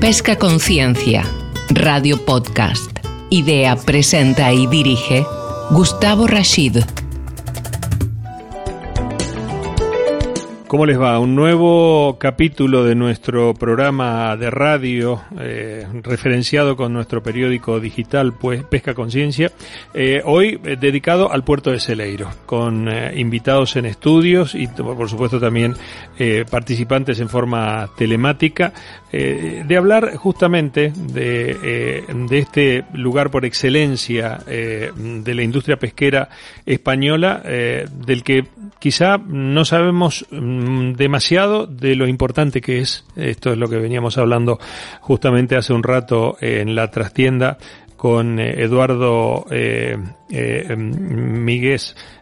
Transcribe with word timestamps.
Pesca 0.00 0.36
Conciencia, 0.38 1.24
Radio 1.70 2.24
Podcast. 2.24 3.00
Idea, 3.30 3.74
presenta 3.74 4.52
y 4.52 4.68
dirige 4.68 5.26
Gustavo 5.70 6.28
Rashid. 6.28 6.84
¿Cómo 10.68 10.84
les 10.84 11.00
va? 11.00 11.18
Un 11.18 11.34
nuevo 11.34 12.18
capítulo 12.18 12.84
de 12.84 12.94
nuestro 12.94 13.54
programa 13.54 14.36
de 14.36 14.50
radio 14.50 15.22
eh, 15.40 15.86
referenciado 16.02 16.76
con 16.76 16.92
nuestro 16.92 17.22
periódico 17.22 17.80
digital 17.80 18.34
pues, 18.34 18.64
Pesca 18.64 18.92
Conciencia, 18.92 19.50
eh, 19.94 20.20
hoy 20.26 20.60
eh, 20.62 20.76
dedicado 20.78 21.32
al 21.32 21.42
puerto 21.42 21.70
de 21.70 21.80
Celeiro, 21.80 22.28
con 22.44 22.86
invitados 23.16 23.76
en 23.76 23.86
estudios 23.86 24.54
y 24.54 24.66
por 24.66 25.08
supuesto 25.08 25.40
también 25.40 25.74
participantes 26.50 27.20
en 27.20 27.28
forma 27.30 27.88
telemática, 27.96 28.72
de 29.10 29.76
hablar 29.76 30.16
justamente 30.16 30.92
de, 30.94 32.04
este 32.30 32.84
lugar 32.92 33.30
por 33.30 33.44
excelencia 33.44 34.38
de 34.46 35.34
la 35.34 35.42
industria 35.42 35.78
pesquera 35.78 36.28
española, 36.66 37.40
del 37.42 38.22
que 38.22 38.44
quizá 38.78 39.18
no 39.18 39.64
sabemos 39.64 40.26
demasiado 40.96 41.66
de 41.66 41.94
lo 41.94 42.06
importante 42.06 42.60
que 42.60 42.80
es. 42.80 43.04
Esto 43.16 43.52
es 43.52 43.58
lo 43.58 43.68
que 43.68 43.76
veníamos 43.76 44.18
hablando 44.18 44.58
justamente 45.00 45.56
hace 45.56 45.72
un 45.72 45.82
rato 45.82 46.36
en 46.40 46.74
la 46.74 46.90
trastienda 46.90 47.58
con 47.98 48.38
eh, 48.38 48.62
Eduardo 48.62 49.44
eh, 49.50 49.98
eh, 50.30 50.76
Miguel 50.76 51.80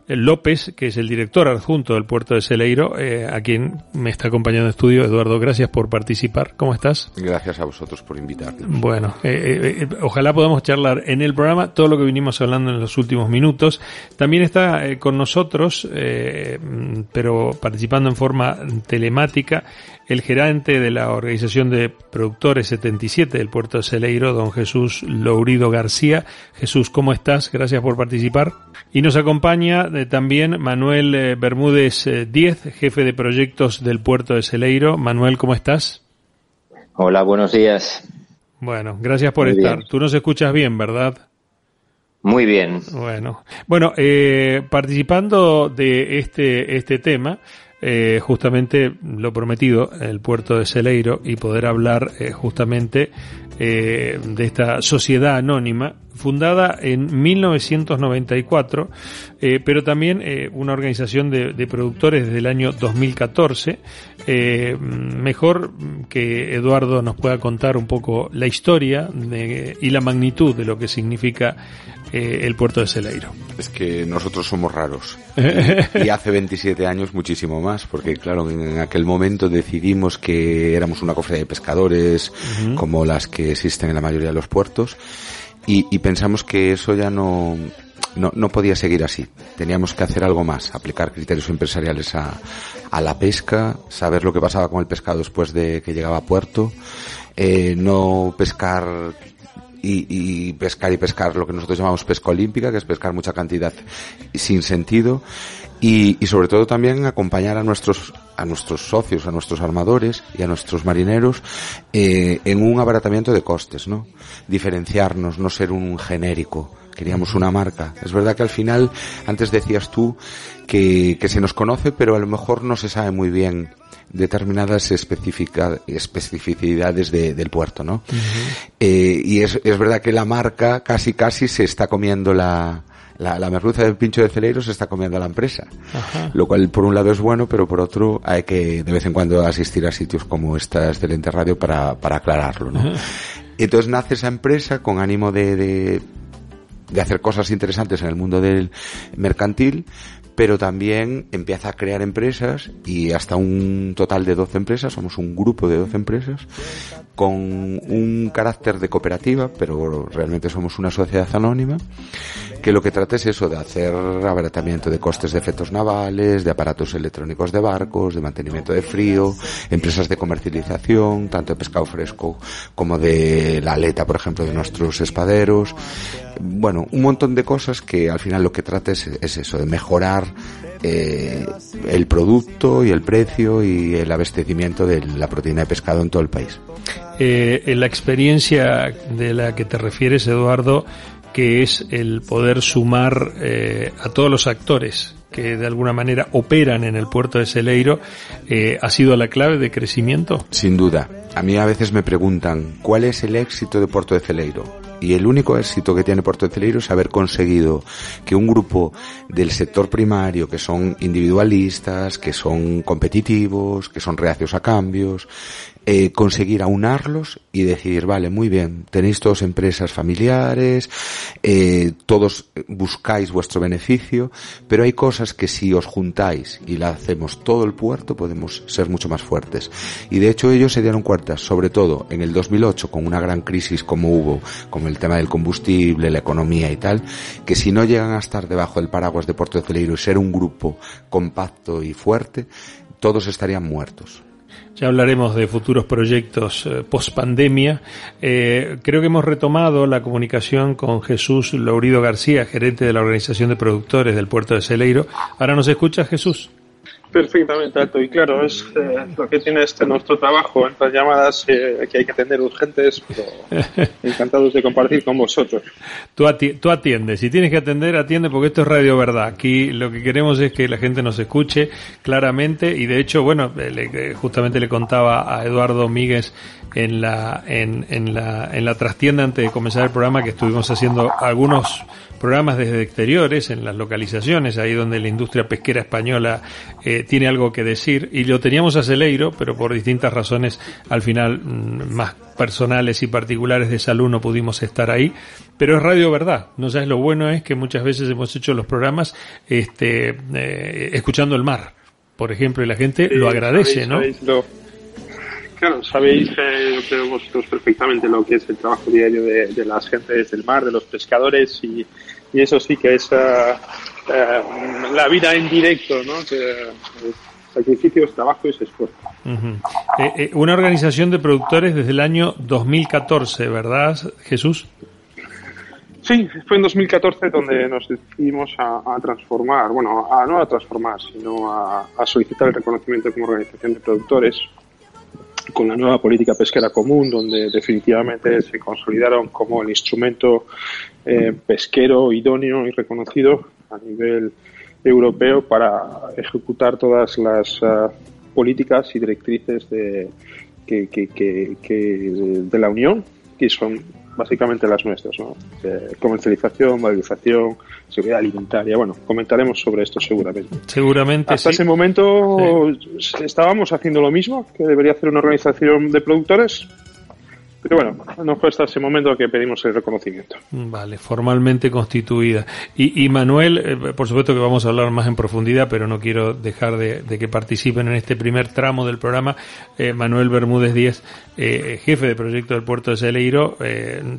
López, 0.09 0.73
que 0.77 0.87
es 0.87 0.97
el 0.97 1.09
director 1.09 1.49
adjunto 1.49 1.95
del 1.95 2.05
puerto 2.05 2.35
de 2.35 2.41
Celeiro, 2.41 2.99
eh, 2.99 3.27
a 3.27 3.41
quien 3.41 3.83
me 3.93 4.11
está 4.11 4.29
acompañando 4.29 4.67
en 4.67 4.71
estudio. 4.71 5.05
Eduardo, 5.05 5.39
gracias 5.41 5.69
por 5.69 5.89
participar. 5.89 6.55
¿Cómo 6.57 6.75
estás? 6.75 7.11
Gracias 7.17 7.59
a 7.59 7.65
vosotros 7.65 8.03
por 8.03 8.17
invitarme. 8.17 8.67
Bueno, 8.67 9.15
eh, 9.25 9.79
eh, 9.81 9.89
ojalá 10.03 10.33
podamos 10.33 10.63
charlar 10.63 11.03
en 11.07 11.23
el 11.23 11.35
programa 11.35 11.75
todo 11.75 11.89
lo 11.89 11.99
que 11.99 12.05
vinimos 12.05 12.41
hablando 12.41 12.71
en 12.71 12.81
los 12.81 12.97
últimos 12.99 13.29
minutos. 13.29 13.81
También 14.17 14.43
está 14.43 14.97
con 14.99 15.19
nosotros, 15.19 15.89
pero 17.13 17.51
participando 17.61 18.09
en 18.09 18.17
forma 18.17 18.59
telemática, 18.87 19.65
el 20.07 20.23
gerente 20.23 20.79
de 20.79 20.91
la 20.91 21.11
Organización 21.11 21.71
de 21.71 21.89
Productores 21.89 22.69
77 22.69 23.39
del 23.39 23.49
puerto 23.49 23.79
de 23.79 23.83
Celeiro, 23.83 24.33
don 24.33 24.53
Jesús 24.53 25.03
Lourido 25.03 25.71
García. 25.71 26.25
Jesús, 26.55 26.91
¿cómo 26.91 27.13
estás? 27.13 27.51
Gracias 27.51 27.83
por 27.83 27.97
participar. 27.97 28.53
Y 28.93 29.03
nos 29.03 29.17
acompaña 29.17 29.89
eh, 29.95 30.07
también 30.07 30.61
Manuel 30.61 31.15
eh, 31.15 31.35
Bermúdez 31.35 32.07
eh, 32.07 32.29
jefe 32.75 33.05
de 33.05 33.15
proyectos 33.15 33.83
del 33.83 34.01
puerto 34.01 34.35
de 34.35 34.43
Celeiro. 34.43 34.97
Manuel, 34.97 35.39
¿cómo 35.39 35.55
estás? 35.55 36.05
Hola, 36.95 37.23
buenos 37.23 37.53
días. 37.53 38.09
Bueno, 38.61 38.97
gracias 39.01 39.33
por 39.33 39.49
Muy 39.49 39.57
estar. 39.59 39.79
Bien. 39.79 39.89
Tú 39.89 39.99
nos 39.99 40.15
escuchas 40.15 40.53
bien, 40.53 40.79
¿verdad? 40.79 41.29
Muy 42.27 42.45
bien. 42.45 42.81
Bueno, 42.91 43.45
bueno, 43.69 43.93
eh, 43.97 44.61
participando 44.69 45.69
de 45.69 46.19
este 46.19 46.77
este 46.77 46.99
tema, 46.99 47.39
eh, 47.81 48.19
justamente 48.21 48.95
lo 49.01 49.33
prometido, 49.33 49.93
el 50.01 50.19
puerto 50.19 50.59
de 50.59 50.67
Celeiro 50.67 51.21
y 51.23 51.37
poder 51.37 51.67
hablar 51.67 52.11
eh, 52.19 52.33
justamente 52.33 53.13
eh, 53.61 54.19
de 54.23 54.45
esta 54.45 54.83
sociedad 54.83 55.37
anónima 55.37 55.95
fundada 56.17 56.77
en 56.81 57.23
1994, 57.23 58.91
eh, 59.41 59.61
pero 59.65 59.85
también 59.85 60.21
eh, 60.23 60.51
una 60.53 60.73
organización 60.73 61.31
de, 61.31 61.53
de, 61.53 61.67
productores 61.67 62.27
desde 62.27 62.39
el 62.39 62.47
año 62.47 62.73
2014. 62.73 63.79
Eh, 64.27 64.77
mejor 64.81 65.73
que 66.09 66.55
Eduardo 66.55 67.03
nos 67.03 67.17
pueda 67.17 67.39
contar 67.39 67.77
un 67.77 67.87
poco 67.87 68.29
la 68.33 68.47
historia 68.47 69.09
de, 69.13 69.77
y 69.81 69.91
la 69.91 70.01
magnitud 70.01 70.55
de 70.55 70.65
lo 70.65 70.79
que 70.79 70.89
significa 70.89 71.57
eh, 72.13 72.41
el 72.43 72.55
puerto 72.57 72.81
de 72.81 72.87
Celeiro. 72.87 73.31
Es 73.59 73.69
que 73.69 74.07
nosotros 74.07 74.47
somos 74.47 74.73
raros. 74.73 75.19
y 75.95 76.09
hace 76.09 76.31
27 76.31 76.87
años 76.87 77.15
muchísimo 77.15 77.61
más, 77.61 77.87
porque 77.87 78.17
claro, 78.17 78.49
en 78.51 78.79
aquel 78.79 79.05
momento 79.05 79.49
decidimos 79.49 80.19
que 80.19 80.75
éramos 80.75 81.03
una 81.03 81.15
cofradía 81.15 81.41
de 81.41 81.47
pescadores, 81.47 82.31
uh 82.31 82.69
-huh. 82.69 82.75
como 82.77 83.05
las 83.05 83.27
que 83.27 83.53
existen 83.53 83.89
en 83.91 83.97
la 83.97 84.01
mayoría 84.01 84.29
de 84.29 84.35
los 84.35 84.49
puertos, 84.49 84.97
y, 85.67 85.87
y 85.91 85.99
pensamos 85.99 86.45
que 86.45 86.73
eso 86.73 86.95
ya 86.95 87.11
no, 87.11 87.57
no, 88.15 88.31
no, 88.35 88.49
podía 88.49 88.77
seguir 88.77 89.03
así. 89.05 89.27
Teníamos 89.57 89.95
que 89.95 90.05
hacer 90.05 90.23
algo 90.23 90.45
más, 90.45 90.75
aplicar 90.75 91.13
criterios 91.13 91.49
empresariales 91.49 92.15
a, 92.15 92.41
a, 92.91 93.01
la 93.01 93.19
pesca, 93.19 93.77
saber 93.89 94.25
lo 94.25 94.33
que 94.33 94.41
pasaba 94.41 94.69
con 94.69 94.81
el 94.81 94.87
pescado 94.87 95.19
después 95.19 95.53
de 95.53 95.83
que 95.83 95.93
llegaba 95.93 96.19
a 96.19 96.23
puerto, 96.23 96.73
eh, 97.37 97.75
no 97.77 98.35
pescar 98.39 99.13
y, 99.89 100.53
pescar 100.55 100.93
y 100.93 100.97
pescar 100.97 101.37
lo 101.37 101.47
que 101.47 101.53
nosotros 101.53 101.79
llamamos 101.79 102.05
pesca 102.05 102.31
olímpica, 102.31 102.71
que 102.71 102.79
es 102.79 102.85
pescar 102.85 103.13
mucha 103.13 103.33
cantidad 103.33 103.73
sin 104.35 104.63
sentido, 104.63 105.23
y, 105.81 106.17
y 106.21 106.27
sobre 106.27 106.49
todo 106.49 106.67
también 106.67 107.05
acompañar 107.07 107.57
a 107.57 107.63
nuestros 107.63 108.13
a 108.37 108.45
nuestros 108.45 108.87
socios, 108.87 109.27
a 109.27 109.31
nuestros 109.31 109.61
armadores 109.61 110.23
y 110.37 110.43
a 110.43 110.47
nuestros 110.47 110.85
marineros 110.85 111.43
eh, 111.93 112.41
en 112.45 112.63
un 112.63 112.79
abaratamiento 112.81 113.33
de 113.33 113.43
costes, 113.43 113.89
¿no? 113.89 114.07
Diferenciarnos, 114.47 115.39
no 115.39 115.51
ser 115.51 115.73
un 115.73 115.99
genérico. 115.99 116.71
Queríamos 116.95 117.35
una 117.35 117.51
marca. 117.51 117.95
Es 118.03 118.13
verdad 118.13 118.35
que 118.35 118.43
al 118.43 118.49
final, 118.49 118.91
antes 119.27 119.51
decías 119.51 119.91
tú 119.91 120.17
que, 120.67 121.19
que 121.21 121.29
se 121.29 121.41
nos 121.41 121.53
conoce, 121.53 121.93
pero 121.93 122.15
a 122.15 122.19
lo 122.19 122.27
mejor 122.27 122.63
no 122.63 122.77
se 122.77 122.89
sabe 122.89 123.11
muy 123.11 123.31
bien 123.31 123.71
determinadas 124.13 124.93
especificidades 124.93 127.11
de, 127.11 127.35
del 127.35 127.51
puerto, 127.51 127.83
¿no? 127.85 127.95
Uh 127.95 128.13
-huh. 128.13 128.71
eh, 128.81 129.21
y 129.25 129.43
es, 129.43 129.61
es 129.63 129.79
verdad 129.79 130.01
que 130.01 130.13
la 130.13 130.25
marca 130.25 130.81
casi 130.81 131.13
casi 131.13 131.49
se 131.49 131.65
está 131.65 131.89
comiendo 131.89 132.33
la, 132.33 132.83
la, 133.19 133.39
la 133.39 133.51
merluza 133.51 133.83
del 133.83 133.97
pincho 133.97 134.23
de 134.23 134.29
Celeiro 134.29 134.63
se 134.63 134.71
está 134.71 134.87
comiendo 134.87 135.17
a 135.17 135.21
la 135.21 135.27
empresa. 135.27 135.67
Ajá. 135.93 136.31
Lo 136.35 136.47
cual 136.47 136.69
por 136.69 136.85
un 136.85 136.95
lado 136.95 137.11
es 137.11 137.19
bueno, 137.19 137.49
pero 137.49 137.67
por 137.67 137.81
otro 137.81 138.21
hay 138.25 138.45
que 138.45 138.85
de 138.85 138.93
vez 138.93 139.05
en 139.07 139.13
cuando 139.13 139.45
asistir 139.47 139.87
a 139.87 139.93
sitios 139.93 140.25
como 140.25 140.57
esta 140.57 140.89
excelente 140.89 141.31
radio 141.31 141.59
para, 141.59 141.99
para 141.99 142.17
aclararlo, 142.17 142.71
¿no? 142.71 142.81
Ajá. 142.81 142.93
Entonces 143.59 143.89
nace 143.89 144.15
esa 144.15 144.29
empresa 144.29 144.81
con 144.81 144.99
ánimo 144.99 145.33
de, 145.33 145.57
de, 145.57 146.03
de 146.93 147.01
hacer 147.01 147.21
cosas 147.21 147.51
interesantes 147.51 148.03
en 148.03 148.09
el 148.09 148.15
mundo 148.15 148.41
del 148.41 148.71
mercantil, 149.17 149.87
pero 150.37 150.59
también 150.59 151.27
empieza 151.33 151.71
a 151.71 151.73
crear 151.73 152.03
empresas 152.03 152.71
y 152.85 153.13
hasta 153.13 153.37
un 153.37 153.95
total 153.97 154.25
de 154.25 154.35
12 154.35 154.59
empresas, 154.59 154.93
somos 154.93 155.19
un 155.19 155.35
grupo 155.35 155.67
de 155.67 155.79
12 155.79 155.97
empresas, 155.97 156.47
con 157.15 157.33
un 157.33 158.31
carácter 158.33 158.79
de 158.79 158.91
cooperativa, 158.91 159.49
pero 159.49 160.07
realmente 160.07 160.51
somos 160.51 160.79
una 160.79 160.91
sociedad 160.91 161.27
anónima, 161.33 161.79
que 162.61 162.71
lo 162.71 162.83
que 162.83 162.91
trata 162.91 163.17
es 163.17 163.25
eso, 163.25 163.49
de 163.49 163.57
hacer 163.57 163.95
abaratamiento 163.95 164.91
de 164.91 164.99
costes 164.99 165.33
de 165.33 165.39
efectos 165.39 165.73
navales, 165.73 166.45
de 166.45 166.51
aparatos 166.51 166.95
electrónicos 166.95 167.51
de 167.51 167.61
barcos, 167.61 168.15
de 168.15 168.21
mantenimiento 168.21 168.75
de 168.75 168.83
frío, 168.83 169.35
empresas 169.71 170.09
de 170.09 170.19
comercialización, 170.19 171.29
tanto 171.29 171.55
de 171.55 171.59
pescado 171.59 171.87
fresco 171.87 172.39
como 172.75 172.99
de 172.99 173.63
la 173.63 173.73
aleta, 173.73 174.07
por 174.07 174.17
ejemplo, 174.17 174.45
de 174.45 174.53
nuestros 174.53 175.01
espaderos. 175.01 175.75
Bueno, 176.41 176.87
un 176.91 177.03
montón 177.03 177.35
de 177.35 177.45
cosas 177.45 177.83
que 177.83 178.11
al 178.11 178.19
final 178.19 178.43
lo 178.43 178.53
que 178.53 178.63
trata 178.63 178.93
es, 178.93 179.07
es 179.07 179.37
eso, 179.37 179.59
de 179.59 179.67
mejorar 179.67 180.27
eh, 180.83 181.47
el 181.89 182.07
producto 182.07 182.85
y 182.85 182.91
el 182.91 183.03
precio 183.03 183.63
y 183.63 183.97
el 183.97 184.11
abastecimiento 184.11 184.87
de 184.87 185.05
la 185.05 185.29
proteína 185.29 185.63
de 185.63 185.67
pescado 185.67 186.03
en 186.03 186.11
todo 186.11 186.23
el 186.23 186.29
país. 186.29 186.61
Eh, 187.19 187.63
en 187.67 187.81
la 187.81 187.87
experiencia 187.87 188.95
de 189.11 189.33
la 189.33 189.55
que 189.55 189.65
te 189.65 189.79
refieres, 189.79 190.27
Eduardo, 190.27 190.85
que 191.33 191.63
es 191.63 191.87
el 191.91 192.23
poder 192.23 192.63
sumar 192.63 193.33
eh, 193.41 193.93
a 194.03 194.09
todos 194.11 194.31
los 194.31 194.47
actores 194.47 195.15
que 195.31 195.57
de 195.57 195.67
alguna 195.67 195.93
manera 195.93 196.29
operan 196.33 196.85
en 196.85 196.97
el 196.97 197.09
puerto 197.09 197.39
de 197.39 197.47
Celeiro, 197.47 198.01
eh, 198.49 198.79
¿ha 198.81 198.89
sido 198.89 199.17
la 199.17 199.29
clave 199.29 199.59
de 199.59 199.71
crecimiento? 199.71 200.47
Sin 200.51 200.79
duda. 200.79 201.11
A 201.35 201.43
mí 201.43 201.59
a 201.59 201.67
veces 201.67 201.93
me 201.93 202.03
preguntan, 202.03 202.79
¿cuál 202.81 203.05
es 203.05 203.23
el 203.23 203.37
éxito 203.37 203.81
de 203.81 203.87
Puerto 203.87 204.15
de 204.15 204.21
Celeiro? 204.21 204.86
Y 205.01 205.15
el 205.15 205.27
único 205.27 205.59
éxito 205.59 205.95
que 205.95 206.05
tiene 206.05 206.23
Puerto 206.23 206.49
Celeiro 206.49 206.79
es 206.79 206.91
haber 206.91 207.09
conseguido 207.09 207.83
que 208.25 208.35
un 208.35 208.47
grupo 208.47 208.93
del 209.29 209.51
sector 209.51 209.89
primario, 209.89 210.49
que 210.49 210.59
son 210.59 210.97
individualistas, 211.01 212.19
que 212.19 212.33
son 212.33 212.83
competitivos, 212.83 213.89
que 213.89 214.01
son 214.01 214.17
reacios 214.17 214.55
a 214.55 214.61
cambios, 214.61 215.29
eh, 215.89 216.11
conseguir 216.11 216.63
aunarlos 216.63 217.41
y 217.53 217.63
decir, 217.63 218.07
vale, 218.07 218.29
muy 218.29 218.49
bien, 218.49 218.87
tenéis 218.91 219.21
todos 219.21 219.43
empresas 219.43 219.93
familiares, 219.93 220.91
eh, 221.45 221.93
todos 222.07 222.51
buscáis 222.67 223.31
vuestro 223.31 223.61
beneficio, 223.61 224.33
pero 224.67 224.83
hay 224.83 224.95
cosas 224.95 225.33
que 225.33 225.47
si 225.47 225.73
os 225.73 225.87
juntáis 225.87 226.61
y 226.67 226.77
la 226.77 226.89
hacemos 226.89 227.45
todo 227.45 227.63
el 227.65 227.75
puerto 227.75 228.17
podemos 228.17 228.65
ser 228.67 228.89
mucho 228.89 229.09
más 229.09 229.23
fuertes. 229.23 229.71
Y 230.11 230.19
de 230.19 230.29
hecho 230.29 230.51
ellos 230.51 230.73
se 230.73 230.83
dieron 230.83 231.03
cuenta, 231.03 231.37
sobre 231.37 231.71
todo 231.71 232.09
en 232.11 232.21
el 232.21 232.33
2008, 232.33 232.91
con 232.91 233.07
una 233.07 233.21
gran 233.21 233.43
crisis 233.43 233.85
como 233.85 234.11
hubo, 234.11 234.41
como 234.71 234.89
el 234.89 234.99
tema 234.99 235.19
del 235.19 235.29
combustible, 235.29 236.11
la 236.11 236.19
economía 236.19 236.69
y 236.73 236.79
tal, 236.79 237.05
que 237.45 237.55
si 237.55 237.71
no 237.71 237.85
llegan 237.85 238.11
a 238.11 238.19
estar 238.19 238.49
debajo 238.49 238.81
del 238.81 238.91
paraguas 238.91 239.29
de 239.29 239.35
Puerto 239.35 239.61
de 239.61 239.67
Celeiro 239.67 239.95
y 239.95 239.99
ser 239.99 240.19
un 240.19 240.33
grupo 240.33 240.79
compacto 241.09 241.81
y 241.81 241.93
fuerte, 241.95 242.49
todos 242.99 243.29
estarían 243.29 243.63
muertos. 243.63 244.26
Ya 244.77 244.89
hablaremos 244.89 245.35
de 245.35 245.47
futuros 245.49 245.87
proyectos 245.87 246.67
eh, 246.67 246.85
post 246.89 247.15
pandemia. 247.15 247.81
Eh, 248.21 248.77
creo 248.83 249.01
que 249.01 249.07
hemos 249.07 249.25
retomado 249.25 249.87
la 249.87 250.03
comunicación 250.03 250.75
con 250.75 251.01
Jesús 251.01 251.55
Laurido 251.55 252.03
García, 252.03 252.45
gerente 252.45 252.85
de 252.85 252.93
la 252.93 253.01
Organización 253.01 253.49
de 253.49 253.57
Productores 253.57 254.15
del 254.15 254.29
Puerto 254.29 254.55
de 254.55 254.61
Celeiro. 254.61 255.07
Ahora 255.39 255.55
nos 255.55 255.67
escucha 255.69 256.05
Jesús. 256.05 256.51
Perfectamente, 257.17 257.81
Alto. 257.81 257.99
Y 257.99 258.11
claro, 258.11 258.45
es 258.45 258.63
eh, 258.77 259.07
lo 259.17 259.27
que 259.27 259.39
tiene 259.39 259.63
este 259.63 259.87
nuestro 259.87 260.19
trabajo, 260.19 260.69
estas 260.69 260.93
llamadas 260.93 261.47
eh, 261.49 261.89
que 261.91 261.97
hay 261.97 262.05
que 262.05 262.13
atender 262.13 262.43
urgentes, 262.43 263.03
pero 263.09 263.23
encantados 264.03 264.53
de 264.53 264.63
compartir 264.63 265.03
con 265.03 265.17
vosotros. 265.17 265.63
Tú, 266.15 266.27
atiendes, 266.27 267.21
si 267.21 267.31
tienes 267.31 267.51
que 267.51 267.57
atender, 267.57 267.97
atiende 267.97 268.29
porque 268.29 268.49
esto 268.49 268.61
es 268.61 268.69
Radio 268.69 268.99
Verdad. 268.99 269.29
Aquí 269.29 269.73
lo 269.73 269.91
que 269.91 270.03
queremos 270.03 270.39
es 270.41 270.53
que 270.53 270.69
la 270.69 270.77
gente 270.77 271.03
nos 271.03 271.19
escuche 271.19 271.71
claramente 272.03 272.77
y 272.77 272.85
de 272.85 273.01
hecho, 273.01 273.23
bueno, 273.23 273.51
le, 273.57 274.13
justamente 274.13 274.61
le 274.61 274.69
contaba 274.69 275.39
a 275.39 275.47
Eduardo 275.47 275.89
Míguez 275.89 276.35
en 276.75 277.01
la, 277.01 277.43
en, 277.47 277.87
en, 277.89 278.13
la, 278.13 278.51
en 278.53 278.67
la 278.67 278.75
trastienda 278.75 279.25
antes 279.25 279.43
de 279.43 279.51
comenzar 279.51 279.85
el 279.85 279.91
programa 279.91 280.23
que 280.23 280.31
estuvimos 280.31 280.71
haciendo 280.71 281.11
algunos 281.19 281.83
programas 282.17 282.57
desde 282.59 282.83
exteriores, 282.83 283.51
en 283.51 283.65
las 283.65 283.77
localizaciones, 283.77 284.59
ahí 284.59 284.75
donde 284.75 284.99
la 285.01 285.09
industria 285.09 285.49
pesquera 285.49 285.83
española 285.83 286.43
eh, 286.85 287.05
tiene 287.07 287.29
algo 287.29 287.53
que 287.53 287.65
decir, 287.65 288.09
y 288.13 288.25
lo 288.25 288.41
teníamos 288.41 288.77
a 288.77 288.83
Celeiro, 288.83 289.31
pero 289.31 289.57
por 289.57 289.73
distintas 289.73 290.13
razones 290.13 290.61
al 290.89 291.03
final 291.03 291.39
mm, 291.39 291.93
más 291.93 292.15
personales 292.37 293.03
y 293.03 293.07
particulares 293.07 293.71
de 293.71 293.79
salud 293.79 294.09
no 294.09 294.21
pudimos 294.21 294.63
estar 294.63 294.91
ahí, 294.91 295.13
pero 295.57 295.77
es 295.77 295.83
radio 295.83 296.11
verdad, 296.11 296.49
no 296.57 296.69
sabes 296.69 296.89
lo 296.89 296.99
bueno 296.99 297.31
es 297.31 297.43
que 297.43 297.55
muchas 297.55 297.83
veces 297.83 298.11
hemos 298.11 298.35
hecho 298.37 298.53
los 298.55 298.67
programas 298.67 299.15
este, 299.49 300.17
eh, 300.35 300.91
escuchando 300.93 301.35
el 301.35 301.43
mar, 301.43 301.75
por 302.17 302.33
ejemplo, 302.33 302.63
y 302.63 302.67
la 302.67 302.77
gente 302.77 303.09
lo 303.11 303.29
agradece, 303.29 303.87
¿no? 303.87 304.01
Claro, 305.59 305.83
sabéis, 305.83 306.29
eh, 306.37 306.81
creo 306.87 307.09
vosotros 307.09 307.47
perfectamente 307.47 308.09
lo 308.09 308.25
que 308.25 308.35
es 308.35 308.49
el 308.51 308.59
trabajo 308.59 308.91
diario 308.91 309.23
de, 309.23 309.65
las 309.65 309.89
gentes 309.89 310.31
del 310.31 310.45
mar, 310.45 310.65
de 310.65 310.73
los 310.73 310.85
pescadores, 310.85 311.61
y, 311.65 311.87
eso 312.35 312.61
sí 312.61 312.77
que 312.77 312.95
es 312.95 313.09
eh, 313.13 313.55
eh, 314.09 314.43
la 314.93 315.09
vida 315.09 315.35
en 315.35 315.49
directo, 315.49 316.03
¿no? 316.05 316.25
Que, 316.29 316.71
sacrificios, 317.53 318.15
trabajo 318.15 318.49
y 318.49 318.51
esfuerzo. 318.51 318.95
una 320.35 320.53
organización 320.53 321.11
de 321.11 321.19
productores 321.19 321.75
desde 321.75 321.91
el 321.91 322.01
año 322.01 322.35
2014, 322.39 323.49
¿verdad, 323.49 323.97
Jesús? 324.25 324.67
Sí, 326.03 326.29
fue 326.47 326.59
en 326.59 326.63
2014 326.63 327.31
donde 327.31 327.69
nos 327.69 327.89
decidimos 327.89 328.55
a, 328.59 328.97
transformar, 329.03 329.71
bueno, 329.71 330.07
a, 330.13 330.25
no 330.27 330.39
a 330.39 330.47
transformar, 330.47 331.01
sino 331.01 331.51
a, 331.51 331.89
a 331.99 332.07
solicitar 332.07 332.49
el 332.49 332.55
reconocimiento 332.55 333.13
como 333.13 333.27
organización 333.27 333.75
de 333.75 333.81
productores 333.81 334.37
con 335.53 335.69
la 335.69 335.77
nueva 335.77 336.01
política 336.01 336.35
pesquera 336.35 336.71
común, 336.71 337.11
donde 337.11 337.51
definitivamente 337.51 338.41
se 338.43 338.59
consolidaron 338.59 339.29
como 339.29 339.63
el 339.63 339.71
instrumento 339.71 340.47
eh, 341.05 341.33
pesquero 341.47 342.13
idóneo 342.13 342.67
y 342.67 342.71
reconocido 342.71 343.49
a 343.71 343.79
nivel 343.79 344.33
europeo 344.85 345.43
para 345.43 345.83
ejecutar 346.17 346.77
todas 346.77 347.19
las 347.19 347.61
ah, 347.63 347.91
políticas 348.35 348.95
y 348.95 348.99
directrices 348.99 349.69
de, 349.71 350.11
que, 350.67 350.89
que, 350.89 351.57
que, 351.63 352.13
de 352.51 352.59
la 352.59 352.69
Unión, 352.69 353.05
que 353.39 353.49
son 353.49 353.81
básicamente 354.17 354.67
las 354.67 354.85
nuestras, 354.85 355.19
¿no? 355.19 355.37
comercialización, 355.99 356.81
valorización, 356.81 357.57
seguridad 357.89 358.19
alimentaria. 358.19 358.77
Bueno, 358.77 358.95
comentaremos 359.07 359.61
sobre 359.61 359.83
esto 359.83 360.01
seguramente. 360.01 360.57
Seguramente. 360.67 361.35
Hasta 361.35 361.51
ese 361.51 361.65
momento 361.65 362.71
estábamos 363.21 363.73
haciendo 363.73 364.01
lo 364.01 364.11
mismo 364.11 364.47
que 364.57 364.65
debería 364.65 364.93
hacer 364.93 365.11
una 365.11 365.19
organización 365.19 365.91
de 365.91 366.01
productores, 366.01 366.67
pero 367.69 367.93
bueno, 367.93 368.25
no 368.25 368.37
fue 368.37 368.51
ese 368.51 368.81
momento 368.81 369.17
que 369.17 369.29
pedimos 369.29 369.65
el 369.65 369.75
reconocimiento. 369.75 370.37
Vale, 370.51 370.99
formalmente 370.99 371.71
constituida. 371.71 372.47
Y, 372.77 373.09
Manuel, 373.09 373.59
eh, 373.59 373.93
por 373.95 374.07
supuesto 374.07 374.35
que 374.35 374.41
vamos 374.41 374.65
a 374.65 374.69
hablar 374.69 374.91
más 374.91 375.07
en 375.07 375.17
profundidad, 375.17 375.69
pero 375.69 375.87
no 375.87 375.99
quiero 375.99 376.35
dejar 376.35 376.77
de, 376.77 377.19
que 377.19 377.29
participen 377.29 377.89
en 377.89 377.95
este 377.95 378.17
primer 378.17 378.49
tramo 378.49 378.87
del 378.87 378.99
programa. 378.99 379.37
Eh, 379.79 379.93
Manuel 379.93 380.29
Bermúdez 380.29 380.75
Díez, 380.75 381.03
eh, 381.37 381.81
jefe 381.83 382.07
de 382.07 382.15
proyecto 382.15 382.55
del 382.55 382.63
puerto 382.63 382.91
de 382.91 382.97
Celeiro, 382.97 383.57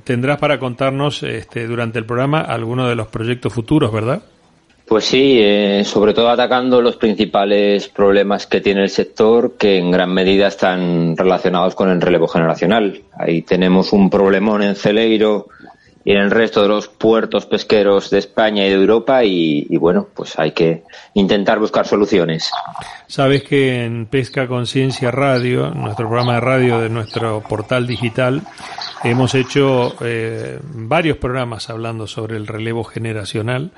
tendrás 0.03 0.37
para 0.37 0.59
contarnos 0.59 1.23
este, 1.23 1.67
durante 1.67 1.99
el 1.99 2.05
programa 2.05 2.41
algunos 2.41 2.89
de 2.89 2.95
los 2.95 3.07
proyectos 3.07 3.53
futuros, 3.53 3.91
¿verdad? 3.91 4.23
Pues 4.87 5.03
sí, 5.03 5.37
eh, 5.41 5.83
sobre 5.83 6.13
todo 6.13 6.29
atacando 6.29 6.81
los 6.81 6.95
principales 6.95 7.89
problemas 7.89 8.47
que 8.47 8.61
tiene 8.61 8.83
el 8.83 8.89
sector, 8.89 9.57
que 9.57 9.77
en 9.77 9.91
gran 9.91 10.13
medida 10.13 10.47
están 10.47 11.17
relacionados 11.17 11.75
con 11.75 11.89
el 11.89 11.99
relevo 11.99 12.29
generacional. 12.29 13.01
Ahí 13.19 13.41
tenemos 13.41 13.91
un 13.91 14.09
problemón 14.09 14.63
en 14.63 14.75
Celeiro 14.75 15.49
y 16.05 16.11
en 16.11 16.19
el 16.19 16.31
resto 16.31 16.61
de 16.61 16.69
los 16.69 16.87
puertos 16.87 17.45
pesqueros 17.45 18.09
de 18.11 18.19
España 18.19 18.65
y 18.65 18.69
de 18.69 18.75
Europa 18.75 19.25
y, 19.25 19.75
bueno, 19.75 20.07
pues 20.15 20.39
hay 20.39 20.53
que 20.53 20.83
intentar 21.15 21.59
buscar 21.59 21.85
soluciones. 21.85 22.49
Sabes 23.07 23.43
que 23.43 23.83
en 23.83 24.05
Pesca 24.05 24.47
Conciencia 24.47 25.11
Radio, 25.11 25.69
nuestro 25.71 26.07
programa 26.07 26.35
de 26.35 26.39
radio 26.39 26.79
de 26.79 26.87
nuestro 26.87 27.41
portal 27.41 27.85
digital, 27.87 28.41
hemos 29.03 29.35
hecho 29.35 29.97
eh, 29.99 30.59
varios 30.63 31.17
programas 31.17 31.69
hablando 31.69 32.07
sobre 32.07 32.37
el 32.37 32.47
relevo 32.47 32.85
generacional 32.85 33.71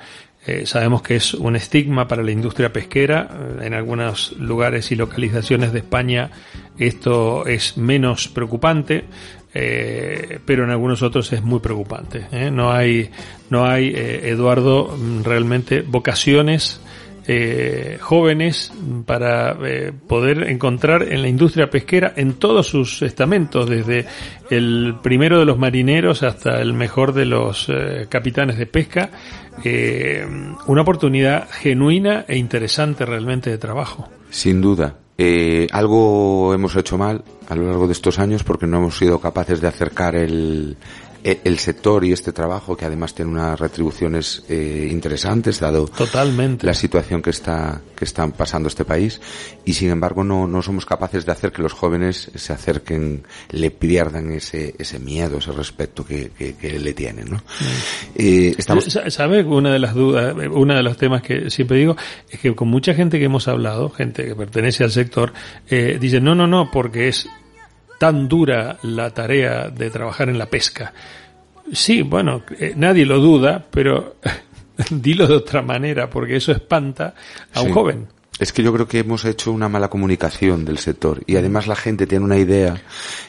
eh, 0.46 0.64
sabemos 0.64 1.02
que 1.02 1.16
es 1.16 1.34
un 1.34 1.54
estigma 1.54 2.08
para 2.08 2.22
la 2.22 2.30
industria 2.30 2.72
pesquera. 2.72 3.28
Eh, 3.30 3.66
en 3.66 3.74
algunos 3.74 4.32
lugares 4.38 4.90
y 4.90 4.96
localizaciones 4.96 5.72
de 5.72 5.80
España 5.80 6.30
esto 6.78 7.46
es 7.46 7.76
menos 7.76 8.28
preocupante, 8.28 9.04
eh, 9.52 10.38
pero 10.46 10.64
en 10.64 10.70
algunos 10.70 11.02
otros 11.02 11.30
es 11.32 11.42
muy 11.42 11.60
preocupante. 11.60 12.50
No 12.50 12.72
hay, 12.72 13.10
no 13.50 13.66
hay 13.66 13.92
Eduardo, 13.94 14.96
realmente 15.22 15.82
vocaciones 15.82 16.80
eh, 17.26 17.98
jóvenes 18.00 18.72
para 19.04 19.52
eh, 19.62 19.92
poder 20.08 20.48
encontrar 20.48 21.02
en 21.02 21.22
la 21.22 21.28
industria 21.28 21.70
pesquera 21.70 22.12
en 22.16 22.34
todos 22.34 22.66
sus 22.66 23.02
estamentos, 23.02 23.68
desde 23.68 24.06
el 24.48 24.96
primero 25.02 25.38
de 25.38 25.44
los 25.44 25.58
marineros 25.58 26.22
hasta 26.22 26.60
el 26.60 26.72
mejor 26.72 27.12
de 27.12 27.26
los 27.26 27.68
eh, 27.68 28.06
capitanes 28.08 28.58
de 28.58 28.66
pesca, 28.66 29.10
una 30.66 30.82
oportunidad 30.82 31.48
genuina 31.50 32.24
e 32.26 32.38
interesante 32.38 33.04
realmente 33.04 33.50
de 33.50 33.58
trabajo. 33.58 34.08
Sin 34.30 34.62
duda. 34.62 34.96
algo 35.72 36.54
hemos 36.54 36.74
hecho 36.76 36.96
mal 36.96 37.22
a 37.48 37.54
lo 37.54 37.66
largo 37.66 37.86
de 37.86 37.92
estos 37.92 38.18
años 38.18 38.42
porque 38.42 38.66
no 38.66 38.78
hemos 38.78 38.96
sido 38.96 39.20
capaces 39.20 39.60
de 39.60 39.68
acercar 39.68 40.16
el, 40.16 40.78
el 41.24 41.58
sector 41.58 42.04
y 42.04 42.12
este 42.12 42.32
trabajo 42.32 42.76
que 42.76 42.84
además 42.84 43.14
tiene 43.14 43.30
unas 43.30 43.58
retribuciones 43.58 44.42
eh, 44.48 44.88
interesantes 44.90 45.60
dado 45.60 45.86
Totalmente. 45.86 46.66
la 46.66 46.74
situación 46.74 47.22
que 47.22 47.30
está 47.30 47.80
que 47.96 48.04
están 48.04 48.32
pasando 48.32 48.68
este 48.68 48.84
país 48.84 49.20
y 49.64 49.74
sin 49.74 49.90
embargo 49.90 50.24
no, 50.24 50.46
no 50.46 50.62
somos 50.62 50.86
capaces 50.86 51.26
de 51.26 51.32
hacer 51.32 51.52
que 51.52 51.62
los 51.62 51.72
jóvenes 51.72 52.30
se 52.34 52.52
acerquen 52.52 53.24
le 53.50 53.70
pierdan 53.70 54.32
ese 54.32 54.74
ese 54.78 54.98
miedo 54.98 55.38
ese 55.38 55.52
respeto 55.52 56.04
que, 56.04 56.30
que, 56.30 56.78
le 56.78 56.92
tienen 56.94 57.30
¿no? 57.30 57.42
Eh, 58.14 58.54
estamos... 58.56 58.84
sabe 58.84 59.44
una 59.44 59.72
de 59.72 59.78
las 59.78 59.94
dudas 59.94 60.34
uno 60.50 60.74
de 60.74 60.82
los 60.82 60.96
temas 60.96 61.22
que 61.22 61.50
siempre 61.50 61.78
digo 61.78 61.96
es 62.30 62.40
que 62.40 62.54
con 62.54 62.68
mucha 62.68 62.94
gente 62.94 63.18
que 63.18 63.26
hemos 63.26 63.48
hablado 63.48 63.90
gente 63.90 64.24
que 64.24 64.34
pertenece 64.34 64.84
al 64.84 64.90
sector 64.90 65.32
eh, 65.68 65.98
dice 66.00 66.20
no 66.20 66.34
no 66.34 66.46
no 66.46 66.70
porque 66.70 67.08
es 67.08 67.28
tan 68.00 68.28
dura 68.28 68.78
la 68.80 69.10
tarea 69.10 69.68
de 69.68 69.90
trabajar 69.90 70.30
en 70.30 70.38
la 70.38 70.46
pesca. 70.46 70.90
Sí, 71.70 72.00
bueno, 72.00 72.44
eh, 72.58 72.72
nadie 72.74 73.04
lo 73.04 73.18
duda, 73.18 73.62
pero 73.70 74.16
dilo 74.90 75.26
de 75.26 75.34
otra 75.34 75.60
manera, 75.60 76.08
porque 76.08 76.36
eso 76.36 76.50
espanta 76.50 77.14
a 77.52 77.60
un 77.60 77.72
joven. 77.74 78.08
Es 78.38 78.54
que 78.54 78.62
yo 78.62 78.72
creo 78.72 78.88
que 78.88 79.00
hemos 79.00 79.26
hecho 79.26 79.52
una 79.52 79.68
mala 79.68 79.90
comunicación 79.90 80.64
del 80.64 80.78
sector 80.78 81.22
y 81.26 81.36
además 81.36 81.66
la 81.66 81.76
gente 81.76 82.06
tiene 82.06 82.24
una 82.24 82.38
idea 82.38 82.80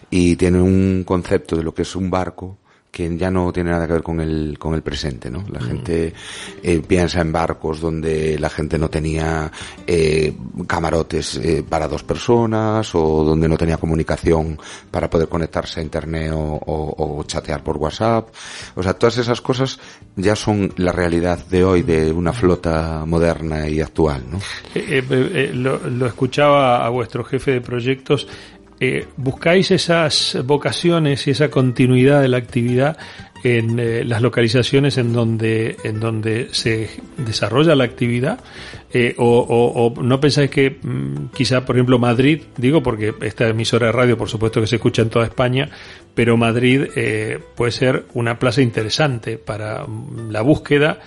y 0.09 0.37
tiene 0.37 0.61
un 0.61 1.03
concepto 1.05 1.57
de 1.57 1.63
lo 1.63 1.73
que 1.73 1.81
es 1.81 1.93
un 1.97 2.09
barco 2.09 2.57
que 2.91 3.17
ya 3.17 3.31
no 3.31 3.53
tiene 3.53 3.71
nada 3.71 3.87
que 3.87 3.93
ver 3.93 4.03
con 4.03 4.19
el, 4.19 4.57
con 4.59 4.73
el 4.73 4.81
presente, 4.81 5.31
¿no? 5.31 5.45
La 5.49 5.61
mm. 5.61 5.63
gente 5.63 6.13
eh, 6.61 6.81
piensa 6.85 7.21
en 7.21 7.31
barcos 7.31 7.79
donde 7.79 8.37
la 8.37 8.49
gente 8.49 8.77
no 8.77 8.89
tenía 8.89 9.49
eh, 9.87 10.35
camarotes 10.67 11.37
eh, 11.37 11.63
para 11.67 11.87
dos 11.87 12.03
personas 12.03 12.93
o 12.93 13.23
donde 13.23 13.47
no 13.47 13.57
tenía 13.57 13.77
comunicación 13.77 14.59
para 14.91 15.09
poder 15.09 15.29
conectarse 15.29 15.79
a 15.79 15.83
internet 15.83 16.33
o, 16.33 16.59
o, 16.65 17.23
chatear 17.23 17.63
por 17.63 17.77
WhatsApp. 17.77 18.27
O 18.75 18.83
sea, 18.83 18.93
todas 18.93 19.17
esas 19.17 19.39
cosas 19.39 19.79
ya 20.17 20.35
son 20.35 20.73
la 20.75 20.91
realidad 20.91 21.45
de 21.45 21.63
hoy 21.63 21.83
de 21.83 22.11
una 22.11 22.33
flota 22.33 23.05
moderna 23.05 23.69
y 23.69 23.79
actual, 23.79 24.23
¿no? 24.29 24.39
Lo, 25.53 25.89
lo 25.89 26.07
escuchaba 26.07 26.85
a 26.85 26.89
vuestro 26.89 27.23
jefe 27.23 27.51
de 27.51 27.61
proyectos 27.61 28.27
eh, 28.81 29.05
buscáis 29.15 29.69
esas 29.69 30.37
vocaciones 30.43 31.27
y 31.27 31.31
esa 31.31 31.51
continuidad 31.51 32.21
de 32.21 32.27
la 32.27 32.37
actividad 32.37 32.97
en 33.43 33.79
eh, 33.79 34.03
las 34.03 34.21
localizaciones 34.21 34.97
en 34.97 35.13
donde, 35.13 35.77
en 35.83 35.99
donde 35.99 36.49
se 36.51 36.89
desarrolla 37.17 37.75
la 37.75 37.83
actividad? 37.83 38.39
Eh, 38.91 39.15
o, 39.17 39.93
no 40.01 40.19
pensáis 40.19 40.49
que 40.49 40.79
mm, 40.81 41.27
quizá, 41.33 41.65
por 41.65 41.75
ejemplo, 41.75 41.97
Madrid, 41.99 42.41
digo 42.57 42.83
porque 42.83 43.13
esta 43.21 43.47
emisora 43.47 43.87
de 43.87 43.91
radio, 43.93 44.17
por 44.17 44.29
supuesto 44.29 44.61
que 44.61 44.67
se 44.67 44.77
escucha 44.77 45.01
en 45.01 45.09
toda 45.09 45.25
España, 45.25 45.69
pero 46.13 46.37
Madrid 46.37 46.87
eh, 46.95 47.39
puede 47.55 47.71
ser 47.71 48.05
una 48.13 48.37
plaza 48.37 48.61
interesante 48.61 49.37
para 49.37 49.85
mm, 49.85 50.31
la 50.31 50.41
búsqueda 50.41 50.99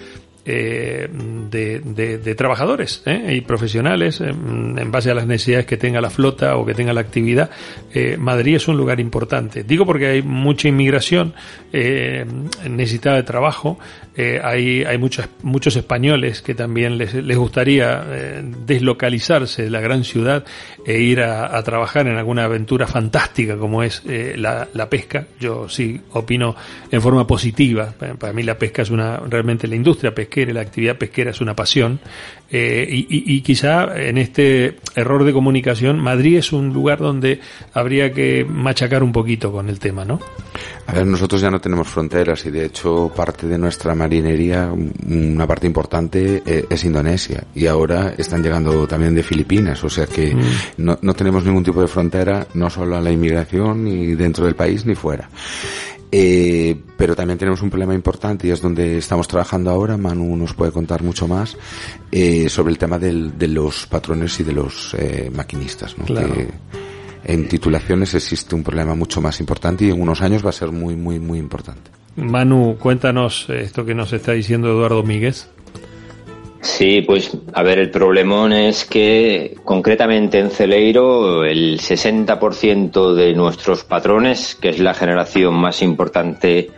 eh, 0.45 1.09
de, 1.11 1.81
de, 2.19 2.35
trabajadores 2.35 3.03
¿eh? 3.07 3.35
y 3.37 3.41
profesionales 3.41 4.21
en, 4.21 4.91
base 4.91 5.11
a 5.11 5.15
las 5.15 5.27
necesidades 5.27 5.67
que 5.67 5.77
tenga 5.77 6.01
la 6.01 6.11
flota 6.11 6.57
o 6.57 6.67
que 6.67 6.75
tenga 6.75 6.93
la 6.93 7.01
actividad. 7.01 7.51
Eh, 7.93 8.17
Madrid 8.19 8.57
es 8.57 8.69
un 8.69 8.77
lugar 8.77 9.01
importante. 9.01 9.65
Digo 9.65 9.87
porque 9.87 10.07
hay 10.07 10.23
mucha 10.23 10.69
inmigración 10.69 11.35
eh, 11.73 12.27
necesitada 12.69 13.17
de 13.17 13.23
trabajo. 13.23 13.79
Eh, 14.17 14.41
hay 14.43 14.85
hay 14.85 14.99
muchos, 14.99 15.29
muchos 15.43 15.77
españoles 15.77 16.43
que 16.43 16.55
también 16.55 16.99
les, 16.99 17.15
les 17.15 17.37
gustaría 17.37 18.05
deslocalizarse 18.67 19.65
de 19.65 19.71
la 19.71 19.81
gran 19.81 20.05
ciudad 20.05 20.45
e 20.87 21.01
ir 21.01 21.21
a, 21.21 21.57
a, 21.57 21.63
trabajar 21.63 22.07
en 22.07 22.17
alguna 22.17 22.45
aventura 22.45 22.87
fantástica 22.87 23.57
como 23.57 23.83
es 23.83 24.03
la, 24.05 24.69
la 24.73 24.89
pesca. 24.89 25.27
Yo 25.41 25.69
sí 25.69 26.01
opino 26.13 26.55
en 26.91 27.03
forma 27.03 27.27
positiva. 27.27 27.95
Para, 28.19 28.33
mí 28.33 28.43
la 28.43 28.59
pesca 28.59 28.83
es 28.83 28.91
una 28.91 29.17
realmente 29.19 29.67
la 29.67 29.77
industria 29.77 30.15
pesquera 30.35 30.53
la 30.53 30.61
actividad 30.63 30.97
pesquera 30.97 31.31
es 31.31 31.41
una 31.41 31.55
pasión. 31.55 32.01
Eh, 32.51 32.87
y, 32.89 33.41
quizá 33.41 33.97
en 33.97 34.17
este 34.19 34.77
error 34.95 35.25
de 35.25 35.33
comunicación, 35.33 35.99
Madrid 35.99 36.37
es 36.39 36.53
un 36.53 36.73
lugar 36.73 36.99
donde 36.99 37.41
habría 37.73 38.13
que 38.13 38.47
machacar 38.49 39.03
un 39.03 39.13
poquito 39.13 39.51
con 39.51 39.69
el 39.69 39.81
tema, 39.81 40.05
¿no? 40.05 40.21
A 40.87 40.93
ver, 40.93 41.07
nosotros 41.07 41.41
ya 41.41 41.51
no 41.51 41.61
tenemos 41.61 41.89
fronteras 41.89 42.45
y 42.47 42.51
de 42.51 42.67
hecho 42.67 43.11
parte 43.15 43.49
de 43.49 43.59
nuestra 43.59 43.95
marinería, 43.95 44.71
una 44.71 45.47
parte 45.47 45.67
importante 45.67 46.43
eh, 46.47 46.67
es 46.69 46.85
Indonesia 46.85 47.43
y 47.55 47.67
ahora 47.67 48.15
están 48.17 48.43
llegando 48.43 48.87
también 48.87 49.15
de 49.15 49.23
Filipinas, 49.23 49.83
o 49.83 49.89
sea 49.89 50.07
que 50.07 50.35
mm. 50.35 50.41
no, 50.77 50.99
no 51.01 51.15
tenemos 51.15 51.45
ningún 51.45 51.65
tipo 51.65 51.81
de 51.81 51.89
frontera, 51.89 52.47
no 52.55 52.71
solo 52.71 52.97
a 52.97 53.01
la 53.01 53.11
inmigración 53.11 53.85
ni 53.85 54.15
dentro 54.15 54.45
del 54.45 54.55
país 54.55 54.85
ni 54.85 54.95
fuera. 54.95 55.29
Eh, 56.17 56.77
pero 56.97 57.17
también 57.17 57.37
tenemos 57.37 57.61
un 57.61 57.71
problema 57.71 57.93
importante 57.93 58.47
y 58.47 58.53
es 58.53 58.63
donde 58.63 58.99
estamos 58.99 59.27
trabajando 59.27 59.71
ahora. 59.71 59.97
Manu 59.97 60.37
nos 60.37 60.55
puede 60.55 60.71
contar 60.71 61.03
mucho 61.03 61.27
más 61.27 61.57
eh, 62.13 62.49
sobre 62.49 62.71
el 62.71 62.79
tema 62.79 63.01
del, 63.01 63.37
de 63.37 63.49
los 63.49 63.89
patrones 63.89 64.39
y 64.39 64.45
de 64.45 64.53
los 64.53 64.95
eh, 64.95 65.29
maquinistas. 65.35 65.99
¿no? 65.99 66.05
Que 66.05 66.47
en 67.25 67.49
titulaciones 67.49 68.15
existe 68.15 68.55
un 68.55 68.63
problema 68.63 68.95
mucho 68.95 69.21
más 69.21 69.41
importante 69.41 69.87
y 69.87 69.91
en 69.91 70.01
unos 70.01 70.23
años 70.23 70.47
va 70.47 70.51
a 70.51 70.53
ser 70.53 70.71
muy, 70.71 70.95
muy, 70.95 71.19
muy 71.19 71.41
importante. 71.41 71.91
Manu, 72.15 72.77
cuéntanos 72.79 73.51
esto 73.51 73.85
que 73.85 73.97
nos 73.97 74.13
está 74.13 74.31
diciendo 74.31 74.69
Eduardo 74.69 75.03
Míguez. 75.03 75.49
Sí, 76.65 77.03
pues 77.03 77.37
a 77.53 77.63
ver, 77.63 77.79
el 77.79 77.91
problemón 77.91 78.55
es 78.55 78.87
que 78.87 79.55
concretamente 79.65 80.39
en 80.39 80.51
Celeiro 80.51 81.45
el 81.45 81.79
60% 81.79 83.13
de 83.13 83.35
nuestros 83.35 83.85
patrones, 83.85 84.55
que 84.55 84.71
es 84.71 84.79
la 84.79 84.95
generación 84.95 85.55
más 85.55 85.83
importante 85.83 86.71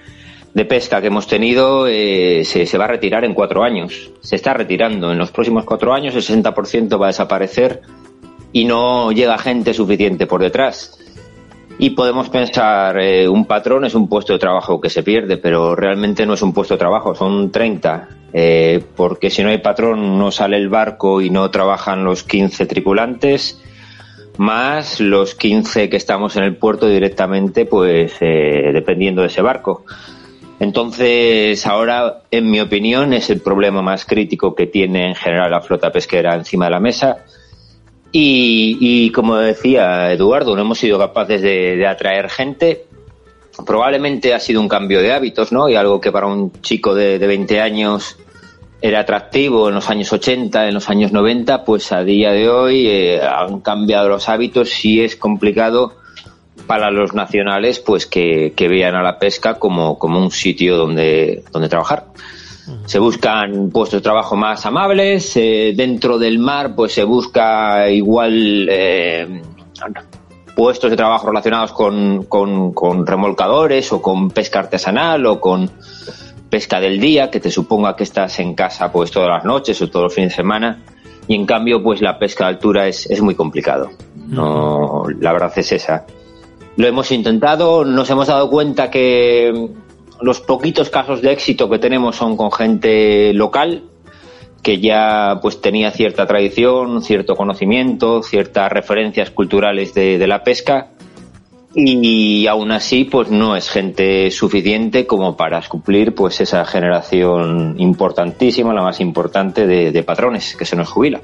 de 0.53 0.65
pesca 0.65 1.01
que 1.01 1.07
hemos 1.07 1.29
tenido, 1.29 1.87
eh, 1.87 2.43
se, 2.45 2.67
se, 2.67 2.79
va 2.79 2.87
a 2.87 2.89
retirar 2.89 3.25
en 3.25 3.33
cuatro 3.33 3.63
años. 3.63 4.11
Se 4.21 4.35
está 4.35 4.55
retirando. 4.55 5.13
En 5.13 5.19
los 5.19 5.31
próximos 5.31 5.65
cuatro 5.65 5.95
años 5.95 6.17
el 6.17 6.23
60% 6.23 7.01
va 7.01 7.07
a 7.07 7.09
desaparecer 7.09 7.83
y 8.53 8.65
no 8.65 9.13
llega 9.13 9.39
gente 9.39 9.73
suficiente 9.73 10.27
por 10.27 10.43
detrás. 10.43 10.99
Y 11.79 11.91
podemos 11.91 12.31
pensar, 12.31 12.99
eh, 12.99 13.29
un 13.29 13.45
patrón 13.45 13.85
es 13.85 13.95
un 13.95 14.09
puesto 14.09 14.33
de 14.33 14.39
trabajo 14.39 14.81
que 14.81 14.89
se 14.89 15.03
pierde, 15.03 15.37
pero 15.37 15.75
realmente 15.75 16.25
no 16.25 16.33
es 16.33 16.41
un 16.41 16.55
puesto 16.55 16.75
de 16.75 16.79
trabajo, 16.79 17.15
son 17.15 17.51
30. 17.51 18.09
Eh, 18.33 18.83
porque 18.97 19.29
si 19.29 19.43
no 19.43 19.51
hay 19.51 19.59
patrón 19.59 20.19
no 20.19 20.31
sale 20.31 20.57
el 20.57 20.69
barco 20.69 21.21
y 21.21 21.29
no 21.29 21.51
trabajan 21.51 22.03
los 22.03 22.23
15 22.23 22.65
tripulantes, 22.65 23.63
más 24.39 25.01
los 25.01 25.35
15 25.35 25.91
que 25.91 25.97
estamos 25.97 26.37
en 26.37 26.45
el 26.45 26.57
puerto 26.57 26.89
directamente, 26.89 27.67
pues 27.67 28.15
eh, 28.21 28.71
dependiendo 28.73 29.21
de 29.21 29.29
ese 29.29 29.43
barco. 29.43 29.85
Entonces, 30.59 31.67
ahora, 31.67 32.23
en 32.31 32.51
mi 32.51 32.61
opinión, 32.61 33.13
es 33.13 33.29
el 33.29 33.43
problema 33.43 33.83
más 33.83 34.07
crítico 34.07 34.55
que 34.55 34.67
tiene 34.67 35.09
en 35.09 35.15
general 35.15 35.51
la 35.51 35.61
flota 35.61 35.93
pesquera 35.93 36.35
encima 36.35 36.65
de 36.67 36.71
la 36.71 36.81
mesa 36.81 37.19
y, 38.19 39.11
como 39.11 39.37
decía 39.37 40.13
Eduardo, 40.13 40.55
no 40.55 40.63
hemos 40.63 40.79
sido 40.79 40.99
capaces 40.99 41.43
de, 41.43 41.87
atraer 41.87 42.31
gente. 42.31 42.87
Probablemente 43.67 44.35
ha 44.35 44.41
sido 44.41 44.61
un 44.61 44.69
cambio 44.69 45.01
de 45.01 45.13
hábitos, 45.13 45.53
¿no? 45.53 45.69
Y 45.69 45.77
algo 45.77 46.01
que 46.01 46.13
para 46.13 46.27
un 46.27 46.53
chico 46.63 46.95
de, 46.95 47.19
de 47.19 47.27
20 47.27 47.61
años 47.61 48.17
era 48.81 49.01
atractivo 49.01 49.69
en 49.69 49.75
los 49.75 49.89
años 49.89 50.13
80, 50.13 50.69
en 50.69 50.75
los 50.75 50.89
años 50.91 51.13
90, 51.13 51.65
pues 51.65 51.93
a 51.93 52.05
día 52.05 52.33
de 52.33 52.49
hoy 52.49 52.87
eh, 52.87 53.21
han 53.23 53.61
cambiado 53.61 54.09
los 54.09 54.29
hábitos 54.29 54.85
y 54.85 55.03
es 55.03 55.17
complicado 55.17 55.95
para 56.67 56.91
los 56.91 57.15
nacionales 57.15 57.79
pues 57.79 58.07
que, 58.07 58.53
que 58.55 58.69
vean 58.69 58.95
a 58.95 59.03
la 59.03 59.19
pesca 59.19 59.55
como, 59.55 59.99
como 59.99 60.19
un 60.19 60.31
sitio 60.31 60.77
donde, 60.77 61.43
donde 61.53 61.69
trabajar. 61.69 62.07
Se 62.85 62.99
buscan 62.99 63.71
puestos 63.71 64.01
de 64.01 64.03
trabajo 64.03 64.37
más 64.37 64.67
amables. 64.67 65.37
Eh, 65.37 65.73
dentro 65.77 66.19
del 66.19 66.39
mar, 66.39 66.75
pues 66.75 66.93
se 66.93 67.05
busca 67.05 67.89
igual 67.91 68.69
eh, 68.71 69.43
puestos 70.55 70.91
de 70.91 70.97
trabajo 70.97 71.29
relacionados 71.29 71.73
con, 71.73 72.25
con, 72.25 73.07
remolcadores 73.07 73.93
o 73.93 74.03
con 74.03 74.31
pesca 74.31 74.61
artesanal 74.61 75.27
o 75.27 75.41
con 75.41 75.71
pesca 76.49 76.81
del 76.81 76.99
día, 76.99 77.31
que 77.31 77.41
te 77.41 77.51
suponga 77.51 77.95
que 77.95 78.05
estás 78.05 78.39
en 78.41 78.55
casa 78.55 78.91
pues 78.91 79.11
todas 79.11 79.29
las 79.29 79.45
noches 79.45 79.81
o 79.83 79.89
todos 79.89 80.05
los 80.05 80.15
fines 80.15 80.31
de 80.31 80.37
semana. 80.37 80.83
Y 81.29 81.35
en 81.35 81.45
cambio, 81.45 81.83
pues 81.83 82.01
la 82.01 82.19
pesca 82.19 82.45
de 82.45 82.51
altura 82.51 82.87
es, 82.87 83.11
es 83.11 83.21
muy 83.21 83.35
complicado. 83.35 83.91
No, 84.29 85.05
la 85.21 85.33
verdad 85.33 85.53
es 85.57 85.73
esa. 85.73 86.07
Lo 86.77 86.87
hemos 86.87 87.11
intentado, 87.11 87.85
nos 87.85 88.09
hemos 88.11 88.29
dado 88.29 88.49
cuenta 88.49 88.91
que 88.91 89.71
los 90.21 90.41
poquitos 90.41 90.91
casos 90.91 91.23
de 91.23 91.33
éxito 91.33 91.69
que 91.69 91.79
tenemos 91.79 92.17
son 92.17 92.37
con 92.37 92.51
gente 92.53 93.33
local 93.33 93.83
que 94.67 94.81
ya 94.81 95.39
pues 95.41 95.61
tenía 95.61 95.93
cierta 95.93 96.27
tradición, 96.27 97.01
cierto 97.01 97.37
conocimiento, 97.37 98.21
ciertas 98.25 98.73
referencias 98.73 99.31
culturales 99.31 99.95
de, 99.95 100.27
la 100.27 100.43
pesca 100.43 100.89
y 101.73 102.49
aún 102.49 102.73
así 102.73 103.05
pues 103.05 103.31
no 103.31 103.55
es 103.55 103.71
gente 103.71 104.29
suficiente 104.33 105.07
como 105.07 105.37
para 105.37 105.63
cumplir 105.69 106.17
pues 106.17 106.41
esa 106.41 106.65
generación 106.65 107.77
importantísima, 107.79 108.75
la 108.75 108.83
más 108.83 108.99
importante 108.99 109.69
de, 109.69 110.03
patrones 110.03 110.57
que 110.57 110.65
se 110.65 110.75
nos 110.75 110.89
jubila. 110.89 111.21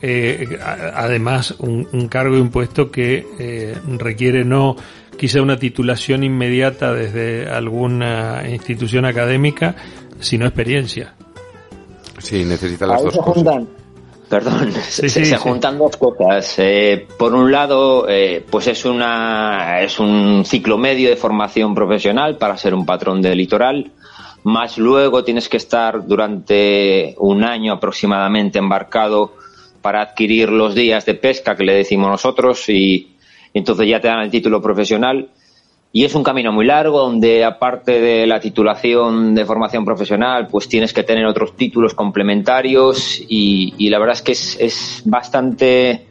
Eh, 0.00 0.58
además, 0.94 1.56
un, 1.58 2.06
cargo 2.08 2.36
impuesto 2.36 2.92
que 2.92 3.26
eh, 3.40 3.76
requiere 3.98 4.44
no 4.44 4.76
quizá 5.16 5.42
una 5.42 5.58
titulación 5.58 6.24
inmediata 6.24 6.92
desde 6.92 7.48
alguna 7.48 8.42
institución 8.48 9.04
académica, 9.04 9.76
sino 10.20 10.46
experiencia. 10.46 11.14
Sí, 12.18 12.44
necesita 12.44 12.86
las 12.86 13.02
dos 13.02 13.16
cosas. 13.18 13.64
Perdón, 14.28 14.72
se, 14.72 15.36
juntan 15.36 15.78
dos 15.78 15.96
cosas. 15.96 16.54
Eh, 16.58 17.06
por 17.18 17.34
un 17.34 17.52
lado, 17.52 18.08
eh, 18.08 18.44
pues 18.48 18.66
es 18.68 18.84
una 18.84 19.80
es 19.80 20.00
un 20.00 20.44
ciclo 20.44 20.78
medio 20.78 21.10
de 21.10 21.16
formación 21.16 21.74
profesional 21.74 22.38
para 22.38 22.56
ser 22.56 22.74
un 22.74 22.86
patrón 22.86 23.20
de 23.20 23.34
litoral. 23.34 23.92
Más 24.44 24.78
luego 24.78 25.24
tienes 25.24 25.48
que 25.48 25.58
estar 25.58 26.06
durante 26.06 27.14
un 27.18 27.44
año 27.44 27.74
aproximadamente 27.74 28.58
embarcado 28.58 29.34
para 29.80 30.00
adquirir 30.00 30.48
los 30.48 30.74
días 30.74 31.04
de 31.04 31.14
pesca 31.14 31.54
que 31.54 31.64
le 31.64 31.74
decimos 31.74 32.10
nosotros 32.10 32.68
y 32.68 33.13
entonces 33.54 33.88
ya 33.88 34.00
te 34.00 34.08
dan 34.08 34.20
el 34.20 34.30
título 34.30 34.60
profesional. 34.60 35.30
Y 35.92 36.04
es 36.04 36.16
un 36.16 36.24
camino 36.24 36.50
muy 36.50 36.66
largo 36.66 36.98
donde 36.98 37.44
aparte 37.44 38.00
de 38.00 38.26
la 38.26 38.40
titulación 38.40 39.32
de 39.32 39.44
formación 39.44 39.84
profesional, 39.84 40.48
pues 40.48 40.68
tienes 40.68 40.92
que 40.92 41.04
tener 41.04 41.24
otros 41.24 41.56
títulos 41.56 41.94
complementarios 41.94 43.22
y, 43.28 43.88
la 43.88 44.00
verdad 44.00 44.16
es 44.16 44.22
que 44.22 44.32
es, 44.32 45.02
bastante 45.04 46.06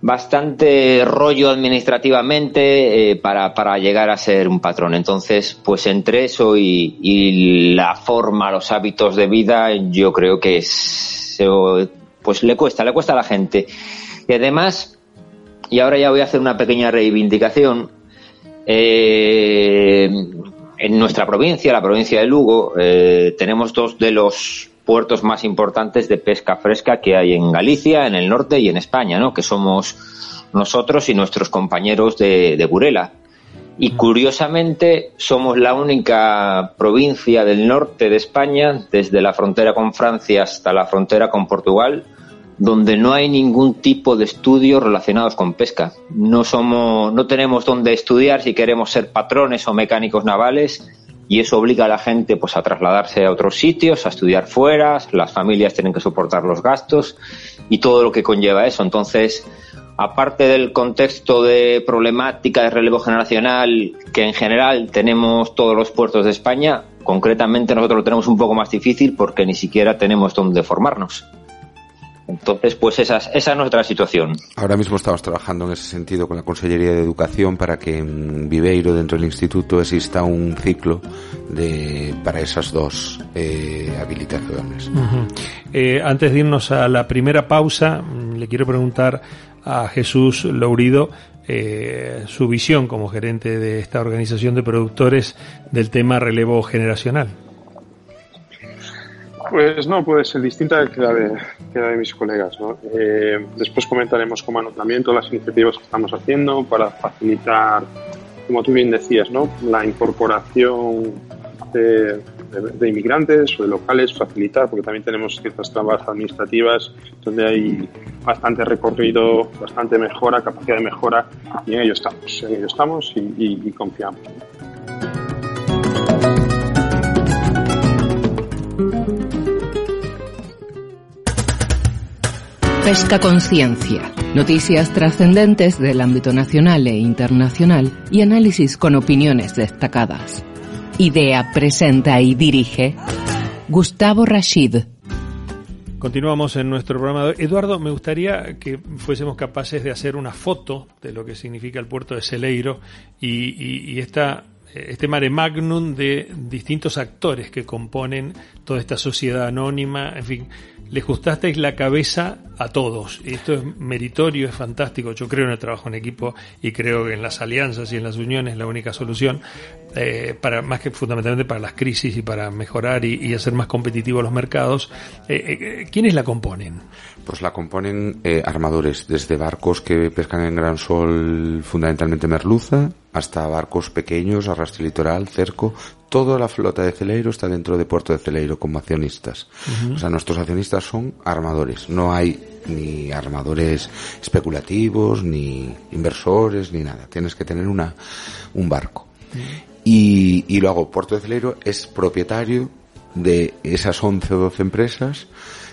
bastante 0.00 1.02
rollo 1.06 1.50
administrativamente 1.50 3.10
eh, 3.10 3.16
para, 3.16 3.54
para, 3.54 3.78
llegar 3.78 4.08
a 4.08 4.16
ser 4.16 4.48
un 4.48 4.60
patrón. 4.60 4.94
Entonces, 4.94 5.58
pues 5.62 5.86
entre 5.86 6.24
eso 6.24 6.56
y, 6.56 6.98
y, 7.02 7.74
la 7.74 7.96
forma, 7.96 8.50
los 8.50 8.72
hábitos 8.72 9.16
de 9.16 9.26
vida, 9.26 9.70
yo 9.90 10.12
creo 10.12 10.40
que 10.40 10.58
es, 10.58 11.38
pues 12.22 12.42
le 12.42 12.56
cuesta, 12.56 12.84
le 12.84 12.92
cuesta 12.92 13.12
a 13.12 13.16
la 13.16 13.22
gente. 13.22 13.66
Y 14.26 14.32
además, 14.32 14.98
y 15.74 15.80
ahora 15.80 15.98
ya 15.98 16.10
voy 16.10 16.20
a 16.20 16.24
hacer 16.24 16.38
una 16.38 16.56
pequeña 16.56 16.92
reivindicación. 16.92 17.90
Eh, 18.64 20.08
en 20.78 20.98
nuestra 21.00 21.26
provincia, 21.26 21.72
la 21.72 21.82
provincia 21.82 22.20
de 22.20 22.26
Lugo, 22.28 22.74
eh, 22.78 23.34
tenemos 23.36 23.72
dos 23.72 23.98
de 23.98 24.12
los 24.12 24.70
puertos 24.84 25.24
más 25.24 25.42
importantes 25.42 26.08
de 26.08 26.18
pesca 26.18 26.54
fresca 26.58 27.00
que 27.00 27.16
hay 27.16 27.32
en 27.32 27.50
Galicia, 27.50 28.06
en 28.06 28.14
el 28.14 28.28
norte 28.28 28.60
y 28.60 28.68
en 28.68 28.76
España, 28.76 29.18
¿no? 29.18 29.34
que 29.34 29.42
somos 29.42 29.96
nosotros 30.52 31.08
y 31.08 31.14
nuestros 31.14 31.48
compañeros 31.48 32.16
de, 32.18 32.56
de 32.56 32.66
Burela. 32.66 33.10
Y 33.76 33.96
curiosamente 33.96 35.10
somos 35.16 35.58
la 35.58 35.74
única 35.74 36.74
provincia 36.78 37.44
del 37.44 37.66
norte 37.66 38.08
de 38.08 38.14
España, 38.14 38.86
desde 38.92 39.20
la 39.20 39.32
frontera 39.32 39.74
con 39.74 39.92
Francia 39.92 40.44
hasta 40.44 40.72
la 40.72 40.86
frontera 40.86 41.30
con 41.30 41.48
Portugal, 41.48 42.04
donde 42.58 42.96
no 42.96 43.12
hay 43.12 43.28
ningún 43.28 43.74
tipo 43.74 44.16
de 44.16 44.24
estudios 44.24 44.82
relacionados 44.82 45.34
con 45.34 45.54
pesca. 45.54 45.92
No 46.10 46.44
somos, 46.44 47.12
no 47.12 47.26
tenemos 47.26 47.64
donde 47.64 47.92
estudiar 47.92 48.42
si 48.42 48.54
queremos 48.54 48.90
ser 48.90 49.10
patrones 49.10 49.66
o 49.66 49.74
mecánicos 49.74 50.24
navales 50.24 50.88
y 51.28 51.40
eso 51.40 51.58
obliga 51.58 51.86
a 51.86 51.88
la 51.88 51.98
gente 51.98 52.36
pues 52.36 52.56
a 52.56 52.62
trasladarse 52.62 53.24
a 53.24 53.32
otros 53.32 53.56
sitios, 53.56 54.06
a 54.06 54.10
estudiar 54.10 54.46
fuera, 54.46 54.98
las 55.12 55.32
familias 55.32 55.74
tienen 55.74 55.92
que 55.92 56.00
soportar 56.00 56.44
los 56.44 56.62
gastos 56.62 57.16
y 57.68 57.78
todo 57.78 58.02
lo 58.02 58.12
que 58.12 58.22
conlleva 58.22 58.66
eso. 58.66 58.82
Entonces, 58.82 59.46
aparte 59.96 60.44
del 60.44 60.72
contexto 60.72 61.42
de 61.42 61.82
problemática 61.86 62.62
de 62.62 62.70
relevo 62.70 62.98
generacional 62.98 63.92
que 64.12 64.22
en 64.22 64.34
general 64.34 64.90
tenemos 64.90 65.54
todos 65.54 65.74
los 65.74 65.90
puertos 65.90 66.24
de 66.24 66.30
España, 66.30 66.84
concretamente 67.02 67.74
nosotros 67.74 67.98
lo 67.98 68.04
tenemos 68.04 68.26
un 68.26 68.36
poco 68.36 68.54
más 68.54 68.70
difícil 68.70 69.16
porque 69.16 69.46
ni 69.46 69.54
siquiera 69.54 69.98
tenemos 69.98 70.34
donde 70.34 70.62
formarnos. 70.62 71.24
Entonces, 72.26 72.74
pues 72.74 72.98
esa 72.98 73.18
es, 73.18 73.30
esa 73.34 73.52
es 73.52 73.56
nuestra 73.56 73.84
situación. 73.84 74.36
Ahora 74.56 74.76
mismo 74.76 74.96
estamos 74.96 75.20
trabajando 75.20 75.66
en 75.66 75.72
ese 75.72 75.84
sentido 75.84 76.26
con 76.26 76.36
la 76.36 76.42
Consellería 76.42 76.92
de 76.92 77.00
Educación 77.00 77.56
para 77.56 77.78
que 77.78 77.98
en 77.98 78.48
Viveiro, 78.48 78.94
dentro 78.94 79.18
del 79.18 79.26
instituto, 79.26 79.80
exista 79.80 80.22
un 80.22 80.56
ciclo 80.56 81.02
de, 81.50 82.14
para 82.24 82.40
esas 82.40 82.72
dos 82.72 83.20
eh, 83.34 83.94
habilitaciones. 84.00 84.90
eh, 85.72 86.00
antes 86.02 86.32
de 86.32 86.38
irnos 86.38 86.70
a 86.70 86.88
la 86.88 87.06
primera 87.06 87.46
pausa, 87.46 88.00
mm, 88.00 88.36
le 88.36 88.48
quiero 88.48 88.66
preguntar 88.66 89.20
a 89.64 89.88
Jesús 89.88 90.44
Lourido 90.44 91.10
eh, 91.46 92.24
su 92.26 92.48
visión 92.48 92.86
como 92.86 93.08
gerente 93.08 93.58
de 93.58 93.80
esta 93.80 94.00
organización 94.00 94.54
de 94.54 94.62
productores 94.62 95.36
del 95.70 95.90
tema 95.90 96.18
relevo 96.18 96.62
generacional. 96.62 97.28
Pues 99.54 99.86
no 99.86 100.04
puede 100.04 100.24
ser 100.24 100.42
distinta 100.42 100.80
la 100.96 101.14
de, 101.14 101.32
que 101.72 101.78
la 101.78 101.90
de 101.90 101.96
mis 101.96 102.12
colegas. 102.12 102.58
¿no? 102.58 102.76
Eh, 102.92 103.38
después 103.54 103.86
comentaremos 103.86 104.44
también 104.76 105.04
todas 105.04 105.22
las 105.22 105.32
iniciativas 105.32 105.78
que 105.78 105.84
estamos 105.84 106.12
haciendo 106.12 106.64
para 106.64 106.90
facilitar, 106.90 107.84
como 108.48 108.64
tú 108.64 108.72
bien 108.72 108.90
decías, 108.90 109.30
¿no? 109.30 109.48
la 109.62 109.86
incorporación 109.86 111.12
de, 111.72 112.20
inmigrantes 112.82 113.56
o 113.60 113.62
de 113.62 113.68
locales, 113.68 114.12
facilitar, 114.12 114.68
porque 114.68 114.82
también 114.82 115.04
tenemos 115.04 115.40
ciertas 115.40 115.72
trabas 115.72 116.02
administrativas 116.08 116.90
donde 117.22 117.46
hay 117.46 117.88
bastante 118.24 118.64
recorrido, 118.64 119.52
bastante 119.60 119.98
mejora, 119.98 120.42
capacidad 120.42 120.78
de 120.78 120.82
mejora, 120.82 121.26
y 121.64 121.74
en 121.74 121.82
ello 121.82 121.92
estamos, 121.92 122.42
en 122.42 122.56
ello 122.56 122.66
estamos 122.66 123.12
y 123.14 123.70
confiamos. 123.70 124.18
Pesca 132.84 133.18
Conciencia. 133.18 134.12
Noticias 134.34 134.92
trascendentes 134.92 135.78
del 135.78 136.02
ámbito 136.02 136.34
nacional 136.34 136.86
e 136.86 136.98
internacional 136.98 137.90
y 138.10 138.20
análisis 138.20 138.76
con 138.76 138.94
opiniones 138.94 139.56
destacadas. 139.56 140.44
Idea, 140.98 141.50
presenta 141.54 142.20
y 142.20 142.34
dirige 142.34 142.94
Gustavo 143.70 144.26
Rashid. 144.26 144.84
Continuamos 145.98 146.56
en 146.56 146.68
nuestro 146.68 146.98
programa. 146.98 147.32
Eduardo, 147.38 147.80
me 147.80 147.90
gustaría 147.90 148.58
que 148.58 148.76
fuésemos 148.98 149.34
capaces 149.34 149.82
de 149.82 149.90
hacer 149.90 150.14
una 150.14 150.32
foto 150.32 150.86
de 151.00 151.12
lo 151.12 151.24
que 151.24 151.34
significa 151.34 151.80
el 151.80 151.86
puerto 151.86 152.14
de 152.14 152.20
Celeiro 152.20 152.80
y, 153.18 153.28
y, 153.28 153.92
y 153.92 153.98
esta 154.00 154.44
este 154.74 155.08
mare 155.08 155.30
magnum 155.30 155.94
de 155.94 156.28
distintos 156.34 156.98
actores 156.98 157.50
que 157.50 157.64
componen 157.64 158.32
toda 158.64 158.80
esta 158.80 158.96
sociedad 158.96 159.46
anónima, 159.46 160.12
en 160.16 160.24
fin, 160.24 160.48
les 160.90 161.04
gustasteis 161.04 161.56
la 161.56 161.74
cabeza 161.74 162.38
a 162.58 162.68
todos. 162.68 163.20
Esto 163.24 163.54
es 163.54 163.64
meritorio, 163.78 164.48
es 164.48 164.54
fantástico. 164.54 165.12
Yo 165.12 165.28
creo 165.28 165.46
en 165.46 165.52
el 165.52 165.58
trabajo 165.58 165.88
en 165.88 165.94
equipo 165.94 166.34
y 166.62 166.72
creo 166.72 167.06
que 167.06 167.14
en 167.14 167.22
las 167.22 167.40
alianzas 167.40 167.92
y 167.92 167.96
en 167.96 168.04
las 168.04 168.16
uniones 168.16 168.52
es 168.52 168.58
la 168.58 168.66
única 168.66 168.92
solución, 168.92 169.40
eh, 169.96 170.36
para 170.40 170.62
más 170.62 170.80
que 170.80 170.90
fundamentalmente 170.90 171.44
para 171.44 171.60
las 171.60 171.72
crisis 171.72 172.16
y 172.16 172.22
para 172.22 172.50
mejorar 172.50 173.04
y, 173.04 173.14
y 173.14 173.34
hacer 173.34 173.54
más 173.54 173.66
competitivos 173.66 174.22
los 174.22 174.32
mercados. 174.32 174.90
Eh, 175.28 175.58
eh, 175.60 175.88
¿Quiénes 175.90 176.14
la 176.14 176.22
componen? 176.22 176.80
Pues 177.24 177.40
la 177.42 177.52
componen 177.52 178.20
eh, 178.22 178.42
armadores, 178.44 179.06
desde 179.08 179.36
barcos 179.36 179.80
que 179.80 180.10
pescan 180.10 180.42
en 180.42 180.54
gran 180.54 180.76
sol, 180.78 181.62
fundamentalmente 181.62 182.28
merluza, 182.28 182.90
hasta 183.12 183.46
barcos 183.46 183.90
pequeños, 183.90 184.48
arrastre 184.48 184.84
litoral, 184.84 185.28
cerco. 185.28 185.74
Toda 186.08 186.38
la 186.38 186.48
flota 186.48 186.82
de 186.82 186.92
Celeiro 186.92 187.30
está 187.30 187.48
dentro 187.48 187.78
de 187.78 187.86
Puerto 187.86 188.12
de 188.12 188.18
Celeiro 188.18 188.58
como 188.58 188.78
accionistas. 188.78 189.48
Uh 189.66 189.70
-huh. 189.70 189.94
O 189.94 189.98
sea, 189.98 190.10
nuestros 190.10 190.38
accionistas 190.38 190.84
son 190.84 191.14
armadores. 191.24 191.88
No 191.88 192.12
hay 192.12 192.38
ni 192.66 193.10
armadores 193.10 193.88
especulativos, 194.20 195.22
ni 195.24 195.74
inversores, 195.92 196.72
ni 196.72 196.82
nada. 196.84 197.06
Tienes 197.08 197.34
que 197.34 197.44
tener 197.44 197.66
una, 197.66 197.94
un 198.54 198.68
barco. 198.68 199.08
Uh 199.32 199.38
-huh. 199.38 199.62
y, 199.84 200.44
y 200.48 200.60
luego 200.60 200.90
Puerto 200.90 201.14
de 201.14 201.20
Celeiro 201.22 201.56
es 201.64 201.86
propietario 201.86 202.68
de 203.14 203.54
esas 203.62 204.02
11 204.02 204.34
o 204.34 204.38
12 204.38 204.62
empresas 204.62 205.26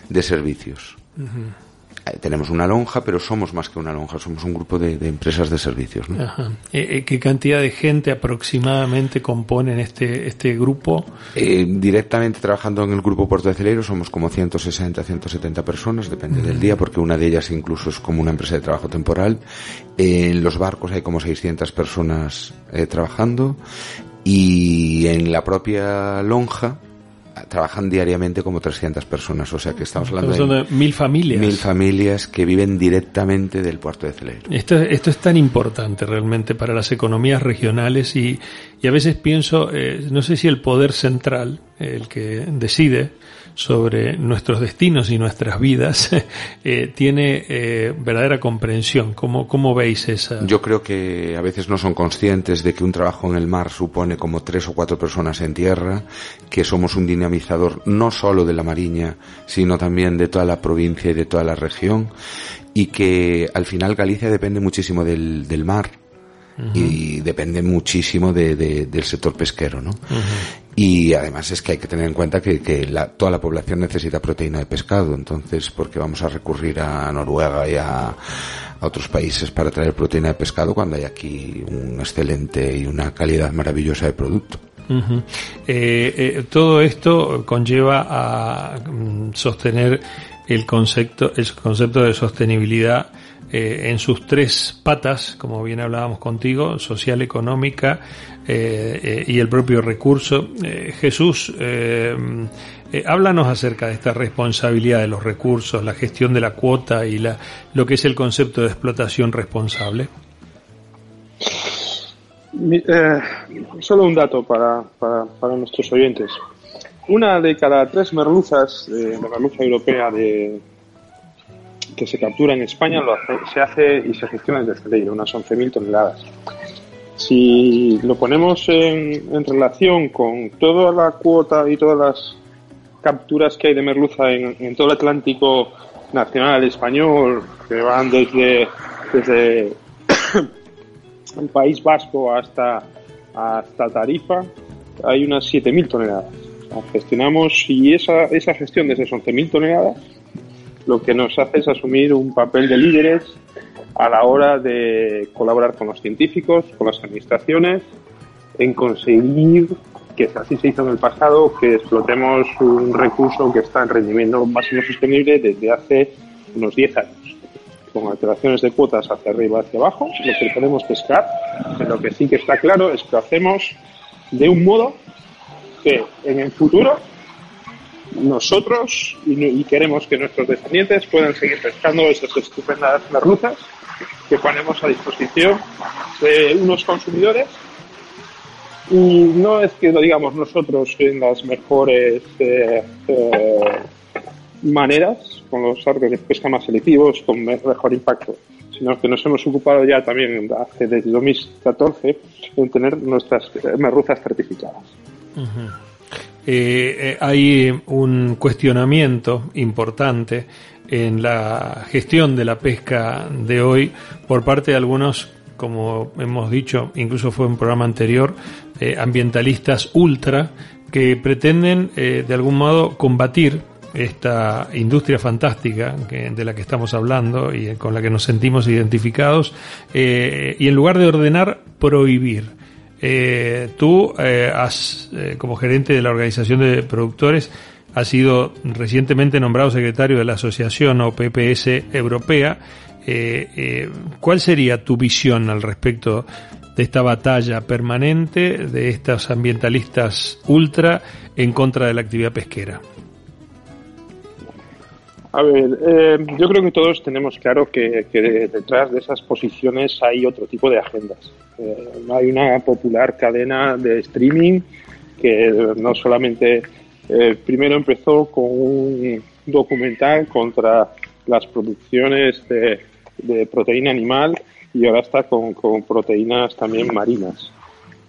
de 0.09 0.23
servicios. 0.23 1.00
Uh 1.17 1.21
-huh. 1.21 1.71
Tenemos 2.19 2.49
una 2.49 2.65
lonja, 2.65 3.03
pero 3.03 3.19
somos 3.19 3.53
más 3.53 3.69
que 3.69 3.77
una 3.77 3.93
lonja, 3.93 4.17
somos 4.17 4.43
un 4.43 4.53
grupo 4.53 4.79
de, 4.79 4.97
de 4.97 5.07
empresas 5.07 5.49
de 5.49 5.57
servicios. 5.57 6.09
¿no? 6.09 6.23
Ajá. 6.23 6.51
Eh, 6.73 7.03
¿Qué 7.05 7.19
cantidad 7.19 7.61
de 7.61 7.69
gente 7.69 8.09
aproximadamente 8.09 9.21
componen 9.21 9.79
este, 9.79 10.27
este 10.27 10.57
grupo? 10.57 11.05
Eh, 11.35 11.63
directamente 11.67 12.39
trabajando 12.39 12.83
en 12.83 12.93
el 12.93 13.01
grupo 13.01 13.29
Puerto 13.29 13.49
de 13.49 13.55
Celeiro 13.55 13.83
somos 13.83 14.09
como 14.09 14.29
160, 14.29 15.03
170 15.03 15.63
personas, 15.63 16.09
depende 16.09 16.39
uh 16.39 16.43
-huh. 16.43 16.47
del 16.47 16.59
día, 16.59 16.75
porque 16.75 16.99
una 16.99 17.17
de 17.17 17.27
ellas 17.27 17.51
incluso 17.51 17.91
es 17.91 17.99
como 17.99 18.21
una 18.21 18.31
empresa 18.31 18.55
de 18.55 18.61
trabajo 18.61 18.89
temporal. 18.89 19.39
Eh, 19.97 20.31
en 20.31 20.43
los 20.43 20.57
barcos 20.57 20.91
hay 20.91 21.03
como 21.03 21.19
600 21.19 21.71
personas 21.71 22.53
eh, 22.73 22.87
trabajando 22.87 23.55
y 24.23 25.05
en 25.07 25.31
la 25.31 25.43
propia 25.43 26.23
lonja 26.23 26.79
trabajan 27.47 27.89
diariamente 27.89 28.43
como 28.43 28.59
300 28.59 29.05
personas, 29.05 29.51
o 29.53 29.59
sea 29.59 29.73
que 29.73 29.83
estamos 29.83 30.09
hablando 30.09 30.31
estamos 30.31 30.67
de, 30.67 30.71
de, 30.71 30.77
mil 30.77 30.93
familias. 30.93 31.39
Mil 31.39 31.53
familias 31.57 32.27
que 32.27 32.45
viven 32.45 32.77
directamente 32.77 33.61
del 33.61 33.79
puerto 33.79 34.07
de 34.07 34.13
Celeiro. 34.13 34.41
Esto, 34.49 34.75
esto 34.77 35.09
es 35.09 35.17
tan 35.17 35.37
importante 35.37 36.05
realmente 36.05 36.55
para 36.55 36.73
las 36.73 36.91
economías 36.91 37.41
regionales 37.41 38.15
y, 38.15 38.39
y 38.81 38.87
a 38.87 38.91
veces 38.91 39.15
pienso, 39.15 39.69
eh, 39.73 40.07
no 40.09 40.21
sé 40.21 40.37
si 40.37 40.47
el 40.47 40.61
poder 40.61 40.91
central, 40.91 41.59
el 41.79 42.07
que 42.07 42.45
decide, 42.47 43.11
sobre 43.55 44.17
nuestros 44.17 44.59
destinos 44.59 45.11
y 45.11 45.17
nuestras 45.17 45.59
vidas 45.59 46.09
eh, 46.63 46.91
tiene 46.95 47.45
eh, 47.47 47.93
verdadera 47.97 48.39
comprensión. 48.39 49.13
¿Cómo, 49.13 49.47
¿Cómo 49.47 49.73
veis 49.75 50.09
esa? 50.09 50.45
Yo 50.45 50.61
creo 50.61 50.81
que 50.81 51.35
a 51.37 51.41
veces 51.41 51.69
no 51.69 51.77
son 51.77 51.93
conscientes 51.93 52.63
de 52.63 52.73
que 52.73 52.83
un 52.83 52.91
trabajo 52.91 53.29
en 53.29 53.35
el 53.35 53.47
mar 53.47 53.69
supone 53.69 54.17
como 54.17 54.43
tres 54.43 54.67
o 54.67 54.73
cuatro 54.73 54.97
personas 54.97 55.41
en 55.41 55.53
tierra, 55.53 56.03
que 56.49 56.63
somos 56.63 56.95
un 56.95 57.05
dinamizador 57.05 57.81
no 57.85 58.11
solo 58.11 58.45
de 58.45 58.53
la 58.53 58.63
Mariña, 58.63 59.17
sino 59.45 59.77
también 59.77 60.17
de 60.17 60.27
toda 60.27 60.45
la 60.45 60.61
provincia 60.61 61.11
y 61.11 61.13
de 61.13 61.25
toda 61.25 61.43
la 61.43 61.55
región, 61.55 62.09
y 62.73 62.87
que 62.87 63.49
al 63.53 63.65
final 63.65 63.95
Galicia 63.95 64.29
depende 64.29 64.59
muchísimo 64.59 65.03
del, 65.03 65.47
del 65.47 65.65
mar. 65.65 66.00
Uh 66.61 66.65
-huh. 66.65 66.75
y 66.75 67.21
depende 67.21 67.61
muchísimo 67.63 68.31
de, 68.31 68.55
de, 68.55 68.85
del 68.85 69.03
sector 69.03 69.33
pesquero, 69.33 69.81
¿no? 69.81 69.89
Uh 69.89 69.93
-huh. 69.93 70.61
Y 70.75 71.13
además 71.13 71.49
es 71.51 71.61
que 71.61 71.73
hay 71.73 71.77
que 71.77 71.87
tener 71.87 72.05
en 72.05 72.13
cuenta 72.13 72.41
que, 72.41 72.61
que 72.61 72.85
la, 72.85 73.07
toda 73.07 73.31
la 73.31 73.41
población 73.41 73.79
necesita 73.79 74.21
proteína 74.21 74.59
de 74.59 74.65
pescado, 74.67 75.15
entonces, 75.15 75.69
porque 75.71 75.99
vamos 75.99 76.21
a 76.21 76.29
recurrir 76.29 76.79
a 76.79 77.11
Noruega 77.11 77.67
y 77.67 77.75
a, 77.75 78.07
a 78.09 78.85
otros 78.85 79.07
países 79.07 79.51
para 79.51 79.69
traer 79.71 79.93
proteína 79.93 80.29
de 80.29 80.33
pescado 80.35 80.73
cuando 80.73 80.95
hay 80.95 81.03
aquí 81.03 81.63
un 81.67 81.99
excelente 81.99 82.77
y 82.77 82.85
una 82.85 83.13
calidad 83.13 83.51
maravillosa 83.51 84.05
de 84.05 84.13
producto? 84.13 84.59
Uh 84.89 84.93
-huh. 84.93 85.23
eh, 85.67 86.13
eh, 86.17 86.43
todo 86.49 86.81
esto 86.81 87.45
conlleva 87.45 88.05
a 88.09 88.79
um, 88.89 89.33
sostener 89.33 90.01
el 90.47 90.65
concepto, 90.65 91.31
el 91.35 91.51
concepto 91.53 92.03
de 92.03 92.13
sostenibilidad 92.13 93.07
eh, 93.51 93.89
en 93.89 93.99
sus 93.99 94.25
tres 94.25 94.79
patas, 94.83 95.35
como 95.37 95.61
bien 95.63 95.79
hablábamos 95.79 96.19
contigo, 96.19 96.79
social, 96.79 97.21
económica 97.21 97.99
eh, 98.47 98.99
eh, 99.03 99.23
y 99.27 99.39
el 99.39 99.49
propio 99.49 99.81
recurso. 99.81 100.47
Eh, 100.63 100.93
Jesús, 100.99 101.53
eh, 101.59 102.15
háblanos 103.05 103.47
acerca 103.47 103.87
de 103.87 103.93
esta 103.93 104.13
responsabilidad 104.13 104.99
de 104.99 105.07
los 105.07 105.23
recursos, 105.23 105.83
la 105.83 105.93
gestión 105.93 106.33
de 106.33 106.41
la 106.41 106.51
cuota 106.51 107.05
y 107.05 107.19
la, 107.19 107.37
lo 107.73 107.85
que 107.85 107.93
es 107.93 108.05
el 108.05 108.15
concepto 108.15 108.61
de 108.61 108.67
explotación 108.67 109.31
responsable. 109.31 110.07
solo 113.79 114.03
un 114.03 114.15
dato 114.15 114.43
para, 114.43 114.83
nuestros 115.55 115.91
oyentes. 115.91 116.31
Una 117.09 117.39
de 117.41 117.55
cada 117.55 117.89
tres 117.89 118.13
merluzas 118.13 118.87
de 118.87 119.19
la 119.19 119.19
merluza 119.19 119.63
europea 119.63 120.09
de, 120.09 120.59
que 121.95 122.07
se 122.07 122.19
captura 122.19 122.53
en 122.53 122.63
España 122.63 123.01
lo 123.01 123.13
hace, 123.13 123.33
se 123.53 123.59
hace 123.59 123.97
y 123.97 124.13
se 124.13 124.27
gestiona 124.27 124.63
desde 124.63 124.81
Celeiro, 124.81 125.13
unas 125.13 125.33
11.000 125.33 125.71
toneladas. 125.71 126.25
Si 127.15 127.99
lo 128.03 128.15
ponemos 128.15 128.67
en, 128.69 129.45
relación 129.45 130.09
con 130.09 130.49
toda 130.51 130.91
la 130.91 131.11
cuota 131.11 131.69
y 131.69 131.77
todas 131.77 131.97
las 131.97 132.37
capturas 133.01 133.57
que 133.57 133.69
hay 133.69 133.73
de 133.73 133.81
merluza 133.81 134.31
en, 134.31 134.75
todo 134.75 134.87
el 134.87 134.93
Atlántico 134.93 135.71
nacional 136.13 136.63
español, 136.63 137.43
que 137.67 137.75
van 137.81 138.09
desde, 138.09 138.67
desde 139.13 139.73
el 141.39 141.49
País 141.53 141.81
Vasco 141.83 142.33
hasta, 142.33 142.83
hasta 143.35 143.89
Tarifa, 143.89 144.43
hay 145.03 145.23
unas 145.23 145.45
7.000 145.45 145.87
toneladas. 145.87 146.25
gestionamos 146.91 147.65
y 147.67 147.93
esa, 147.93 148.23
esa 148.25 148.53
gestión 148.53 148.87
de 148.87 148.93
esas 148.93 149.09
11.000 149.09 149.51
toneladas 149.51 149.97
lo 150.85 151.01
que 151.01 151.13
nos 151.13 151.37
hace 151.37 151.59
es 151.59 151.67
asumir 151.67 152.13
un 152.13 152.33
papel 152.33 152.67
de 152.67 152.77
líderes 152.77 153.23
a 153.95 154.09
la 154.09 154.23
hora 154.23 154.57
de 154.57 155.29
colaborar 155.33 155.75
con 155.75 155.87
los 155.87 156.01
científicos, 156.01 156.65
con 156.77 156.87
las 156.87 157.03
administraciones, 157.03 157.83
en 158.57 158.73
conseguir, 158.73 159.69
que 160.15 160.29
así 160.35 160.57
se 160.57 160.69
hizo 160.69 160.83
en 160.83 160.89
el 160.89 160.97
pasado, 160.97 161.53
que 161.59 161.75
explotemos 161.75 162.47
un 162.59 162.93
recurso 162.93 163.51
que 163.51 163.59
está 163.59 163.83
en 163.83 163.89
rendimiento 163.89 164.45
máximo 164.45 164.81
sostenible 164.81 165.39
desde 165.39 165.71
hace 165.71 166.13
unos 166.55 166.75
10 166.75 166.97
años. 166.97 167.35
Con 167.93 168.07
alteraciones 168.07 168.61
de 168.61 168.71
cuotas 168.71 169.09
hacia 169.11 169.31
arriba 169.31 169.59
y 169.59 169.61
hacia 169.61 169.79
abajo, 169.79 170.07
lo 170.07 170.33
que 170.39 170.51
podemos 170.53 170.83
pescar, 170.83 171.25
lo 171.87 171.99
que 171.99 172.11
sí 172.11 172.27
que 172.27 172.37
está 172.37 172.57
claro 172.57 172.91
es 172.91 173.03
que 173.03 173.17
hacemos 173.17 173.75
de 174.31 174.47
un 174.47 174.63
modo 174.63 174.93
que 175.83 176.03
en 176.23 176.39
el 176.39 176.51
futuro 176.51 176.97
nosotros 178.15 179.17
y, 179.25 179.63
queremos 179.63 180.07
que 180.07 180.17
nuestros 180.17 180.47
descendientes 180.47 181.05
puedan 181.07 181.33
seguir 181.35 181.61
pescando 181.61 182.03
esas 182.03 182.35
estupendas 182.35 183.01
merluzas 183.11 183.57
que 184.29 184.37
ponemos 184.37 184.83
a 184.83 184.87
disposición 184.87 185.59
de 186.19 186.57
unos 186.59 186.83
consumidores 186.83 187.47
y 188.89 189.23
no 189.35 189.61
es 189.61 189.71
que 189.73 189.91
lo 189.91 190.01
digamos 190.01 190.35
nosotros 190.35 190.95
en 190.99 191.19
las 191.19 191.45
mejores 191.45 192.23
eh, 192.39 192.83
eh, 193.07 193.79
maneras, 194.63 195.43
con 195.49 195.63
los 195.63 195.87
arcos 195.87 196.11
de 196.11 196.17
pesca 196.17 196.49
más 196.49 196.65
selectivos, 196.65 197.21
con 197.25 197.43
mejor 197.43 197.93
impacto, 197.93 198.35
sino 198.77 198.99
que 198.99 199.07
nos 199.07 199.25
hemos 199.25 199.45
ocupado 199.47 199.85
ya 199.85 200.03
también 200.03 200.49
hace 200.59 200.87
desde 200.87 201.09
2014 201.09 202.17
en 202.57 202.69
tener 202.69 202.97
nuestras 202.97 203.49
merluzas 203.77 204.21
certificadas. 204.21 204.83
Eh, 205.37 205.90
eh, 206.45 207.17
hay 207.19 207.81
un 207.87 208.35
cuestionamiento 208.35 209.51
importante 209.53 210.45
en 210.87 211.21
la 211.21 211.85
gestión 211.89 212.35
de 212.35 212.45
la 212.45 212.57
pesca 212.59 213.27
de 213.29 213.61
hoy 213.61 213.91
por 214.27 214.43
parte 214.43 214.71
de 214.71 214.77
algunos, 214.77 215.29
como 215.55 216.11
hemos 216.17 216.51
dicho, 216.51 216.91
incluso 216.95 217.31
fue 217.31 217.45
un 217.45 217.57
programa 217.57 217.85
anterior, 217.85 218.35
eh, 218.79 218.95
ambientalistas 218.97 219.91
ultra 219.93 220.51
que 220.91 221.15
pretenden 221.15 221.89
de 221.95 222.33
algún 222.33 222.57
modo 222.57 222.97
combatir 222.97 223.61
esta 223.93 224.67
industria 224.73 225.17
fantástica 225.19 225.95
de 225.95 226.43
la 226.43 226.53
que 226.53 226.59
estamos 226.59 226.93
hablando 226.93 227.55
y 227.55 227.77
con 227.77 227.93
la 227.93 228.01
que 228.01 228.09
nos 228.09 228.23
sentimos 228.23 228.67
identificados 228.67 229.53
y 229.93 230.67
en 230.67 230.75
lugar 230.75 230.97
de 230.97 231.07
ordenar 231.07 231.61
prohibir 231.79 232.60
eh, 233.01 233.69
tú 233.77 234.13
eh, 234.19 234.51
has, 234.53 235.09
eh, 235.11 235.35
como 235.37 235.55
gerente 235.55 235.93
de 235.93 236.01
la 236.03 236.11
organización 236.11 236.59
de 236.59 236.83
productores, 236.83 237.51
has 237.95 238.07
sido 238.07 238.53
recientemente 238.63 239.39
nombrado 239.39 239.71
secretario 239.71 240.17
de 240.17 240.25
la 240.25 240.33
Asociación 240.33 241.01
o 241.01 241.11
PPS 241.11 241.67
Europea. 241.91 242.59
¿Cuál 244.19 244.39
sería 244.39 244.85
tu 244.85 244.95
visión 244.95 245.49
al 245.49 245.61
respecto 245.61 246.25
de 246.77 246.83
esta 246.83 247.01
batalla 247.01 247.61
permanente 247.61 248.59
de 248.67 248.89
estos 248.89 249.29
ambientalistas 249.31 250.39
ultra 250.47 251.01
en 251.35 251.51
contra 251.51 251.87
de 251.87 251.95
la 251.95 252.01
actividad 252.01 252.31
pesquera? 252.31 252.79
A 255.33 255.43
ver, 255.43 255.79
eh, 255.87 256.17
yo 256.37 256.49
creo 256.49 256.61
que 256.61 256.71
todos 256.71 257.01
tenemos 257.03 257.37
claro 257.39 257.69
que, 257.71 258.05
detrás 258.51 258.91
de 258.91 258.99
esas 258.99 259.21
posiciones 259.21 259.97
hay 260.03 260.25
otro 260.25 260.45
tipo 260.45 260.69
de 260.69 260.79
agendas. 260.79 261.31
Eh, 261.57 261.87
hay 262.11 262.31
una 262.31 262.59
popular 262.59 263.15
cadena 263.15 263.77
de 263.77 263.99
streaming 263.99 264.59
que 265.21 265.73
no 265.77 265.95
solamente 265.95 266.63
eh, 267.07 267.37
primero 267.45 267.75
empezó 267.75 268.25
con 268.25 268.43
un 268.45 269.23
documental 269.45 270.27
contra 270.27 270.91
las 271.27 271.45
producciones 271.47 272.43
de, 272.49 272.79
proteína 273.45 273.91
animal 273.91 274.35
y 274.73 274.85
ahora 274.85 275.01
está 275.01 275.23
con, 275.23 275.53
con 275.53 275.83
proteínas 275.83 276.55
también 276.55 276.87
marinas. 276.93 277.51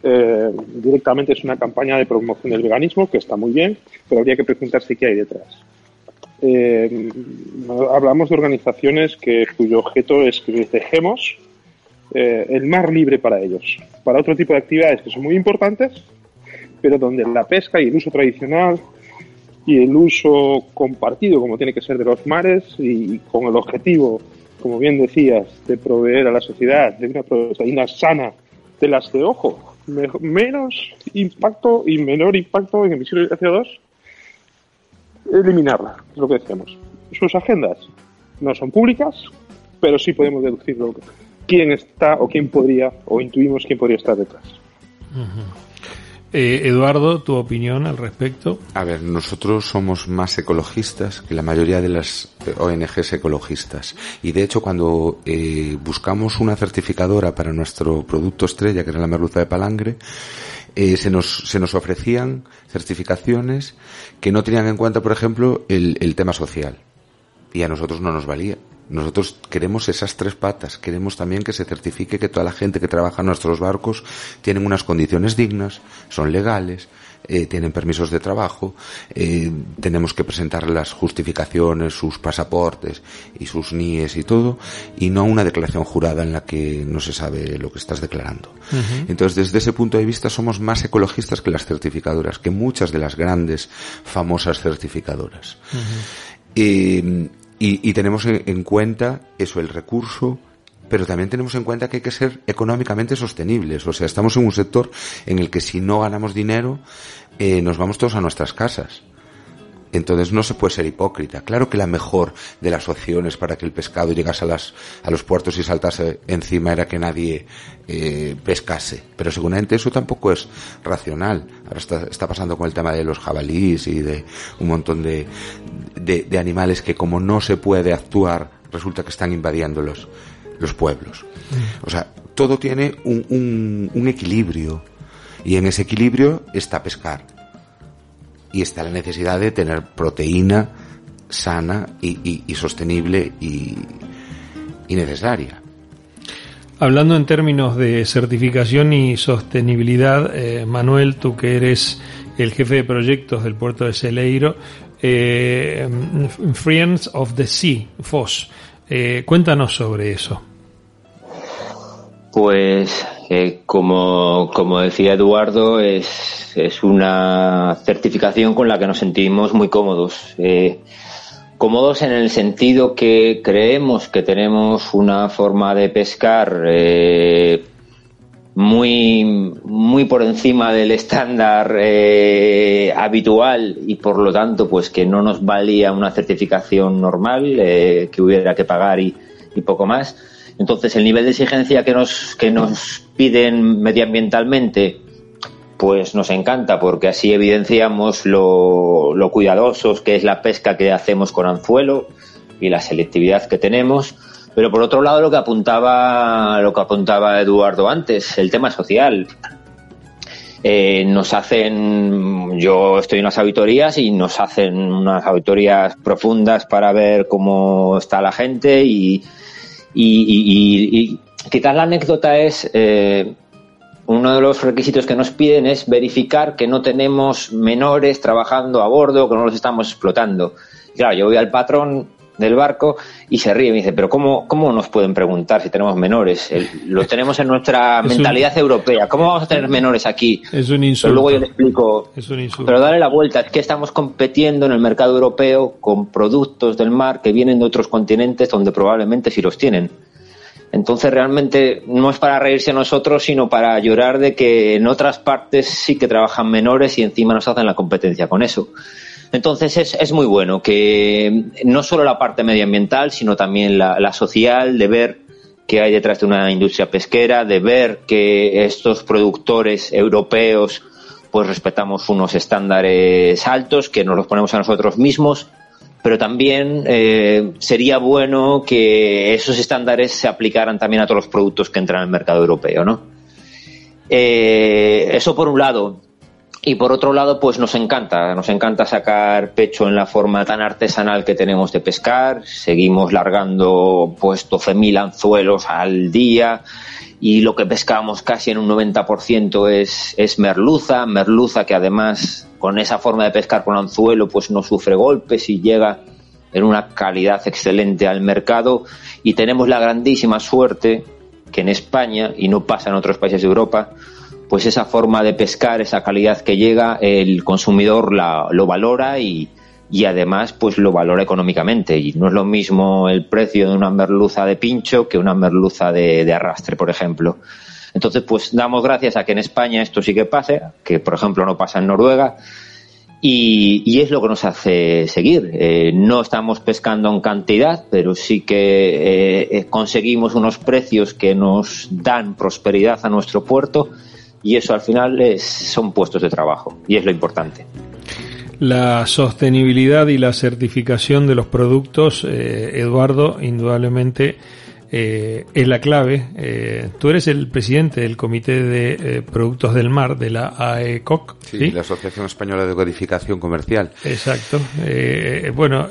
directamente 0.03 1.35
es 1.35 1.45
una 1.45 1.57
campaña 1.57 1.99
de 1.99 2.07
promoción 2.07 2.51
del 2.51 2.63
veganismo 2.63 3.09
que 3.09 3.19
está 3.19 3.37
muy 3.37 3.53
bien, 3.53 3.77
pero 4.09 4.21
habría 4.21 4.37
que 4.37 4.45
preguntarse 4.45 4.97
qué 4.97 5.07
hay 5.07 5.15
detrás 5.17 5.63
eh, 6.43 7.09
hablamos 7.93 8.29
de 8.29 8.35
organizaciones 8.35 9.17
que, 9.17 9.47
cuyo 9.57 9.79
objeto 9.79 10.23
es 10.23 10.41
que 10.41 10.67
dejemos 10.71 11.39
eh, 12.13 12.47
el 12.51 12.67
mar 12.67 12.93
libre 12.93 13.21
para 13.21 13.41
ellos, 13.41 13.79
para 14.03 14.21
otro 14.21 14.35
tipo 14.35 14.53
de 14.53 14.59
actividades 14.59 15.03
que 15.03 15.11
son 15.11 15.23
muy 15.23 15.37
importantes, 15.37 15.93
pero 16.81 16.99
donde 16.99 17.25
la 17.25 17.45
pesca 17.45 17.81
y 17.81 17.89
el 17.89 17.97
uso 17.97 18.11
tradicional 18.11 18.81
y 19.65 19.83
el 19.83 19.95
uso 19.95 20.65
compartido, 20.75 21.41
como 21.41 21.57
tiene 21.57 21.73
que 21.73 21.81
ser 21.81 21.97
de 21.97 22.05
los 22.05 22.27
mares, 22.27 22.65
y 22.79 23.19
con 23.19 23.45
el 23.45 23.55
objetivo, 23.55 24.21
como 24.61 24.79
bien 24.79 24.99
decías, 24.99 25.47
de 25.69 25.77
proveer 25.77 26.27
a 26.27 26.33
la 26.33 26.41
sociedad 26.41 26.99
de 26.99 27.07
una 27.07 27.23
proteína 27.23 27.87
sana 27.87 28.33
de 28.81 28.89
las 28.89 29.13
de 29.13 29.23
ojo, 29.23 29.77
menos 30.21 30.93
impacto 31.15 31.85
y 31.87 31.99
menor 31.99 32.35
impacto 32.35 32.85
en 32.85 32.95
emisiones 32.95 33.31
de 33.31 33.37
CO2 33.37 33.79
eliminarla, 35.31 35.97
es 36.13 36.19
lo 36.19 36.29
que 36.29 36.35
decíamos. 36.35 36.77
Sus 37.13 37.35
agendas 37.35 37.79
no 38.41 38.55
son 38.55 38.71
públicas, 38.71 39.15
pero 39.81 39.99
sí 39.99 40.13
podemos 40.13 40.43
deducir 40.43 40.77
quién 41.47 41.73
está 41.73 42.15
o 42.15 42.29
quién 42.29 42.49
podría, 42.49 42.93
o 43.07 43.21
intuimos 43.21 43.65
quién 43.67 43.79
podría 43.79 43.97
estar 43.97 44.17
detrás. 44.17 44.43
Eh, 46.33 46.63
Eduardo, 46.65 47.23
tu 47.23 47.35
opinión 47.35 47.87
al 47.87 47.99
respecto. 47.99 48.59
A 48.73 48.85
ver, 48.85 49.03
nosotros 49.03 49.67
somos 49.67 50.09
más 50.09 50.39
ecologistas 50.39 51.21
que 51.21 51.35
la 51.35 51.43
mayoría 51.43 51.83
de 51.83 51.91
las 51.91 52.33
ONGs 52.59 53.13
ecologistas. 53.13 53.95
Y 54.23 54.33
de 54.33 54.43
hecho, 54.43 54.63
cuando 54.63 55.21
eh, 55.27 55.77
buscamos 55.85 56.41
una 56.41 56.57
certificadora 56.57 57.35
para 57.35 57.53
nuestro 57.53 58.03
producto 58.07 58.47
estrella, 58.47 58.83
que 58.83 58.91
era 58.91 59.01
la 59.01 59.07
merluza 59.07 59.41
de 59.41 59.47
palangre, 59.47 59.97
eh, 60.77 60.97
se, 60.97 61.11
nos, 61.11 61.49
se 61.49 61.59
nos 61.61 61.75
ofrecían 61.75 62.45
certificaciones 62.69 63.75
que 64.21 64.33
no 64.33 64.43
tenían 64.43 64.67
en 64.67 64.77
cuenta, 64.77 65.01
por 65.03 65.13
ejemplo, 65.13 65.65
el, 65.69 65.99
el 66.01 66.15
tema 66.15 66.33
social. 66.33 66.79
Y 67.53 67.63
a 67.63 67.69
nosotros 67.69 68.01
no 68.01 68.13
nos 68.13 68.27
valía. 68.27 68.57
Nosotros 68.93 69.37
queremos 69.49 69.89
esas 69.89 70.17
tres 70.17 70.35
patas. 70.35 70.77
Queremos 70.77 71.17
también 71.17 71.43
que 71.43 71.53
se 71.53 71.65
certifique 71.65 72.19
que 72.19 72.29
toda 72.29 72.45
la 72.45 72.53
gente 72.53 72.79
que 72.79 72.89
trabaja 72.89 73.23
en 73.23 73.27
nuestros 73.27 73.59
barcos 73.59 74.05
tienen 74.43 74.67
unas 74.67 74.85
condiciones 74.85 75.35
dignas, 75.35 75.81
son 76.11 76.31
legales, 76.31 76.89
eh, 77.29 77.47
tienen 77.47 77.71
permisos 77.73 78.11
de 78.11 78.19
trabajo, 78.19 78.75
eh, 79.15 79.51
tenemos 79.81 80.13
que 80.13 80.25
presentar 80.25 80.69
las 80.69 80.93
justificaciones, 80.93 81.95
sus 81.95 82.19
pasaportes 82.19 83.01
y 83.39 83.47
sus 83.47 83.73
NIES 83.73 84.17
y 84.17 84.25
todo, 84.25 84.59
y 84.99 85.09
no 85.09 85.25
una 85.25 85.45
declaración 85.45 85.85
jurada 85.85 86.25
en 86.25 86.33
la 86.33 86.45
que 86.45 86.85
no 86.87 87.01
se 87.01 87.13
sabe 87.13 87.59
lo 87.59 87.71
que 87.73 87.79
estás 87.79 88.01
declarando. 88.01 88.53
Entonces, 89.09 89.37
desde 89.37 89.59
ese 89.59 89.73
punto 89.73 89.99
de 89.99 90.05
vista, 90.05 90.29
somos 90.29 90.59
más 90.59 90.85
ecologistas 90.85 91.41
que 91.41 91.51
las 91.51 91.65
certificadoras, 91.65 92.39
que 92.39 92.51
muchas 92.51 92.91
de 92.91 92.99
las 92.99 93.17
grandes, 93.17 93.69
famosas 94.05 94.61
certificadoras. 94.61 95.59
Y, 97.67 97.89
y, 97.89 97.93
tenemos 97.93 98.27
en 98.27 98.63
cuenta 98.65 99.21
eso, 99.39 99.61
el 99.61 99.69
recurso 99.69 100.39
pero 100.93 101.07
también 101.07 101.31
tenemos 101.31 101.55
en 101.55 101.65
cuenta 101.65 101.89
que 101.89 101.97
hay 101.97 102.01
que 102.03 102.11
ser 102.11 102.41
económicamente 102.47 103.17
sostenibles. 103.17 103.87
O 103.87 103.95
sea, 103.95 104.05
estamos 104.05 104.37
en 104.37 104.45
un 104.45 104.53
sector 104.53 104.91
en 105.25 105.39
el 105.39 105.49
que 105.49 105.63
si 105.63 105.81
no 105.81 106.01
ganamos 106.01 106.35
dinero, 106.35 106.81
eh, 107.39 107.63
nos 107.63 107.79
vamos 107.79 107.97
todos 107.97 108.15
a 108.15 108.21
nuestras 108.21 108.53
casas. 108.53 109.03
Entonces 109.93 110.33
no 110.33 110.43
se 110.43 110.55
puede 110.55 110.75
ser 110.75 110.87
hipócrita. 110.87 111.43
Claro 111.43 111.69
que 111.69 111.77
la 111.77 111.87
mejor 111.87 112.33
de 112.61 112.71
las 112.71 112.89
opciones 112.89 113.37
para 113.37 113.57
que 113.57 113.67
el 113.67 113.73
pescado 113.73 114.13
llegase 114.13 114.45
a, 114.45 114.49
las, 114.49 114.75
a 115.03 115.11
los 115.11 115.23
puertos 115.23 115.59
y 115.59 115.63
saltase 115.63 116.21
encima 116.27 116.73
era 116.73 116.89
que 116.89 116.99
nadie 116.99 117.47
eh, 117.87 118.35
pescase. 118.43 119.03
Pero 119.17 119.31
seguramente 119.31 119.77
eso 119.77 119.91
tampoco 119.91 120.33
es 120.33 120.49
racional. 120.83 121.47
Ahora 121.67 121.79
está, 121.79 122.05
está, 122.11 122.27
pasando 122.27 122.57
con 122.57 122.67
el 122.67 122.75
tema 122.75 122.93
de 122.93 123.05
los 123.05 123.19
jabalíes 123.19 123.87
y 123.87 124.01
de 124.01 124.25
un 124.61 124.69
montón 124.69 125.03
de, 125.03 125.27
de, 125.95 126.23
de 126.23 126.39
animales 126.39 126.81
que 126.81 126.95
como 126.95 127.21
no 127.21 127.41
se 127.41 127.59
puede 127.59 127.93
actuar, 127.93 128.51
resulta 128.73 129.03
que 129.03 129.11
están 129.11 129.33
invadiéndolos 129.33 130.09
los 130.59 130.73
pueblos. 130.73 131.27
O 131.83 131.91
sea, 131.91 132.07
todo 132.35 132.59
tiene 132.59 132.97
un, 133.05 133.91
un, 133.93 134.09
equilibrio 134.09 134.83
y 135.45 135.57
en 135.57 135.67
ese 135.67 135.83
equilibrio 135.83 136.45
está 136.55 136.83
pescar 136.83 137.27
y 138.53 138.63
está 138.63 138.83
la 138.83 138.91
necesidad 138.91 139.41
de 139.41 139.51
tener 139.51 139.83
proteína 139.83 140.69
sana 141.29 141.87
y, 142.01 142.43
y, 142.47 142.55
sostenible 142.55 143.33
y, 143.41 143.75
y 144.89 144.95
necesaria. 144.95 145.63
Hablando 146.79 147.17
en 147.17 147.27
términos 147.27 147.77
de 147.77 148.05
certificación 148.05 148.93
y 148.93 149.17
sostenibilidad, 149.17 150.35
eh, 150.35 150.67
Manuel, 150.67 151.17
tú 151.17 151.37
que 151.37 151.57
eres 151.57 152.01
el 152.39 152.53
jefe 152.53 152.77
de 152.77 152.85
proyectos 152.85 153.45
del 153.45 153.55
puerto 153.55 153.85
de 153.85 153.93
Celeiro, 153.93 154.57
eh, 155.01 155.89
Friends 156.55 157.11
of 157.15 157.35
the 157.35 157.47
Sea, 157.47 157.87
FOS. 158.01 158.51
Eh, 158.91 159.23
cuéntanos 159.25 159.75
sobre 159.75 160.13
eso. 160.13 160.43
Pues 162.33 163.07
como, 163.67 164.51
como 164.55 164.81
decía 164.81 165.15
Eduardo, 165.15 165.81
es, 165.81 166.53
es, 166.57 166.83
una 166.83 167.77
certificación 167.85 168.55
con 168.55 168.69
la 168.69 168.79
que 168.79 168.87
nos 168.87 168.99
sentimos 168.99 169.53
muy 169.55 169.69
cómodos 169.69 170.35
cómodos 171.63 172.03
en 172.03 172.11
el 172.11 172.29
sentido 172.29 172.97
que 172.97 173.41
creemos 173.41 174.09
que 174.09 174.25
tenemos 174.25 174.95
una 174.95 175.29
forma 175.29 175.77
de 175.77 175.91
pescar 175.91 176.65
eh, 176.67 177.63
muy, 178.57 179.25
muy 179.63 180.05
por 180.07 180.25
encima 180.25 180.73
del 180.73 180.91
estándar 180.91 181.77
eh, 181.79 182.93
habitual 182.97 183.79
y 183.87 183.95
por 183.95 184.19
lo 184.19 184.33
tanto 184.33 184.69
pues 184.69 184.91
que 184.91 185.07
no 185.07 185.23
nos 185.23 185.45
valía 185.45 185.93
una 185.93 186.11
certificación 186.11 187.01
normal 187.01 187.55
eh, 187.61 188.09
que 188.11 188.21
hubiera 188.21 188.57
que 188.57 188.65
pagar 188.65 188.99
y, 188.99 189.15
poco 189.65 189.87
más. 189.87 190.17
Entonces 190.59 190.97
el 190.97 191.05
nivel 191.05 191.25
de 191.25 191.31
exigencia 191.31 191.85
que 191.85 191.93
nos, 191.93 192.37
que 192.37 192.51
nos 192.51 193.05
piden 193.17 193.81
medioambientalmente 193.81 195.01
pues 195.83 196.15
nos 196.15 196.31
encanta 196.31 196.79
porque 196.79 197.09
así 197.09 197.33
evidenciamos 197.33 198.25
lo, 198.25 199.17
cuidadosos 199.33 200.01
que 200.01 200.15
es 200.15 200.23
la 200.23 200.41
pesca 200.41 200.77
que 200.77 200.93
hacemos 200.93 201.33
con 201.33 201.45
anzuelo 201.45 202.07
y 202.61 202.69
la 202.69 202.81
selectividad 202.81 203.49
que 203.49 203.59
tenemos. 203.59 204.15
Pero 204.55 204.71
por 204.71 204.81
otro 204.83 205.03
lado, 205.03 205.21
lo 205.21 205.29
que 205.29 205.39
apuntaba, 205.39 206.61
lo 206.61 206.73
que 206.73 206.81
apuntaba 206.83 207.41
Eduardo 207.41 207.89
antes, 207.89 208.39
el 208.39 208.49
tema 208.49 208.71
social. 208.71 209.27
Eh, 210.63 211.05
nos 211.05 211.35
hacen, 211.35 212.61
yo 212.61 213.01
estoy 213.01 213.19
en 213.19 213.25
unas 213.25 213.39
auditorías 213.39 213.99
y 213.99 214.13
nos 214.13 214.39
hacen 214.39 214.77
unas 214.77 215.27
auditorías 215.27 215.97
profundas 215.97 216.65
para 216.65 216.93
ver 216.93 217.27
cómo 217.27 217.99
está 217.99 218.23
la 218.23 218.31
gente 218.31 218.85
y, 218.85 219.25
y, 219.95 221.19
quizás 221.51 221.75
la 221.75 221.83
anécdota 221.83 222.39
es 222.39 222.71
eh, 222.73 223.35
uno 224.07 224.35
de 224.35 224.41
los 224.41 224.63
requisitos 224.63 225.07
que 225.07 225.17
nos 225.17 225.31
piden 225.31 225.67
es 225.67 225.89
verificar 225.89 226.57
que 226.57 226.67
no 226.67 226.83
tenemos 226.83 227.53
menores 227.53 228.21
trabajando 228.21 228.83
a 228.83 228.89
bordo, 228.89 229.29
que 229.29 229.35
no 229.35 229.45
los 229.45 229.55
estamos 229.55 229.89
explotando. 229.89 230.55
claro, 230.97 231.15
yo 231.15 231.27
voy 231.27 231.37
al 231.37 231.51
patrón 231.51 232.09
del 232.39 232.55
barco 232.55 232.97
y 233.29 233.39
se 233.39 233.53
ríe 233.53 233.69
y 233.69 233.71
me 233.71 233.77
dice, 233.79 233.93
pero 233.93 234.09
¿cómo, 234.09 234.47
cómo 234.49 234.73
nos 234.73 234.89
pueden 234.89 235.15
preguntar 235.15 235.63
si 235.63 235.71
tenemos 235.71 235.97
menores? 235.97 236.51
lo 236.87 237.07
tenemos 237.07 237.39
en 237.39 237.49
nuestra 237.49 238.03
mentalidad 238.03 238.57
europea. 238.57 239.09
¿Cómo 239.09 239.27
vamos 239.27 239.43
a 239.45 239.47
tener 239.47 239.69
menores 239.69 240.07
aquí? 240.07 240.43
Es 240.53 240.71
un 240.71 240.85
insulto. 240.85 241.09
Pero 241.09 241.15
luego 241.15 241.31
yo 241.31 241.39
le 241.39 241.47
explico, 241.47 242.11
pero 242.65 242.81
dale 242.81 242.99
la 242.99 243.09
vuelta, 243.09 243.41
es 243.41 243.51
que 243.51 243.61
estamos 243.61 243.93
compitiendo 243.93 244.67
en 244.67 244.73
el 244.73 244.81
mercado 244.81 245.15
europeo 245.15 245.75
con 245.81 246.07
productos 246.07 246.77
del 246.77 246.91
mar 246.91 247.21
que 247.23 247.33
vienen 247.33 247.59
de 247.59 247.65
otros 247.65 247.89
continentes 247.89 248.49
donde 248.49 248.73
probablemente 248.73 249.31
sí 249.31 249.43
los 249.43 249.59
tienen. 249.59 249.91
Entonces 250.73 251.11
realmente 251.11 251.83
no 251.87 252.09
es 252.09 252.19
para 252.19 252.39
reírse 252.39 252.73
nosotros, 252.73 253.23
sino 253.23 253.51
para 253.51 253.79
llorar 253.79 254.19
de 254.19 254.35
que 254.35 254.77
en 254.77 254.87
otras 254.87 255.19
partes 255.19 255.69
sí 255.69 255.99
que 255.99 256.09
trabajan 256.09 256.51
menores 256.51 256.97
y 256.99 257.03
encima 257.03 257.35
nos 257.35 257.47
hacen 257.47 257.67
la 257.67 257.75
competencia 257.75 258.27
con 258.27 258.43
eso. 258.43 258.69
Entonces 259.33 259.77
es, 259.77 259.95
es 259.95 260.13
muy 260.13 260.27
bueno 260.27 260.63
que 260.63 261.45
no 261.65 261.83
solo 261.83 262.05
la 262.05 262.19
parte 262.19 262.45
medioambiental, 262.45 263.11
sino 263.11 263.35
también 263.35 263.79
la, 263.79 263.99
la 263.99 264.13
social, 264.13 264.79
de 264.79 264.87
ver 264.87 265.19
que 265.67 265.81
hay 265.81 265.91
detrás 265.91 266.21
de 266.21 266.27
una 266.27 266.51
industria 266.51 266.91
pesquera, 266.91 267.45
de 267.45 267.59
ver 267.61 268.01
que 268.07 268.65
estos 268.65 269.03
productores 269.03 269.93
europeos 269.93 270.83
pues 271.31 271.49
respetamos 271.49 272.11
unos 272.11 272.35
estándares 272.35 273.47
altos, 273.47 273.89
que 273.89 274.05
nos 274.05 274.17
los 274.17 274.27
ponemos 274.27 274.53
a 274.53 274.59
nosotros 274.59 274.99
mismos 274.99 275.49
pero 276.03 276.19
también 276.19 276.83
eh, 276.87 277.53
sería 277.59 277.99
bueno 277.99 278.65
que 278.67 279.35
esos 279.35 279.59
estándares 279.59 280.11
se 280.11 280.27
aplicaran 280.27 280.79
también 280.79 281.03
a 281.03 281.07
todos 281.07 281.25
los 281.25 281.29
productos 281.29 281.71
que 281.71 281.79
entran 281.79 282.03
al 282.03 282.09
mercado 282.09 282.41
europeo, 282.41 282.85
¿no? 282.85 283.01
Eh, 284.11 285.11
eso 285.13 285.35
por 285.37 285.49
un 285.49 285.61
lado. 285.61 286.01
Y 286.65 286.77
por 286.77 286.93
otro 286.93 287.13
lado, 287.13 287.41
pues 287.41 287.59
nos 287.59 287.75
encanta, 287.75 288.37
nos 288.37 288.49
encanta 288.49 288.87
sacar 288.87 289.51
pecho 289.51 289.89
en 289.89 289.97
la 289.97 290.07
forma 290.07 290.45
tan 290.45 290.61
artesanal 290.61 291.25
que 291.25 291.35
tenemos 291.35 291.73
de 291.73 291.81
pescar. 291.81 292.47
Seguimos 292.47 293.13
largando 293.13 294.15
pues 294.21 294.49
12.000 294.49 295.03
anzuelos 295.03 295.67
al 295.69 296.13
día 296.13 296.63
y 297.21 297.41
lo 297.41 297.57
que 297.57 297.67
pescamos 297.67 298.23
casi 298.23 298.53
en 298.53 298.59
un 298.59 298.69
90% 298.69 299.71
es, 299.71 300.15
es 300.17 300.39
merluza, 300.39 301.05
merluza 301.05 301.67
que 301.67 301.75
además 301.75 302.49
con 302.61 302.79
esa 302.79 302.99
forma 302.99 303.25
de 303.25 303.33
pescar 303.33 303.65
con 303.65 303.77
anzuelo 303.77 304.29
pues 304.29 304.49
no 304.53 304.63
sufre 304.63 304.95
golpes 304.95 305.49
y 305.49 305.61
llega 305.61 305.99
en 306.53 306.63
una 306.63 306.91
calidad 306.91 307.43
excelente 307.47 308.07
al 308.07 308.21
mercado 308.21 308.85
y 309.25 309.35
tenemos 309.35 309.69
la 309.69 309.81
grandísima 309.81 310.39
suerte 310.39 311.05
que 311.51 311.63
en 311.63 311.71
España 311.71 312.33
y 312.37 312.47
no 312.47 312.67
pasa 312.67 312.91
en 312.91 312.97
otros 312.97 313.19
países 313.19 313.43
de 313.43 313.49
Europa 313.49 313.91
pues 314.53 314.67
esa 314.67 314.85
forma 314.85 315.23
de 315.23 315.33
pescar, 315.33 315.81
esa 315.81 316.05
calidad 316.05 316.43
que 316.43 316.59
llega, 316.59 316.99
el 317.01 317.43
consumidor 317.43 318.13
la, 318.13 318.49
lo 318.51 318.67
valora 318.67 319.19
y, 319.19 319.49
y 319.91 320.05
además 320.05 320.53
pues 320.53 320.77
lo 320.77 320.93
valora 320.93 321.23
económicamente 321.23 321.97
y 321.97 322.13
no 322.13 322.27
es 322.27 322.35
lo 322.35 322.45
mismo 322.45 323.09
el 323.09 323.25
precio 323.25 323.71
de 323.71 323.75
una 323.75 323.89
merluza 323.89 324.45
de 324.45 324.57
pincho 324.57 325.09
que 325.09 325.17
una 325.17 325.33
merluza 325.33 325.91
de, 325.91 326.31
arrastre, 326.31 326.77
por 326.77 326.91
ejemplo. 326.91 327.39
Entonces, 327.95 328.25
pues 328.25 328.55
damos 328.55 328.83
gracias 328.83 329.17
a 329.17 329.25
que 329.25 329.33
en 329.33 329.39
España 329.39 329.81
esto 329.81 330.03
sí 330.03 330.13
que 330.13 330.27
pase, 330.27 330.61
que 330.85 331.01
por 331.01 331.15
ejemplo 331.15 331.47
no 331.47 331.57
pasa 331.57 331.79
en 331.79 331.87
Noruega, 331.87 332.37
y, 333.23 334.01
es 334.03 334.11
lo 334.11 334.21
que 334.21 334.29
nos 334.29 334.45
hace 334.45 335.09
seguir. 335.09 335.49
Eh, 335.55 335.93
no 335.95 336.21
estamos 336.21 336.61
pescando 336.61 337.11
en 337.11 337.23
cantidad, 337.23 337.85
pero 337.91 338.15
sí 338.15 338.43
que 338.43 339.49
eh, 339.51 339.67
conseguimos 339.71 340.35
unos 340.35 340.59
precios 340.59 341.15
que 341.15 341.35
nos 341.35 341.89
dan 341.91 342.35
prosperidad 342.35 343.01
a 343.03 343.09
nuestro 343.09 343.45
puerto 343.45 343.89
y 344.43 344.57
eso 344.57 344.75
al 344.75 344.81
final 344.81 345.21
es, 345.21 345.43
son 345.43 345.93
puestos 345.93 346.23
de 346.23 346.29
trabajo 346.29 346.79
y 346.87 346.97
es 346.97 347.05
lo 347.05 347.11
importante. 347.11 347.67
La 348.59 349.07
sostenibilidad 349.07 350.07
y 350.07 350.19
la 350.19 350.33
certificación 350.33 351.27
de 351.27 351.35
los 351.35 351.47
productos, 351.47 352.25
eh, 352.25 352.79
Eduardo, 352.81 353.39
indudablemente 353.41 354.37
eh, 354.95 355.47
es 355.55 355.67
la 355.67 355.81
clave. 355.81 356.29
Eh, 356.37 356.91
tú 356.99 357.09
eres 357.09 357.27
el 357.27 357.49
presidente 357.49 358.03
del 358.03 358.19
Comité 358.19 358.63
de 358.63 358.93
eh, 358.93 359.23
Productos 359.23 359.73
del 359.73 359.89
Mar 359.89 360.19
de 360.19 360.29
la 360.29 360.55
AECOC. 360.59 361.37
Sí, 361.47 361.71
la 361.71 361.81
Asociación 361.81 362.27
Española 362.27 362.67
de 362.67 362.75
Codificación 362.75 363.41
Comercial. 363.41 363.91
Exacto. 364.05 364.61
Eh, 364.85 365.51
bueno, 365.55 365.89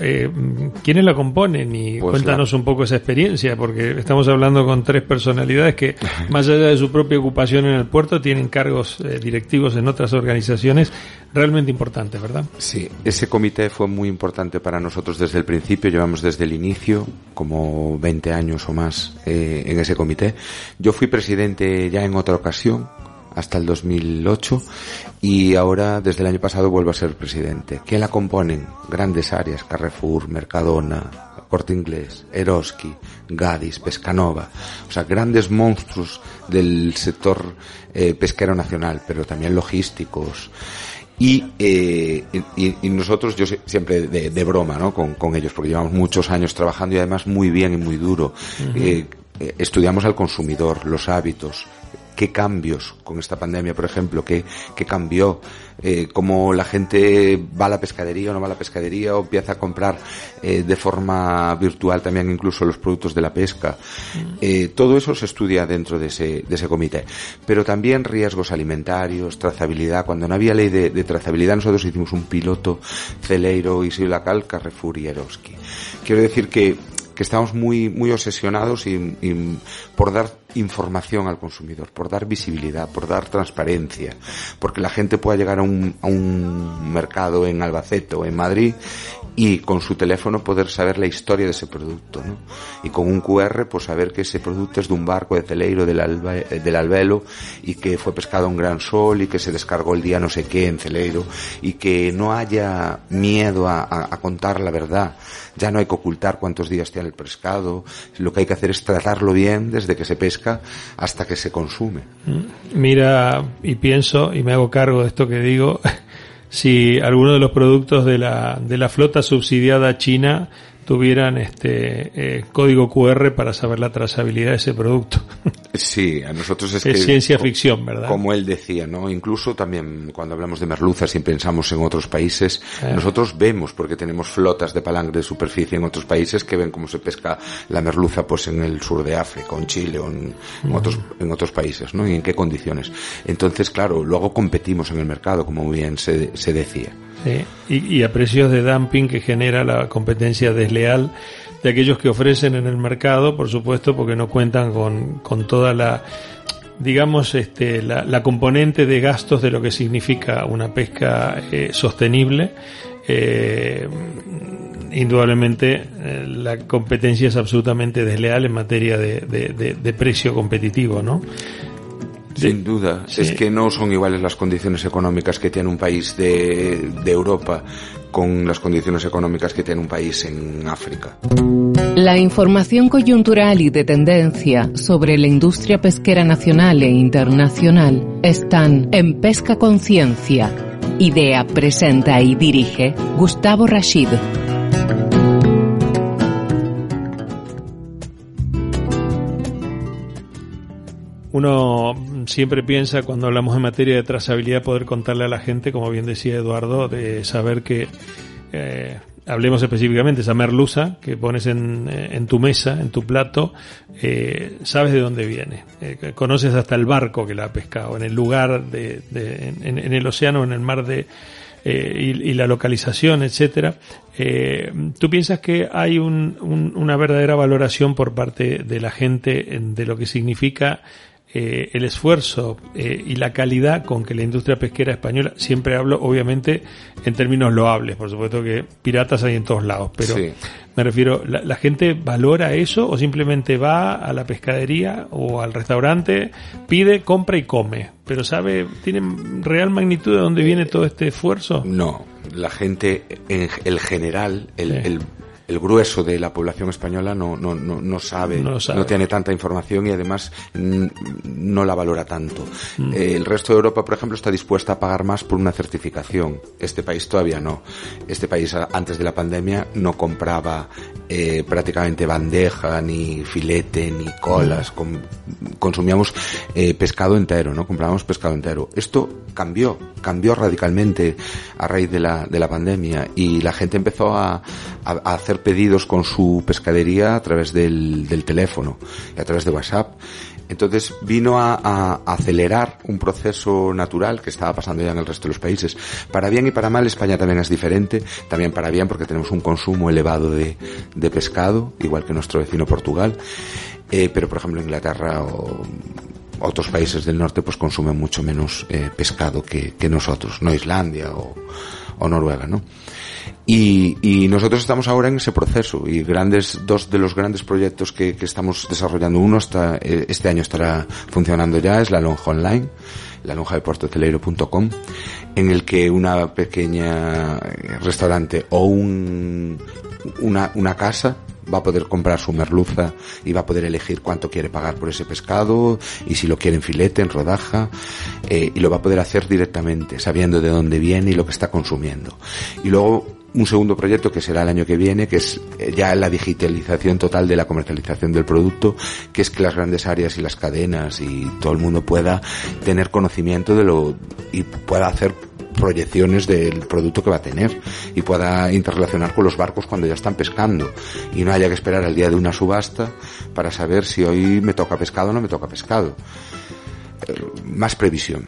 ¿quiénes 0.83 1.03
la 1.03 1.15
componen? 1.15 1.75
Y 1.75 1.99
pues 1.99 2.11
cuéntanos 2.11 2.53
un 2.53 2.63
poco 2.63 2.83
esa 2.83 2.97
experiencia, 2.97 3.55
porque 3.55 3.91
estamos 3.97 4.27
hablando 4.27 4.63
con 4.65 4.83
tres 4.83 5.01
personalidades 5.01 5.73
que, 5.73 5.95
más 6.29 6.47
allá 6.47 6.67
de 6.67 6.77
su 6.77 6.91
propia 6.91 7.17
ocupación 7.17 7.65
en 7.65 7.73
el 7.73 7.85
puerto, 7.87 8.21
tienen 8.21 8.49
cargos 8.49 9.03
directivos 9.19 9.75
en 9.77 9.87
otras 9.87 10.13
organizaciones 10.13 10.93
realmente 11.33 11.71
importantes, 11.71 12.21
¿verdad? 12.21 12.45
Sí, 12.59 12.87
ese 13.03 13.27
comité 13.27 13.69
fue 13.71 13.87
muy 13.87 14.09
importante 14.09 14.59
para 14.59 14.79
nosotros 14.79 15.17
desde 15.17 15.39
el 15.39 15.45
principio. 15.45 15.89
Llevamos 15.89 16.21
desde 16.21 16.43
el 16.43 16.53
inicio, 16.53 17.07
como 17.33 17.97
20 17.97 18.31
años 18.33 18.67
o 18.69 18.73
más 18.73 18.90
eh, 19.25 19.63
en 19.65 19.79
ese 19.79 19.95
comité. 19.95 20.35
Yo 20.79 20.93
fui 20.93 21.07
presidente 21.07 21.89
ya 21.89 22.03
en 22.03 22.15
otra 22.15 22.35
ocasión, 22.35 22.89
hasta 23.35 23.57
el 23.57 23.65
2008, 23.65 24.61
y 25.21 25.55
ahora 25.55 26.01
desde 26.01 26.21
el 26.21 26.27
año 26.27 26.39
pasado 26.39 26.69
vuelvo 26.69 26.91
a 26.91 26.93
ser 26.93 27.15
presidente. 27.15 27.81
¿Qué 27.85 27.97
la 27.97 28.09
componen? 28.09 28.67
Grandes 28.89 29.33
áreas, 29.33 29.63
Carrefour, 29.63 30.27
Mercadona, 30.27 31.09
Corte 31.49 31.73
Inglés, 31.73 32.25
Eroski, 32.31 32.95
Gadis, 33.27 33.79
Pescanova, 33.79 34.49
o 34.87 34.91
sea, 34.91 35.03
grandes 35.03 35.51
monstruos 35.51 36.21
del 36.47 36.95
sector 36.95 37.55
eh, 37.93 38.13
pesquero 38.13 38.55
nacional, 38.55 39.01
pero 39.05 39.25
también 39.25 39.53
logísticos. 39.53 40.49
Y, 41.21 41.43
eh, 41.59 42.23
y, 42.55 42.89
nosotros, 42.89 43.35
yo 43.35 43.45
siempre 43.45 44.07
de, 44.07 44.43
broma, 44.43 44.79
¿no? 44.79 44.91
Con, 44.91 45.35
ellos, 45.35 45.53
porque 45.53 45.69
llevamos 45.69 45.93
muchos 45.93 46.31
años 46.31 46.55
trabajando 46.55 46.95
y 46.95 46.97
además 46.97 47.27
muy 47.27 47.51
bien 47.51 47.73
y 47.73 47.77
muy 47.77 47.97
duro. 47.97 48.33
Eh, 48.73 49.05
eh, 49.39 49.55
estudiamos 49.59 50.03
al 50.05 50.15
consumidor, 50.15 50.83
los 50.83 51.07
hábitos, 51.09 51.67
qué 52.15 52.31
cambios 52.31 52.95
con 53.03 53.19
esta 53.19 53.37
pandemia, 53.37 53.73
por 53.73 53.85
ejemplo, 53.85 54.23
qué, 54.23 54.43
qué 54.75 54.85
cambió, 54.85 55.41
eh, 55.83 56.07
cómo 56.13 56.53
la 56.53 56.63
gente 56.63 57.41
va 57.59 57.65
a 57.65 57.69
la 57.69 57.79
pescadería 57.79 58.31
o 58.31 58.33
no 58.33 58.39
va 58.39 58.45
a 58.45 58.49
la 58.49 58.57
pescadería 58.57 59.15
o 59.15 59.21
empieza 59.21 59.53
a 59.53 59.59
comprar 59.59 59.97
eh, 60.41 60.63
de 60.63 60.75
forma 60.75 61.55
virtual 61.55 62.01
también 62.01 62.29
incluso 62.29 62.65
los 62.65 62.77
productos 62.77 63.15
de 63.15 63.21
la 63.21 63.33
pesca. 63.33 63.77
Mm. 64.13 64.37
Eh, 64.41 64.71
todo 64.75 64.97
eso 64.97 65.15
se 65.15 65.25
estudia 65.25 65.65
dentro 65.65 65.97
de 65.97 66.07
ese, 66.07 66.43
de 66.47 66.55
ese 66.55 66.67
comité. 66.67 67.05
Pero 67.45 67.65
también 67.65 68.03
riesgos 68.03 68.51
alimentarios, 68.51 69.39
trazabilidad. 69.39 70.05
Cuando 70.05 70.27
no 70.27 70.35
había 70.35 70.53
ley 70.53 70.69
de, 70.69 71.03
trazabilidad, 71.03 71.55
nosotros 71.55 71.83
hicimos 71.83 72.11
un 72.13 72.23
piloto 72.23 72.79
Celeiro, 73.21 73.83
Isilacal, 73.83 74.45
Carrefour 74.45 74.97
y 74.99 75.07
Eroski. 75.07 75.55
Quiero 76.05 76.21
decir 76.21 76.47
que 76.47 76.77
que 77.15 77.23
estamos 77.23 77.53
muy, 77.53 77.89
muy 77.89 78.11
obsesionados 78.11 78.87
y, 78.87 79.57
por 79.95 80.11
dar 80.13 80.31
información 80.55 81.27
al 81.27 81.39
consumidor, 81.39 81.89
por 81.89 82.09
dar 82.09 82.25
visibilidad, 82.25 82.89
por 82.89 83.07
dar 83.07 83.27
transparencia, 83.29 84.15
porque 84.59 84.81
la 84.81 84.89
gente 84.89 85.17
pueda 85.17 85.37
llegar 85.37 85.59
a 85.59 85.63
un, 85.63 85.95
a 86.01 86.07
un 86.07 86.91
mercado 86.93 87.45
en 87.47 87.61
Albacete 87.61 88.15
o 88.15 88.25
en 88.25 88.35
Madrid 88.35 88.73
y 89.35 89.59
con 89.59 89.81
su 89.81 89.95
teléfono 89.95 90.43
poder 90.43 90.67
saber 90.67 90.97
la 90.97 91.07
historia 91.07 91.45
de 91.45 91.51
ese 91.51 91.67
producto, 91.67 92.21
¿no? 92.25 92.37
Y 92.83 92.89
con 92.89 93.07
un 93.07 93.21
QR, 93.21 93.67
pues 93.67 93.85
saber 93.85 94.11
que 94.11 94.21
ese 94.21 94.39
producto 94.39 94.81
es 94.81 94.87
de 94.87 94.93
un 94.93 95.05
barco 95.05 95.35
de 95.35 95.43
Celeiro 95.43 95.85
del, 95.85 96.21
del 96.63 96.75
Albelo 96.75 97.23
y 97.63 97.75
que 97.75 97.97
fue 97.97 98.13
pescado 98.13 98.47
un 98.47 98.57
gran 98.57 98.79
sol 98.79 99.21
y 99.21 99.27
que 99.27 99.39
se 99.39 99.51
descargó 99.51 99.93
el 99.93 100.01
día 100.01 100.19
no 100.19 100.29
sé 100.29 100.45
qué 100.45 100.67
en 100.67 100.79
Celeiro 100.79 101.25
y 101.61 101.73
que 101.73 102.11
no 102.11 102.33
haya 102.33 102.99
miedo 103.09 103.67
a, 103.67 103.81
a, 103.81 104.13
a 104.13 104.17
contar 104.17 104.59
la 104.59 104.71
verdad. 104.71 105.15
Ya 105.55 105.71
no 105.71 105.79
hay 105.79 105.85
que 105.85 105.95
ocultar 105.95 106.39
cuántos 106.39 106.69
días 106.69 106.91
tiene 106.91 107.09
el 107.09 107.13
pescado. 107.13 107.83
Lo 108.17 108.31
que 108.31 108.41
hay 108.41 108.45
que 108.45 108.53
hacer 108.53 108.71
es 108.71 108.83
tratarlo 108.83 109.33
bien 109.33 109.71
desde 109.71 109.95
que 109.95 110.05
se 110.05 110.15
pesca 110.15 110.61
hasta 110.97 111.25
que 111.25 111.35
se 111.35 111.51
consume. 111.51 112.01
Mira, 112.73 113.43
y 113.63 113.75
pienso, 113.75 114.33
y 114.33 114.43
me 114.43 114.53
hago 114.53 114.69
cargo 114.69 115.01
de 115.01 115.07
esto 115.07 115.27
que 115.27 115.39
digo, 115.39 115.79
si 116.51 116.99
alguno 116.99 117.31
de 117.31 117.39
los 117.39 117.51
productos 117.51 118.03
de 118.03 118.17
la, 118.17 118.59
de 118.61 118.77
la 118.77 118.89
flota 118.89 119.21
subsidiada 119.21 119.97
china 119.97 120.49
tuvieran 120.85 121.37
este 121.37 122.11
eh, 122.15 122.45
código 122.51 122.89
QR 122.89 123.33
para 123.35 123.53
saber 123.53 123.79
la 123.79 123.91
trazabilidad 123.91 124.51
de 124.51 124.57
ese 124.57 124.73
producto. 124.73 125.21
Sí, 125.73 126.21
a 126.21 126.33
nosotros 126.33 126.73
es, 126.73 126.85
es 126.85 126.97
que, 126.97 127.01
ciencia 127.01 127.39
ficción, 127.39 127.85
¿verdad? 127.85 128.09
Como 128.09 128.33
él 128.33 128.45
decía, 128.45 128.85
¿no? 128.85 129.09
Incluso 129.09 129.55
también 129.55 130.11
cuando 130.13 130.35
hablamos 130.35 130.59
de 130.59 130.65
merluzas 130.65 131.15
y 131.15 131.19
pensamos 131.19 131.71
en 131.71 131.81
otros 131.81 132.09
países, 132.09 132.61
Eh. 132.83 132.91
nosotros 132.93 133.37
vemos, 133.37 133.71
porque 133.71 133.95
tenemos 133.95 134.27
flotas 134.27 134.73
de 134.73 134.81
palangre 134.81 135.19
de 135.19 135.23
superficie 135.23 135.77
en 135.77 135.85
otros 135.85 136.03
países 136.03 136.43
que 136.43 136.57
ven 136.57 136.71
cómo 136.71 136.89
se 136.89 136.99
pesca 136.99 137.39
la 137.69 137.81
merluza 137.81 138.27
pues 138.27 138.49
en 138.49 138.61
el 138.61 138.81
sur 138.81 139.01
de 139.01 139.15
África, 139.15 139.55
en 139.57 139.65
Chile, 139.65 139.97
o 139.97 140.09
en, 140.11 140.33
en 140.65 140.75
otros, 140.75 140.99
en 141.17 141.31
otros 141.31 141.53
países, 141.53 141.93
¿no? 141.93 142.05
Y 142.05 142.15
en 142.15 142.21
qué 142.21 142.33
condiciones. 142.33 142.91
Entonces, 143.23 143.69
claro, 143.69 144.03
luego 144.03 144.33
competimos 144.33 144.91
en 144.91 144.99
el 144.99 145.05
mercado, 145.05 145.45
como 145.45 145.69
bien 145.69 145.97
se, 145.97 146.35
se 146.35 146.51
decía. 146.51 146.91
Sí, 147.23 147.45
y, 147.69 148.03
a 148.03 148.11
precios 148.11 148.51
de 148.51 148.63
dumping 148.63 149.07
que 149.07 149.21
genera 149.21 149.63
la 149.63 149.87
competencia 149.87 150.53
desleal 150.53 151.11
de 151.61 151.69
aquellos 151.69 151.99
que 151.99 152.09
ofrecen 152.09 152.55
en 152.55 152.65
el 152.65 152.77
mercado, 152.77 153.37
por 153.37 153.47
supuesto, 153.47 153.95
porque 153.95 154.15
no 154.15 154.27
cuentan 154.27 154.73
con, 154.73 155.19
con 155.19 155.45
toda 155.45 155.73
la, 155.75 156.03
digamos, 156.79 157.35
este, 157.35 157.83
la, 157.83 158.23
componente 158.23 158.87
de 158.87 158.99
gastos 158.99 159.41
de 159.43 159.51
lo 159.51 159.61
que 159.61 159.69
significa 159.69 160.45
una 160.45 160.73
pesca 160.73 161.41
eh, 161.51 161.69
sostenible. 161.71 162.51
Eh, 163.07 163.87
indudablemente 164.91 165.83
eh, 165.99 166.25
la 166.27 166.57
competencia 166.57 167.27
es 167.27 167.35
absolutamente 167.35 168.03
desleal 168.03 168.45
en 168.45 168.51
materia 168.51 168.97
de, 168.97 169.21
de 169.21 169.93
precio 169.93 170.33
competitivo, 170.33 171.01
¿no? 171.01 171.21
Sin 172.35 172.63
duda, 172.63 173.03
Sí. 173.07 173.21
es 173.21 173.31
que 173.31 173.49
no 173.49 173.69
son 173.69 173.91
iguales 173.91 174.21
las 174.21 174.35
condiciones 174.35 174.83
económicas 174.85 175.39
que 175.39 175.49
tiene 175.49 175.69
un 175.69 175.77
país 175.77 176.15
de, 176.17 176.91
de 177.03 177.11
Europa 177.11 177.63
con 178.11 178.45
las 178.45 178.59
condiciones 178.59 179.05
económicas 179.05 179.53
que 179.53 179.63
tiene 179.63 179.81
un 179.81 179.87
país 179.87 180.25
en 180.25 180.67
África. 180.67 181.17
La 181.95 182.17
información 182.17 182.89
coyuntural 182.89 183.61
y 183.61 183.69
de 183.69 183.83
tendencia 183.83 184.69
sobre 184.75 185.17
la 185.17 185.27
industria 185.27 185.79
pesquera 185.81 186.23
nacional 186.23 186.83
e 186.83 186.89
internacional 186.89 188.05
están 188.23 188.89
en 188.91 189.21
Pesca 189.21 189.57
Conciencia. 189.57 190.51
Idea, 190.99 191.45
presenta 191.47 192.21
y 192.21 192.35
dirige 192.35 192.93
Gustavo 193.17 193.65
Rashid. 193.65 194.09
Uno 201.33 201.93
siempre 202.27 202.63
piensa 202.63 203.03
cuando 203.03 203.27
hablamos 203.27 203.55
en 203.55 203.61
materia 203.61 203.95
de 203.95 204.03
trazabilidad 204.03 204.63
poder 204.63 204.85
contarle 204.85 205.25
a 205.25 205.27
la 205.27 205.39
gente, 205.39 205.71
como 205.71 205.89
bien 205.89 206.05
decía 206.05 206.35
Eduardo, 206.35 206.87
de 206.87 207.23
saber 207.23 207.63
que 207.63 207.87
eh, 208.53 208.99
hablemos 209.25 209.61
específicamente 209.61 210.21
esa 210.21 210.33
merluza 210.33 210.97
que 211.01 211.17
pones 211.17 211.45
en, 211.45 211.87
eh, 211.89 212.19
tu 212.27 212.39
mesa, 212.39 212.79
en 212.79 212.89
tu 212.89 213.03
plato, 213.03 213.53
eh, 214.01 214.57
sabes 214.63 214.93
de 214.93 214.99
dónde 214.99 215.25
viene, 215.25 215.63
eh, 215.81 216.11
conoces 216.15 216.53
hasta 216.53 216.75
el 216.75 216.85
barco 216.85 217.25
que 217.25 217.35
la 217.35 217.45
ha 217.45 217.53
pescado, 217.53 217.95
en 217.97 218.03
el 218.03 218.13
lugar 218.13 218.65
de, 218.65 219.01
de 219.09 219.53
en, 219.61 219.93
el 219.93 220.07
océano, 220.07 220.43
en 220.43 220.53
el 220.53 220.59
mar 220.59 220.85
de 220.85 221.07
eh, 221.63 222.15
y, 222.23 222.29
y, 222.29 222.33
la 222.33 222.47
localización, 222.47 223.21
etcétera. 223.21 223.75
Eh, 224.17 224.71
¿Tú 224.97 225.11
piensas 225.11 225.41
que 225.41 225.69
hay 225.71 225.99
un, 225.99 226.37
un, 226.41 226.73
una 226.75 226.97
verdadera 226.97 227.35
valoración 227.35 227.93
por 227.93 228.15
parte 228.15 228.63
de 228.63 228.81
la 228.81 228.89
gente 228.89 229.59
de 229.61 229.85
lo 229.85 229.95
que 229.95 230.07
significa 230.07 230.81
eh, 231.33 231.69
el 231.73 231.83
esfuerzo 231.85 232.57
eh, 232.75 233.03
y 233.07 233.15
la 233.15 233.31
calidad 233.33 233.85
con 233.85 234.03
que 234.03 234.13
la 234.13 234.23
industria 234.23 234.57
pesquera 234.57 234.91
española, 234.91 235.33
siempre 235.37 235.75
hablo 235.75 235.99
obviamente 236.01 236.63
en 237.05 237.13
términos 237.13 237.53
loables, 237.53 237.95
por 237.95 238.09
supuesto 238.09 238.43
que 238.43 238.65
piratas 238.81 239.23
hay 239.23 239.35
en 239.35 239.43
todos 239.43 239.63
lados, 239.63 239.91
pero 239.95 240.15
Sí. 240.15 240.31
me 240.75 240.83
refiero, 240.83 241.23
¿la, 241.25 241.41
la 241.41 241.55
gente 241.55 241.93
valora 241.93 242.53
eso 242.53 242.89
o 242.89 242.97
simplemente 242.97 243.57
va 243.57 243.93
a 243.95 244.11
la 244.13 244.25
pescadería 244.25 245.07
o 245.11 245.41
al 245.41 245.53
restaurante, 245.53 246.31
pide, 246.67 247.01
compra 247.01 247.37
y 247.37 247.43
come? 247.43 247.91
Pero 248.05 248.23
sabe, 248.25 248.67
¿tiene 248.83 249.01
real 249.41 249.69
magnitud 249.69 250.11
de 250.13 250.19
dónde 250.21 250.43
viene 250.43 250.65
todo 250.65 250.85
este 250.85 251.07
esfuerzo? 251.07 251.63
No, 251.65 252.05
la 252.35 252.49
gente, 252.49 253.03
en 253.29 253.47
el 253.63 253.79
general, 253.79 254.49
el, 254.57 254.69
Sí. 254.71 254.77
el, 254.83 254.99
el 255.51 255.59
grueso 255.59 256.03
de 256.03 256.17
la 256.19 256.33
población 256.33 256.69
española 256.69 257.13
no, 257.13 257.35
no, 257.37 257.53
no, 257.53 257.81
no 257.81 257.99
sabe, 257.99 258.39
No 258.39 258.59
sabe. 258.59 258.85
tiene 258.85 259.07
tanta 259.07 259.31
información 259.31 259.85
y 259.87 259.91
además 259.91 260.31
mm, 260.53 260.85
no 261.25 261.65
la 261.65 261.75
valora 261.75 262.05
tanto. 262.05 262.45
Mm. 262.77 262.93
Eh, 262.93 263.15
el 263.15 263.25
resto 263.25 263.53
de 263.53 263.57
Europa, 263.57 263.83
por 263.85 263.93
ejemplo, 263.95 264.15
está 264.15 264.31
dispuesta 264.31 264.73
a 264.73 264.79
pagar 264.79 265.03
más 265.03 265.23
por 265.23 265.37
una 265.39 265.51
certificación. 265.51 266.39
Este 266.59 266.83
país 266.83 267.07
todavía 267.09 267.39
no. 267.39 267.61
Este 268.07 268.27
país 268.27 268.53
antes 268.53 268.97
de 268.97 269.03
la 269.03 269.13
pandemia 269.13 269.67
no 269.75 269.93
compraba 269.97 270.69
eh, 271.09 271.43
prácticamente 271.47 272.05
bandeja, 272.05 272.81
ni 272.81 273.23
filete, 273.25 273.91
ni 273.91 274.05
colas. 274.21 274.71
Com- 274.71 274.99
consumíamos 275.59 276.13
eh, 276.55 276.73
pescado 276.73 277.17
entero, 277.17 277.53
¿no? 277.53 277.67
Comprábamos 277.67 278.03
pescado 278.03 278.33
entero. 278.33 278.69
Esto 278.75 279.09
cambió, 279.33 279.77
cambió 280.01 280.35
radicalmente 280.35 281.15
a 281.57 281.67
raíz 281.67 281.89
de 281.89 281.99
la, 281.99 282.25
de 282.25 282.39
la 282.39 282.49
pandemia 282.49 283.07
y 283.15 283.41
la 283.41 283.53
gente 283.53 283.77
empezó 283.77 284.15
a, 284.15 284.35
a- 284.35 285.01
a 285.03 285.13
hacer 285.13 285.40
pedidos 285.43 285.85
con 285.85 286.03
su 286.03 286.43
pescadería 286.45 287.15
a 287.15 287.21
través 287.21 287.53
del, 287.53 288.07
del 288.07 288.23
teléfono 288.23 288.77
y 289.17 289.21
a 289.21 289.25
través 289.25 289.45
de 289.45 289.51
WhatsApp. 289.51 289.93
Entonces 290.51 290.93
vino 291.01 291.39
a, 291.39 292.01
acelerar 292.05 292.79
un 292.83 292.99
proceso 292.99 293.73
natural 293.73 294.21
que 294.21 294.29
estaba 294.29 294.53
pasando 294.53 294.83
ya 294.83 294.91
en 294.91 294.97
el 294.97 295.05
resto 295.05 295.23
de 295.23 295.29
los 295.29 295.39
países. 295.39 295.77
Para 296.11 296.29
bien 296.29 296.45
y 296.45 296.51
para 296.51 296.69
mal, 296.69 296.85
España 296.85 297.17
también 297.17 297.39
es 297.39 297.47
diferente. 297.47 298.03
También 298.27 298.51
para 298.51 298.69
bien 298.69 298.85
porque 298.85 299.05
tenemos 299.05 299.31
un 299.31 299.39
consumo 299.39 299.89
elevado 299.89 300.29
de, 300.29 300.57
de 300.93 301.09
pescado, 301.09 301.71
igual 301.79 302.03
que 302.03 302.13
nuestro 302.13 302.41
vecino 302.41 302.65
Portugal. 302.65 303.17
Eh, 303.89 304.09
pero 304.13 304.27
por 304.27 304.39
ejemplo 304.39 304.61
Inglaterra 304.61 305.23
o 305.23 305.61
otros 306.41 306.67
países 306.67 307.05
del 307.05 307.17
norte 307.17 307.41
pues 307.41 307.55
consumen 307.55 307.97
mucho 307.97 308.21
menos 308.21 308.65
eh, 308.67 308.89
pescado 308.93 309.43
que, 309.43 309.73
nosotros, 309.89 310.41
no 310.41 310.53
Islandia 310.53 311.11
o 311.13 312.09
Noruega, 312.09 312.45
¿no? 312.45 312.61
Y, 313.45 313.97
y 314.01 314.27
nosotros 314.27 314.61
estamos 314.61 314.87
ahora 314.87 315.07
en 315.07 315.17
ese 315.17 315.31
proceso 315.31 315.83
y 315.85 316.03
grandes, 316.03 316.59
dos 316.65 316.89
de 316.89 316.99
los 316.99 317.15
grandes 317.15 317.43
proyectos 317.43 317.91
que, 317.91 318.15
que 318.15 318.25
estamos 318.25 318.67
desarrollando, 318.69 319.19
uno 319.19 319.37
está, 319.37 319.77
eh, 319.81 320.05
este 320.07 320.29
año 320.29 320.41
estará 320.41 320.85
funcionando 321.09 321.57
ya, 321.57 321.81
es 321.81 321.91
la 321.91 321.99
lonja 321.99 322.31
online, 322.31 322.69
la 323.23 323.35
lonja 323.35 323.55
de 323.55 323.61
puertoceleiro.com, 323.61 324.69
en 325.35 325.51
el 325.51 325.65
que 325.65 325.89
una 325.89 326.33
pequeña 326.33 327.39
restaurante 327.81 328.45
o 328.49 328.65
un, 328.65 329.57
una, 330.21 330.51
una 330.55 330.75
casa 330.75 331.17
va 331.53 331.59
a 331.59 331.63
poder 331.63 331.85
comprar 331.85 332.19
su 332.19 332.33
merluza 332.33 332.93
y 333.25 333.33
va 333.33 333.41
a 333.41 333.45
poder 333.45 333.65
elegir 333.65 334.01
cuánto 334.01 334.29
quiere 334.29 334.49
pagar 334.49 334.75
por 334.75 334.89
ese 334.89 335.05
pescado 335.05 335.79
y 336.05 336.15
si 336.15 336.27
lo 336.27 336.37
quiere 336.37 336.55
en 336.55 336.63
filete, 336.63 337.01
en 337.01 337.09
rodaja, 337.09 337.69
eh, 338.29 338.51
y 338.53 338.59
lo 338.59 338.69
va 338.69 338.77
a 338.77 338.81
poder 338.81 338.99
hacer 338.99 339.27
directamente, 339.27 339.99
sabiendo 339.99 340.41
de 340.41 340.49
dónde 340.49 340.79
viene 340.79 341.11
y 341.11 341.13
lo 341.13 341.25
que 341.25 341.31
está 341.31 341.49
consumiendo. 341.49 342.17
Y 342.63 342.69
luego 342.69 343.21
un 343.33 343.45
segundo 343.45 343.75
proyecto 343.75 344.11
que 344.11 344.21
será 344.21 344.41
el 344.41 344.49
año 344.49 344.65
que 344.65 344.77
viene, 344.77 345.07
que 345.07 345.17
es 345.17 345.39
eh, 345.57 345.71
ya 345.75 345.95
la 345.95 346.09
digitalización 346.09 346.97
total 346.97 347.27
de 347.27 347.35
la 347.35 347.45
comercialización 347.45 348.11
del 348.11 348.25
producto, 348.25 348.75
que 349.13 349.21
es 349.21 349.29
que 349.29 349.43
las 349.43 349.55
grandes 349.55 349.87
áreas 349.87 350.17
y 350.17 350.21
las 350.21 350.35
cadenas 350.35 350.99
y 350.99 351.29
todo 351.39 351.53
el 351.53 351.59
mundo 351.59 351.81
pueda 351.85 352.21
tener 352.63 352.89
conocimiento 352.89 353.55
de 353.55 353.63
lo 353.63 353.95
y 354.31 354.43
pueda 354.43 354.87
hacer 354.87 355.13
proyecciones 355.53 356.27
del 356.27 356.59
producto 356.59 357.03
que 357.03 357.09
va 357.09 357.17
a 357.17 357.21
tener 357.21 357.59
y 357.95 358.01
pueda 358.01 358.51
interrelacionar 358.51 359.13
con 359.13 359.23
los 359.23 359.37
barcos 359.37 359.65
cuando 359.67 359.87
ya 359.87 359.93
están 359.93 360.15
pescando 360.15 360.71
y 361.15 361.23
no 361.23 361.31
haya 361.31 361.47
que 361.47 361.53
esperar 361.53 361.83
al 361.83 361.95
día 361.95 362.09
de 362.09 362.15
una 362.15 362.33
subasta 362.33 362.91
para 363.33 363.51
saber 363.51 363.85
si 363.85 364.03
hoy 364.03 364.41
me 364.41 364.53
toca 364.53 364.77
pescado 364.77 365.09
o 365.09 365.13
no 365.13 365.21
me 365.21 365.27
toca 365.27 365.47
pescado. 365.47 365.95
Eh, 367.07 367.13
Más 367.45 367.75
previsión. 367.75 368.27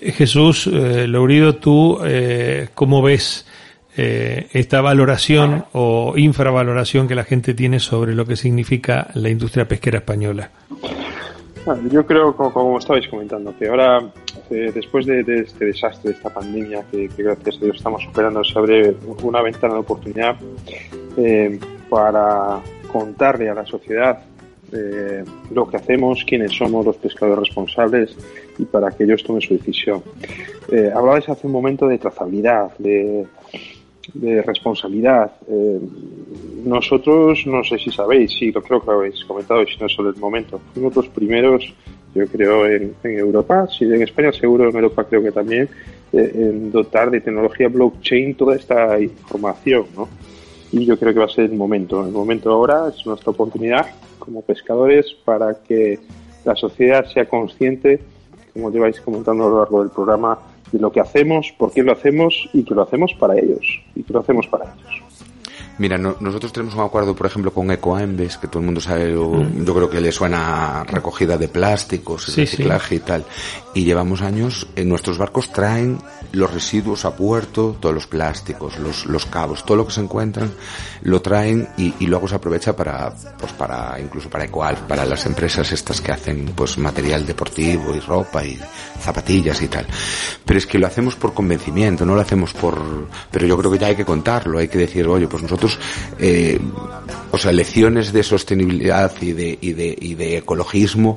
Eh, 0.00 0.12
Jesús, 0.12 0.66
eh, 0.66 1.06
Laurido, 1.08 1.56
tú, 1.56 1.98
eh, 2.04 2.68
¿cómo 2.74 3.02
ves 3.02 3.46
esta 3.98 4.82
valoración 4.82 5.64
o 5.72 6.12
infravaloración 6.18 7.08
que 7.08 7.14
la 7.14 7.24
gente 7.24 7.54
tiene 7.54 7.80
sobre 7.80 8.14
lo 8.14 8.26
que 8.26 8.36
significa 8.36 9.08
la 9.14 9.30
industria 9.30 9.66
pesquera 9.66 10.00
española? 10.00 10.50
Yo 11.90 12.06
creo, 12.06 12.36
como, 12.36 12.78
estabais 12.78 13.08
comentando, 13.08 13.52
que 13.58 13.66
ahora, 13.66 13.98
eh, 14.50 14.70
después 14.72 15.04
de, 15.04 15.20
este 15.20 15.64
desastre, 15.64 16.10
de 16.10 16.16
esta 16.16 16.30
pandemia, 16.30 16.84
que, 16.88 17.08
gracias 17.18 17.56
a 17.56 17.64
Dios 17.64 17.76
estamos 17.78 18.04
superando, 18.04 18.44
se 18.44 18.56
abre 18.56 18.94
una 19.24 19.42
ventana 19.42 19.74
de 19.74 19.80
oportunidad 19.80 20.36
eh, 21.16 21.58
para 21.90 22.60
contarle 22.92 23.48
a 23.48 23.54
la 23.54 23.66
sociedad 23.66 24.22
eh, 24.72 25.24
lo 25.52 25.68
que 25.68 25.78
hacemos, 25.78 26.24
quiénes 26.24 26.52
somos 26.52 26.86
los 26.86 26.96
pescadores 26.98 27.48
responsables 27.48 28.16
y 28.58 28.64
para 28.64 28.92
que 28.92 29.02
ellos 29.02 29.24
tomen 29.24 29.42
su 29.42 29.56
decisión. 29.56 30.02
Hablabais 30.70 31.28
hace 31.28 31.48
un 31.48 31.52
momento 31.52 31.88
de 31.88 31.98
trazabilidad, 31.98 32.76
de 32.78 33.26
responsabilidad. 34.42 35.32
Nosotros, 36.66 37.46
no 37.46 37.62
sé 37.62 37.78
si 37.78 37.92
sabéis, 37.92 38.32
sí, 38.36 38.50
lo 38.50 38.60
creo 38.60 38.80
que 38.80 38.86
lo 38.86 38.98
habéis 38.98 39.24
comentado 39.24 39.62
y 39.62 39.68
si 39.68 39.78
no 39.78 39.86
es 39.86 39.92
solo 39.92 40.10
el 40.10 40.16
momento, 40.16 40.60
fuimos 40.74 40.96
los 40.96 41.06
primeros, 41.10 41.72
yo 42.12 42.26
creo, 42.26 42.66
en, 42.66 42.92
Europa, 43.04 43.68
sí, 43.68 43.84
en 43.84 44.02
España 44.02 44.32
seguro, 44.32 44.68
en 44.68 44.74
Europa 44.74 45.04
creo 45.04 45.22
que 45.22 45.30
también, 45.30 45.68
eh, 46.12 46.32
en 46.34 46.72
dotar 46.72 47.12
de 47.12 47.20
tecnología 47.20 47.68
blockchain 47.68 48.34
toda 48.34 48.56
esta 48.56 48.98
información, 48.98 49.86
¿no? 49.94 50.08
Y 50.72 50.84
yo 50.84 50.98
creo 50.98 51.12
que 51.14 51.20
va 51.20 51.26
a 51.26 51.28
ser 51.28 51.44
el 51.44 51.56
momento. 51.56 52.04
El 52.04 52.10
momento 52.10 52.50
ahora 52.50 52.88
es 52.88 53.06
nuestra 53.06 53.30
oportunidad 53.30 53.86
como 54.18 54.42
pescadores 54.42 55.06
para 55.24 55.54
que 55.62 56.00
la 56.44 56.56
sociedad 56.56 57.06
sea 57.06 57.28
consciente, 57.28 58.00
como 58.52 58.72
lleváis 58.72 59.00
comentando 59.00 59.46
a 59.46 59.50
lo 59.50 59.58
largo 59.58 59.82
del 59.82 59.92
programa, 59.92 60.36
de 60.72 60.80
lo 60.80 60.90
que 60.90 60.98
hacemos, 60.98 61.54
por 61.56 61.70
qué 61.70 61.84
lo 61.84 61.92
hacemos 61.92 62.50
y 62.52 62.64
que 62.64 62.74
lo 62.74 62.82
hacemos 62.82 63.14
para 63.14 63.38
ellos. 63.38 63.64
Y 63.94 64.02
que 64.02 64.12
lo 64.12 64.18
hacemos 64.18 64.48
para 64.48 64.64
ellos. 64.64 65.05
Mira, 65.78 65.98
nosotros 65.98 66.52
tenemos 66.52 66.74
un 66.74 66.80
acuerdo, 66.80 67.14
por 67.14 67.26
ejemplo, 67.26 67.52
con 67.52 67.70
Ecoembes, 67.70 68.38
que 68.38 68.48
todo 68.48 68.60
el 68.60 68.64
mundo 68.64 68.80
sabe, 68.80 69.14
mm. 69.14 69.64
yo 69.64 69.74
creo 69.74 69.90
que 69.90 70.00
le 70.00 70.10
suena 70.10 70.84
recogida 70.84 71.36
de 71.36 71.48
plásticos, 71.48 72.34
reciclaje 72.34 72.94
y 72.94 73.00
tal. 73.00 73.24
Y 73.74 73.84
llevamos 73.84 74.22
años, 74.22 74.66
en 74.74 74.88
nuestros 74.88 75.18
barcos 75.18 75.52
traen 75.52 75.98
los 76.32 76.52
residuos 76.52 77.04
a 77.04 77.14
puerto, 77.14 77.76
todos 77.78 77.94
los 77.94 78.06
plásticos, 78.06 78.78
los, 78.78 79.04
los 79.04 79.26
cabos, 79.26 79.64
todo 79.64 79.76
lo 79.76 79.86
que 79.86 79.92
se 79.92 80.00
encuentran, 80.00 80.50
lo 81.02 81.20
traen 81.20 81.68
y, 81.76 81.92
y 82.00 82.06
luego 82.06 82.26
se 82.26 82.36
aprovecha 82.36 82.74
para, 82.74 83.12
pues 83.38 83.52
para, 83.52 84.00
incluso 84.00 84.30
para 84.30 84.44
Ecoalf, 84.44 84.80
para 84.82 85.04
las 85.04 85.26
empresas 85.26 85.70
estas 85.72 86.00
que 86.00 86.12
hacen, 86.12 86.52
pues 86.54 86.78
material 86.78 87.26
deportivo 87.26 87.94
y 87.94 88.00
ropa 88.00 88.44
y 88.44 88.58
zapatillas 88.98 89.60
y 89.60 89.68
tal. 89.68 89.86
Pero 90.44 90.58
es 90.58 90.66
que 90.66 90.78
lo 90.78 90.86
hacemos 90.86 91.16
por 91.16 91.34
convencimiento, 91.34 92.06
no 92.06 92.14
lo 92.14 92.20
hacemos 92.22 92.54
por, 92.54 92.80
pero 93.30 93.46
yo 93.46 93.58
creo 93.58 93.70
que 93.70 93.78
ya 93.78 93.88
hay 93.88 93.96
que 93.96 94.04
contarlo, 94.04 94.58
hay 94.58 94.68
que 94.68 94.78
decir, 94.78 95.06
oye, 95.06 95.26
pues 95.28 95.42
nosotros 95.42 95.65
eh, 96.18 96.60
o 97.30 97.38
sea, 97.38 97.52
lecciones 97.52 98.12
de 98.12 98.22
sostenibilidad 98.22 99.12
y 99.20 99.32
de, 99.32 99.58
y 99.60 99.72
de, 99.72 99.96
y 100.00 100.14
de 100.14 100.38
ecologismo, 100.38 101.16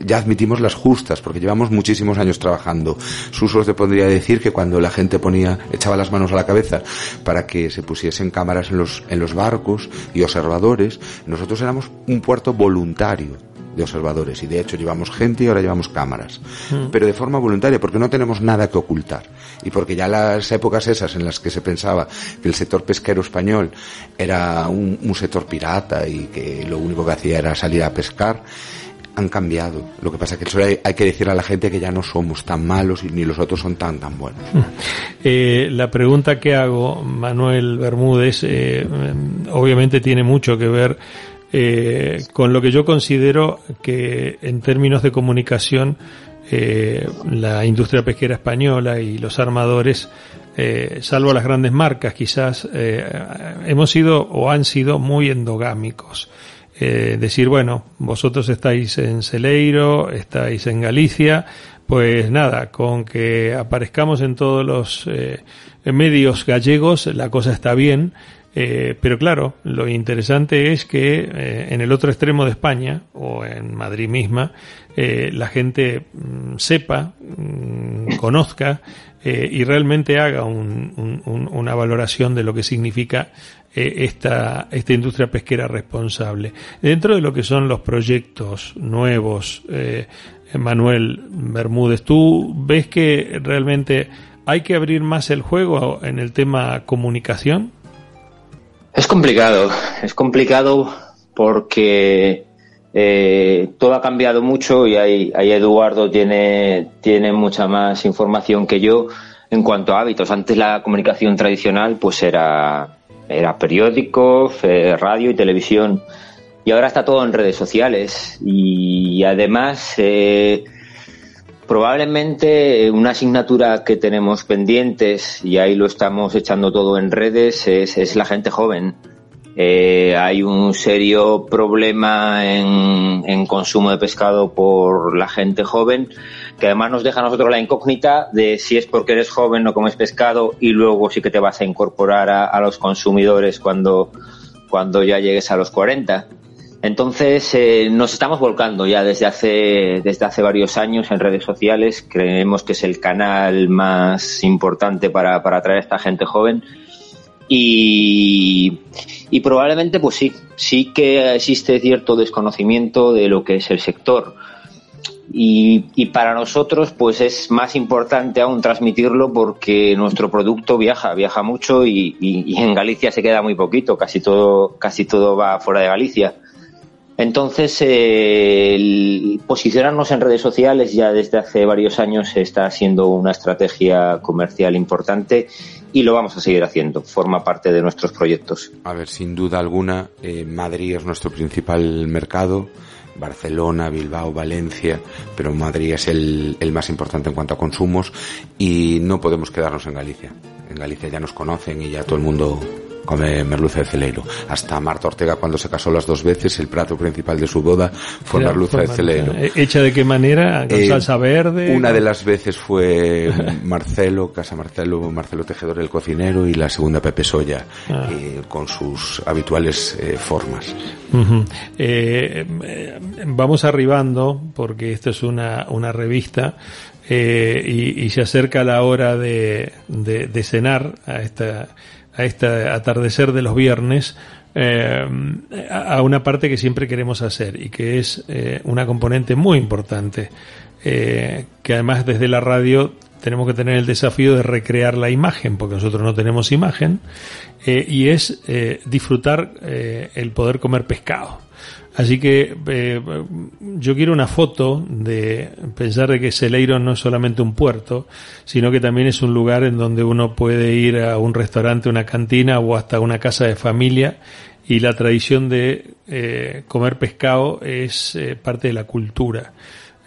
ya 0.00 0.18
admitimos 0.18 0.60
las 0.60 0.74
justas, 0.74 1.20
porque 1.20 1.40
llevamos 1.40 1.70
muchísimos 1.70 2.18
años 2.18 2.38
trabajando. 2.38 2.96
Susos 3.30 3.66
te 3.66 3.74
podría 3.74 4.06
decir 4.06 4.40
que 4.40 4.50
cuando 4.50 4.80
la 4.80 4.90
gente 4.90 5.18
ponía, 5.18 5.58
echaba 5.72 5.96
las 5.96 6.10
manos 6.10 6.32
a 6.32 6.36
la 6.36 6.46
cabeza 6.46 6.82
para 7.24 7.46
que 7.46 7.70
se 7.70 7.82
pusiesen 7.82 8.30
cámaras 8.30 8.70
en 8.70 8.78
los, 8.78 9.02
en 9.08 9.18
los 9.18 9.34
barcos 9.34 9.88
y 10.14 10.22
observadores, 10.22 11.00
nosotros 11.26 11.60
éramos 11.60 11.90
un 12.06 12.20
puerto 12.20 12.52
voluntario 12.52 13.51
de 13.74 13.82
observadores 13.82 14.42
y 14.42 14.46
de 14.46 14.60
hecho 14.60 14.76
llevamos 14.76 15.10
gente 15.10 15.44
y 15.44 15.48
ahora 15.48 15.60
llevamos 15.60 15.88
cámaras, 15.88 16.40
pero 16.90 17.06
de 17.06 17.12
forma 17.12 17.38
voluntaria 17.38 17.80
porque 17.80 17.98
no 17.98 18.10
tenemos 18.10 18.40
nada 18.40 18.68
que 18.68 18.78
ocultar 18.78 19.24
y 19.62 19.70
porque 19.70 19.96
ya 19.96 20.08
las 20.08 20.50
épocas 20.52 20.86
esas 20.88 21.14
en 21.14 21.24
las 21.24 21.40
que 21.40 21.50
se 21.50 21.60
pensaba 21.60 22.06
que 22.42 22.48
el 22.48 22.54
sector 22.54 22.84
pesquero 22.84 23.20
español 23.20 23.70
era 24.16 24.68
un, 24.68 24.98
sector 25.14 25.46
pirata 25.46 26.08
y 26.08 26.26
que 26.26 26.66
lo 26.68 26.78
único 26.78 27.04
que 27.04 27.12
hacía 27.12 27.38
era 27.38 27.54
salir 27.54 27.84
a 27.84 27.92
pescar, 27.92 28.42
han 29.14 29.28
cambiado. 29.28 29.90
Lo 30.00 30.10
que 30.10 30.18
pasa 30.18 30.34
es 30.34 30.38
que 30.38 30.48
eso 30.48 30.58
hay, 30.58 30.94
que 30.94 31.04
decir 31.04 31.28
a 31.28 31.34
la 31.34 31.42
gente 31.42 31.70
que 31.70 31.78
ya 31.78 31.90
no 31.90 32.02
somos 32.02 32.44
tan 32.44 32.66
malos 32.66 33.04
y 33.04 33.08
ni 33.08 33.24
los 33.24 33.38
otros 33.38 33.60
son 33.60 33.76
tan 33.76 33.98
tan 33.98 34.16
buenos. 34.18 34.42
Mm. 34.52 34.60
Eh, 35.24 35.68
la 35.70 35.90
pregunta 35.90 36.40
que 36.40 36.54
hago, 36.54 37.02
Manuel 37.02 37.78
Bermúdez, 37.78 38.40
eh, 38.42 38.86
obviamente 39.50 40.00
tiene 40.00 40.22
mucho 40.22 40.56
que 40.58 40.66
ver 40.66 40.98
eh, 41.52 42.24
con 42.32 42.52
lo 42.52 42.62
que 42.62 42.70
yo 42.70 42.84
considero 42.84 43.60
que 43.82 44.38
en 44.42 44.60
términos 44.60 45.02
de 45.02 45.12
comunicación 45.12 45.96
eh, 46.50 47.06
la 47.30 47.64
industria 47.64 48.04
pesquera 48.04 48.34
española 48.34 49.00
y 49.00 49.18
los 49.18 49.38
armadores, 49.38 50.08
eh, 50.56 50.98
salvo 51.00 51.32
las 51.32 51.44
grandes 51.44 51.72
marcas, 51.72 52.14
quizás 52.14 52.68
eh, 52.72 53.04
hemos 53.66 53.90
sido 53.90 54.22
o 54.22 54.50
han 54.50 54.64
sido 54.64 54.98
muy 54.98 55.30
endogámicos. 55.30 56.28
Eh, 56.80 57.16
decir, 57.20 57.48
bueno, 57.48 57.84
vosotros 57.98 58.48
estáis 58.48 58.98
en 58.98 59.22
Celeiro, 59.22 60.10
estáis 60.10 60.66
en 60.66 60.80
Galicia, 60.80 61.46
pues 61.86 62.30
nada, 62.30 62.70
con 62.70 63.04
que 63.04 63.54
aparezcamos 63.54 64.20
en 64.20 64.34
todos 64.34 64.64
los 64.64 65.08
medios 65.84 66.46
gallegos, 66.46 67.06
la 67.06 67.28
cosa 67.28 67.52
está 67.52 67.74
bien 67.74 68.14
eh, 68.54 68.94
pero 69.00 69.18
claro, 69.18 69.54
lo 69.64 69.88
interesante 69.88 70.72
es 70.72 70.84
que 70.84 71.20
eh, 71.20 71.68
en 71.70 71.80
el 71.80 71.90
otro 71.90 72.10
extremo 72.10 72.44
de 72.44 72.50
España, 72.50 73.02
o 73.14 73.44
en 73.44 73.74
Madrid 73.74 74.08
misma, 74.08 74.52
eh, 74.94 75.30
la 75.32 75.48
gente 75.48 76.06
mm, 76.12 76.56
sepa, 76.58 77.14
mm, 77.20 78.16
conozca 78.16 78.80
y 79.24 79.62
realmente 79.62 80.18
haga 80.18 80.42
una 80.42 81.74
valoración 81.76 82.34
de 82.34 82.42
lo 82.42 82.54
que 82.54 82.64
significa 82.64 83.28
esta, 83.72 84.66
esta 84.72 84.92
industria 84.94 85.30
pesquera 85.30 85.68
responsable. 85.68 86.52
Dentro 86.80 87.14
de 87.14 87.20
lo 87.20 87.32
que 87.32 87.44
son 87.44 87.68
los 87.68 87.82
proyectos 87.82 88.74
nuevos, 88.74 89.62
Manuel 90.58 91.20
Bermúdez, 91.30 92.02
¿tú 92.02 92.52
ves 92.66 92.88
que 92.88 93.38
realmente 93.40 94.08
hay 94.44 94.62
que 94.62 94.74
abrir 94.74 95.02
más 95.02 95.30
el 95.30 95.42
juego 95.42 96.00
en 96.02 96.18
el 96.18 96.32
tema 96.32 96.82
comunicación? 96.84 97.70
Es 98.94 99.06
complicado, 99.06 99.70
es 100.02 100.12
complicado 100.14 100.94
porque 101.34 102.44
eh, 102.92 103.70
todo 103.78 103.94
ha 103.94 104.02
cambiado 104.02 104.42
mucho 104.42 104.86
y 104.86 104.96
ahí, 104.96 105.32
Eduardo 105.34 106.10
tiene, 106.10 106.90
tiene 107.00 107.32
mucha 107.32 107.66
más 107.66 108.04
información 108.04 108.66
que 108.66 108.80
yo 108.80 109.06
en 109.50 109.62
cuanto 109.62 109.94
a 109.94 110.00
hábitos. 110.00 110.30
Antes 110.30 110.56
la 110.56 110.82
comunicación 110.82 111.36
tradicional 111.36 111.96
pues 111.96 112.22
era, 112.22 112.98
era 113.28 113.58
periódicos, 113.58 114.60
radio 114.62 115.30
y 115.30 115.34
televisión 115.34 116.02
y 116.64 116.70
ahora 116.70 116.88
está 116.88 117.04
todo 117.04 117.24
en 117.24 117.32
redes 117.32 117.56
sociales 117.56 118.38
y 118.44 119.24
además 119.24 119.94
eh, 119.96 120.64
Probablemente 121.72 122.90
una 122.90 123.12
asignatura 123.12 123.82
que 123.82 123.96
tenemos 123.96 124.44
pendientes, 124.44 125.42
y 125.42 125.56
ahí 125.56 125.74
lo 125.74 125.86
estamos 125.86 126.34
echando 126.34 126.70
todo 126.70 126.98
en 126.98 127.10
redes, 127.10 127.66
es, 127.66 128.14
la 128.14 128.26
gente 128.26 128.50
joven. 128.50 128.94
Eh, 129.56 130.14
hay 130.14 130.42
un 130.42 130.74
serio 130.74 131.46
problema 131.46 132.44
en, 132.44 133.46
consumo 133.46 133.90
de 133.90 133.96
pescado 133.96 134.52
por 134.52 135.16
la 135.16 135.28
gente 135.28 135.64
joven, 135.64 136.10
que 136.60 136.66
además 136.66 136.90
nos 136.90 137.04
deja 137.04 137.20
a 137.20 137.22
nosotros 137.22 137.48
la 137.48 137.58
incógnita 137.58 138.28
de 138.34 138.58
si 138.58 138.76
es 138.76 138.84
porque 138.84 139.12
eres 139.12 139.30
joven 139.30 139.62
no 139.62 139.72
comes 139.72 139.96
pescado 139.96 140.52
y 140.60 140.72
luego 140.72 141.08
sí 141.08 141.22
que 141.22 141.30
te 141.30 141.38
vas 141.38 141.62
a 141.62 141.64
incorporar 141.64 142.28
a, 142.28 142.44
a 142.44 142.60
los 142.60 142.76
consumidores 142.76 143.58
cuando, 143.58 144.12
cuando 144.68 145.02
ya 145.02 145.20
llegues 145.20 145.50
a 145.50 145.56
los 145.56 145.70
40. 145.70 146.28
Entonces 146.82 147.54
eh, 147.54 147.88
nos 147.90 148.12
estamos 148.12 148.40
volcando 148.40 148.86
ya 148.86 149.04
desde 149.04 149.24
hace 149.24 150.02
desde 150.02 150.26
hace 150.26 150.42
varios 150.42 150.76
años 150.76 151.12
en 151.12 151.20
redes 151.20 151.44
sociales. 151.44 152.04
Creemos 152.06 152.64
que 152.64 152.72
es 152.72 152.82
el 152.82 152.98
canal 152.98 153.68
más 153.68 154.42
importante 154.42 155.08
para, 155.08 155.40
para 155.44 155.58
atraer 155.58 155.78
a 155.78 155.82
esta 155.82 155.98
gente 156.00 156.24
joven. 156.24 156.64
Y, 157.48 158.78
y 159.30 159.40
probablemente, 159.40 160.00
pues 160.00 160.16
sí, 160.16 160.32
sí 160.56 160.92
que 160.92 161.34
existe 161.34 161.78
cierto 161.80 162.16
desconocimiento 162.16 163.12
de 163.12 163.28
lo 163.28 163.44
que 163.44 163.56
es 163.56 163.70
el 163.70 163.78
sector. 163.78 164.34
Y, 165.32 165.86
y, 165.94 166.06
para 166.06 166.34
nosotros 166.34 166.92
pues 166.92 167.20
es 167.20 167.50
más 167.50 167.74
importante 167.76 168.40
aún 168.40 168.60
transmitirlo 168.60 169.32
porque 169.32 169.94
nuestro 169.96 170.30
producto 170.30 170.76
viaja, 170.76 171.14
viaja 171.14 171.42
mucho 171.42 171.86
y, 171.86 172.16
y, 172.20 172.56
en 172.56 172.74
Galicia 172.74 173.12
se 173.12 173.22
queda 173.22 173.40
muy 173.40 173.54
poquito, 173.54 173.96
casi 173.96 174.20
todo, 174.20 174.76
casi 174.78 175.04
todo 175.04 175.36
va 175.36 175.60
fuera 175.60 175.80
de 175.80 175.86
Galicia. 175.86 176.34
Entonces, 177.16 177.76
eh, 177.80 179.38
posicionarnos 179.46 180.10
en 180.10 180.20
redes 180.20 180.40
sociales 180.40 180.92
ya 180.92 181.12
desde 181.12 181.38
hace 181.38 181.64
varios 181.66 181.98
años 181.98 182.36
está 182.36 182.70
siendo 182.70 183.08
una 183.08 183.32
estrategia 183.32 184.20
comercial 184.22 184.74
importante 184.74 185.48
y 185.92 186.02
lo 186.02 186.14
vamos 186.14 186.36
a 186.36 186.40
seguir 186.40 186.64
haciendo. 186.64 187.02
Forma 187.02 187.44
parte 187.44 187.72
de 187.72 187.82
nuestros 187.82 188.12
proyectos. 188.12 188.72
A 188.84 188.94
ver, 188.94 189.08
sin 189.08 189.34
duda 189.34 189.58
alguna, 189.58 190.08
eh, 190.22 190.44
Madrid 190.44 190.96
es 190.96 191.04
nuestro 191.04 191.30
principal 191.30 192.06
mercado. 192.08 192.68
Barcelona, 193.14 193.90
Bilbao, 193.90 194.32
Valencia, 194.32 194.98
pero 195.36 195.52
Madrid 195.52 195.92
es 195.92 196.08
el, 196.08 196.56
el 196.58 196.72
más 196.72 196.88
importante 196.88 197.28
en 197.28 197.34
cuanto 197.34 197.52
a 197.52 197.58
consumos 197.58 198.10
y 198.56 199.00
no 199.02 199.20
podemos 199.20 199.50
quedarnos 199.50 199.86
en 199.86 199.92
Galicia. 199.92 200.32
En 200.70 200.76
Galicia 200.76 201.10
ya 201.10 201.20
nos 201.20 201.34
conocen 201.34 201.82
y 201.82 201.90
ya 201.90 202.04
todo 202.04 202.16
el 202.16 202.22
mundo 202.22 202.58
come 203.04 203.44
merluza 203.44 203.80
de 203.80 203.86
celeiro. 203.86 204.22
Hasta 204.48 204.80
Marta 204.80 205.08
Ortega 205.08 205.36
cuando 205.36 205.58
se 205.58 205.68
casó 205.68 205.90
las 205.90 206.06
dos 206.06 206.22
veces, 206.22 206.58
el 206.60 206.68
plato 206.68 206.96
principal 206.96 207.38
de 207.38 207.46
su 207.46 207.62
boda 207.62 207.90
fue 207.90 208.40
merluza 208.40 208.80
de 208.80 208.88
celeiro. 208.88 209.34
¿Hecha 209.54 209.80
de 209.80 209.92
qué 209.92 210.04
manera? 210.04 210.66
¿Con 210.68 210.78
eh, 210.78 210.88
salsa 210.88 211.16
verde? 211.16 211.74
Una 211.74 211.92
de 211.92 212.00
las 212.00 212.24
veces 212.32 212.56
fue 212.56 213.32
Marcelo, 213.62 214.32
Casa 214.32 214.56
Marcelo, 214.56 215.10
Marcelo 215.10 215.44
Tejedor 215.44 215.78
el 215.80 215.90
cocinero 215.90 216.46
y 216.46 216.54
la 216.54 216.68
segunda 216.68 217.00
Pepe 217.00 217.24
Soya, 217.24 217.64
ah. 217.88 218.08
eh, 218.10 218.42
con 218.48 218.68
sus 218.68 219.22
habituales 219.26 219.98
eh, 220.00 220.16
formas. 220.18 220.74
vamos 223.26 223.64
arribando, 223.64 224.40
porque 224.54 224.92
esto 224.92 225.10
es 225.10 225.22
una, 225.22 225.66
una 225.68 225.92
revista, 225.92 226.56
y, 227.08 228.08
se 228.10 228.22
acerca 228.22 228.64
la 228.64 228.82
hora 228.82 229.16
de, 229.16 229.72
de, 229.88 230.28
de 230.28 230.42
cenar 230.42 230.94
a 231.04 231.20
esta 231.20 231.68
a 232.16 232.24
este 232.24 232.68
atardecer 232.68 233.32
de 233.32 233.42
los 233.42 233.54
viernes 233.54 234.16
eh, 234.54 235.06
a 235.70 236.02
una 236.02 236.22
parte 236.22 236.48
que 236.50 236.58
siempre 236.58 236.86
queremos 236.86 237.22
hacer 237.22 237.60
y 237.60 237.70
que 237.70 237.98
es 237.98 238.24
eh, 238.28 238.60
una 238.64 238.84
componente 238.84 239.34
muy 239.34 239.56
importante 239.56 240.28
eh, 240.84 241.46
que 241.62 241.72
además 241.74 242.04
desde 242.04 242.28
la 242.28 242.40
radio 242.40 242.92
tenemos 243.22 243.46
que 243.46 243.54
tener 243.54 243.76
el 243.76 243.86
desafío 243.86 244.36
de 244.36 244.42
recrear 244.42 244.98
la 244.98 245.08
imagen 245.08 245.56
porque 245.56 245.76
nosotros 245.76 246.02
no 246.02 246.14
tenemos 246.14 246.52
imagen 246.52 247.00
y 247.64 248.08
es 248.08 248.42
disfrutar 248.84 249.52
el 249.62 250.32
poder 250.32 250.58
comer 250.58 250.84
pescado 250.84 251.38
Así 251.94 252.18
que 252.18 252.56
eh, 252.66 253.02
yo 253.60 253.94
quiero 253.94 254.14
una 254.14 254.26
foto 254.26 254.82
de 254.88 255.50
pensar 255.76 256.10
de 256.10 256.20
que 256.20 256.32
Celeiro 256.32 256.78
no 256.78 256.92
es 256.92 256.98
solamente 256.98 257.42
un 257.42 257.54
puerto, 257.54 258.06
sino 258.44 258.70
que 258.70 258.80
también 258.80 259.08
es 259.08 259.20
un 259.20 259.34
lugar 259.34 259.62
en 259.64 259.76
donde 259.76 260.02
uno 260.02 260.34
puede 260.34 260.74
ir 260.74 260.98
a 260.98 261.18
un 261.18 261.34
restaurante, 261.34 261.90
una 261.90 262.06
cantina 262.06 262.60
o 262.60 262.76
hasta 262.76 262.98
una 262.98 263.18
casa 263.18 263.46
de 263.46 263.56
familia 263.56 264.18
y 264.66 264.80
la 264.80 264.94
tradición 264.94 265.48
de 265.48 265.94
eh, 266.06 266.62
comer 266.66 266.98
pescado 266.98 267.60
es 267.62 268.14
eh, 268.14 268.36
parte 268.36 268.68
de 268.68 268.74
la 268.74 268.84
cultura. 268.84 269.52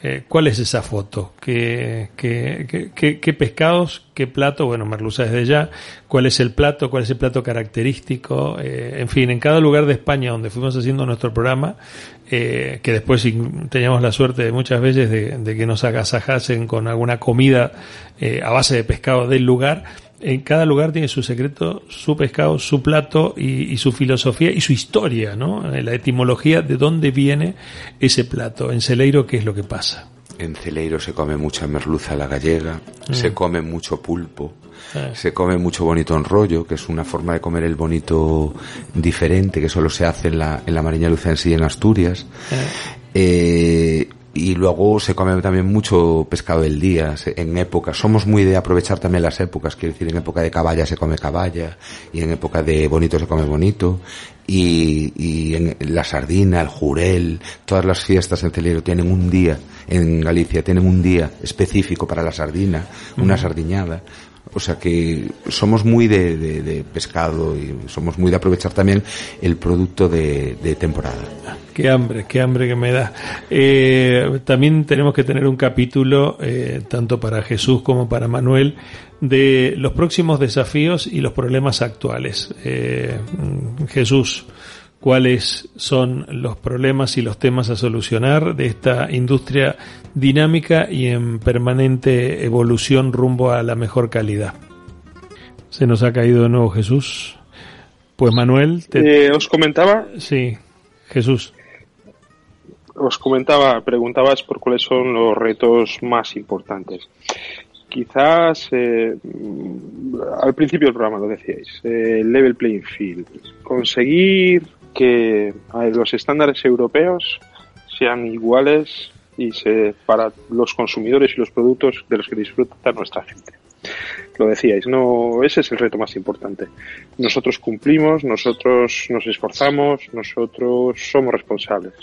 Eh, 0.07 0.21
¿Cuál 0.27 0.45
es 0.45 0.59
esa 0.59 0.83
foto? 0.83 1.33
¿Qué, 1.41 2.09
qué, 2.15 2.91
qué, 2.93 3.19
qué, 3.19 3.33
pescados? 3.33 4.05
¿Qué 4.13 4.27
plato? 4.27 4.67
Bueno, 4.67 4.85
merluza 4.85 5.23
desde 5.23 5.45
ya. 5.45 5.71
¿Cuál 6.07 6.27
es 6.27 6.39
el 6.39 6.51
plato? 6.51 6.91
¿Cuál 6.91 7.01
es 7.01 7.09
el 7.09 7.17
plato 7.17 7.41
característico? 7.41 8.57
Eh, 8.61 8.97
en 8.99 9.09
fin, 9.09 9.31
en 9.31 9.39
cada 9.39 9.59
lugar 9.59 9.87
de 9.87 9.93
España 9.93 10.29
donde 10.29 10.51
fuimos 10.51 10.77
haciendo 10.77 11.07
nuestro 11.07 11.33
programa, 11.33 11.77
eh, 12.29 12.81
que 12.83 12.91
después 12.91 13.25
teníamos 13.71 14.03
la 14.03 14.11
suerte 14.11 14.43
de 14.43 14.51
muchas 14.51 14.79
veces 14.79 15.09
de, 15.09 15.39
de 15.39 15.55
que 15.57 15.65
nos 15.65 15.83
agasajasen 15.83 16.67
con 16.67 16.87
alguna 16.87 17.19
comida 17.19 17.71
a 18.43 18.51
base 18.51 18.75
de 18.75 18.83
pescado 18.83 19.27
del 19.27 19.43
lugar, 19.43 19.85
en 20.19 20.41
cada 20.41 20.65
lugar 20.65 20.91
tiene 20.91 21.07
su 21.07 21.21
secreto, 21.21 21.83
su 21.89 22.15
pescado, 22.15 22.57
su 22.59 22.81
plato 22.81 23.33
y, 23.37 23.77
su 23.77 23.91
filosofía 23.91 24.51
y 24.51 24.61
su 24.61 24.73
historia, 24.73 25.35
¿no? 25.35 25.61
La 25.69 25.93
etimología 25.93 26.61
de 26.61 26.77
dónde 26.77 27.11
viene 27.11 27.55
ese 27.99 28.23
plato. 28.25 28.71
En 28.71 28.81
Celeiro, 28.81 29.27
¿qué 29.27 29.37
es 29.37 29.45
lo 29.45 29.53
que 29.53 29.63
pasa? 29.63 30.09
En 30.37 30.55
Celeiro 30.55 30.99
se 30.99 31.13
come 31.13 31.37
mucha 31.37 31.67
merluza 31.67 32.13
a 32.13 32.17
la 32.17 32.27
gallega, 32.27 32.81
mm. 33.09 33.13
se 33.13 33.33
come 33.33 33.61
mucho 33.61 34.01
pulpo, 34.01 34.53
se 35.13 35.33
come 35.33 35.57
mucho 35.57 35.85
bonito 35.85 36.15
en 36.15 36.23
rollo, 36.23 36.65
que 36.65 36.75
es 36.75 36.89
una 36.89 37.03
forma 37.03 37.33
de 37.33 37.41
comer 37.41 37.63
el 37.63 37.75
bonito 37.75 38.53
diferente 38.93 39.59
que 39.59 39.69
solo 39.69 39.89
se 39.89 40.05
hace 40.05 40.29
en 40.29 40.39
la, 40.39 40.63
en 40.65 40.73
la 40.73 40.81
Mariña 40.81 41.09
Lucense 41.09 41.49
y 41.49 41.53
en 41.53 41.63
Asturias. 41.63 42.25
Eh, 43.13 44.07
y 44.35 44.53
luego 44.53 44.99
se 44.99 45.15
come 45.15 45.41
también 45.41 45.65
mucho 45.65 46.27
pescado 46.29 46.61
del 46.61 46.77
día 46.77 47.15
en 47.25 47.57
época 47.57 47.93
somos 47.93 48.27
muy 48.27 48.43
de 48.43 48.57
aprovechar 48.57 48.99
también 48.99 49.23
las 49.23 49.39
épocas 49.39 49.77
quiero 49.77 49.93
decir 49.93 50.09
en 50.09 50.17
época 50.17 50.41
de 50.41 50.51
caballa 50.51 50.85
se 50.85 50.97
come 50.97 51.17
caballa 51.17 51.77
y 52.11 52.21
en 52.21 52.31
época 52.31 52.61
de 52.61 52.85
bonito 52.89 53.17
se 53.17 53.27
come 53.27 53.45
bonito 53.45 54.01
y, 54.45 55.13
y 55.15 55.55
en 55.55 55.77
la 55.79 56.03
sardina 56.03 56.59
el 56.59 56.67
jurel 56.67 57.39
todas 57.63 57.85
las 57.85 58.03
fiestas 58.03 58.43
en 58.43 58.51
Celero 58.51 58.83
tienen 58.83 59.09
un 59.09 59.29
día 59.29 59.57
en 59.87 60.19
Galicia 60.19 60.61
tienen 60.61 60.85
un 60.85 61.01
día 61.01 61.31
específico 61.41 62.05
para 62.05 62.21
la 62.21 62.33
sardina 62.33 62.85
una 63.17 63.37
sardiñada 63.37 64.03
o 64.55 64.59
sea 64.59 64.79
que 64.79 65.29
somos 65.49 65.83
muy 65.83 66.07
de, 66.07 66.83
pescado 66.93 67.55
y 67.57 67.75
somos 67.87 68.17
muy 68.17 68.31
de 68.31 68.37
aprovechar 68.37 68.71
también 68.71 69.03
el 69.41 69.57
producto 69.57 70.07
de, 70.07 70.77
temporada. 70.79 71.19
Qué 71.73 71.89
hambre, 71.89 72.25
qué 72.25 72.39
hambre 72.39 72.69
que 72.69 72.75
me 72.75 72.93
da. 72.93 73.11
Eh, 73.49 74.39
también 74.45 74.85
tenemos 74.85 75.13
que 75.13 75.25
tener 75.25 75.45
un 75.45 75.57
capítulo, 75.57 76.37
eh, 76.39 76.81
tanto 76.87 77.19
para 77.19 77.41
Jesús 77.41 77.81
como 77.81 78.07
para 78.07 78.29
Manuel, 78.29 78.75
de 79.19 79.73
los 79.77 79.91
próximos 79.91 80.39
desafíos 80.39 81.05
y 81.05 81.19
los 81.19 81.33
problemas 81.33 81.81
actuales. 81.81 82.55
Eh, 82.63 83.19
Jesús, 83.89 84.45
cuáles 85.01 85.67
son 85.75 86.25
los 86.29 86.55
problemas 86.55 87.17
y 87.17 87.21
los 87.21 87.37
temas 87.37 87.69
a 87.69 87.75
solucionar 87.75 88.55
de 88.55 88.67
esta 88.67 89.11
industria 89.11 89.75
dinámica 90.15 90.89
y 90.89 91.07
en 91.07 91.39
permanente 91.39 92.45
evolución 92.45 93.13
rumbo 93.13 93.51
a 93.51 93.61
la 93.61 93.75
mejor 93.75 94.09
calidad. 94.09 94.55
Se 95.69 95.85
nos 95.85 96.01
ha 96.03 96.13
caído 96.13 96.43
de 96.43 96.49
nuevo 96.49 96.69
Jesús. 96.69 97.37
Pues 98.15 98.33
Manuel, 98.33 98.87
te... 98.87 99.27
Eh, 99.27 99.31
os 99.31 99.47
comentaba. 99.49 100.07
Sí, 100.17 100.57
Jesús. 101.09 101.53
Os 102.95 103.17
comentaba, 103.17 103.81
preguntabas 103.81 104.41
por 104.41 104.59
cuáles 104.59 104.83
son 104.83 105.13
los 105.13 105.37
retos 105.37 105.97
más 106.01 106.37
importantes. 106.37 107.09
Quizás 107.89 108.69
eh, 108.71 109.15
al 110.41 110.53
principio 110.53 110.87
del 110.87 110.93
programa 110.93 111.19
lo 111.19 111.27
decíais, 111.27 111.81
eh, 111.83 112.21
level 112.23 112.55
playing 112.55 112.83
field, 112.83 113.27
conseguir 113.63 114.63
que 114.93 115.53
los 115.93 116.13
estándares 116.13 116.63
europeos 116.63 117.39
sean 117.99 118.25
iguales 118.27 119.11
y 119.37 119.51
se, 119.51 119.93
para 120.05 120.31
los 120.49 120.73
consumidores 120.73 121.33
y 121.35 121.39
los 121.39 121.51
productos 121.51 122.05
de 122.09 122.17
los 122.17 122.27
que 122.27 122.35
disfruta 122.35 122.91
nuestra 122.91 123.23
gente. 123.23 123.53
Lo 124.37 124.47
decíais, 124.47 124.87
no, 124.87 125.43
ese 125.43 125.61
es 125.61 125.71
el 125.71 125.77
reto 125.77 125.97
más 125.97 126.15
importante. 126.15 126.67
Nosotros 127.17 127.59
cumplimos, 127.59 128.23
nosotros 128.23 129.07
nos 129.09 129.27
esforzamos, 129.27 130.01
nosotros 130.13 130.99
somos 131.11 131.33
responsables. 131.33 131.93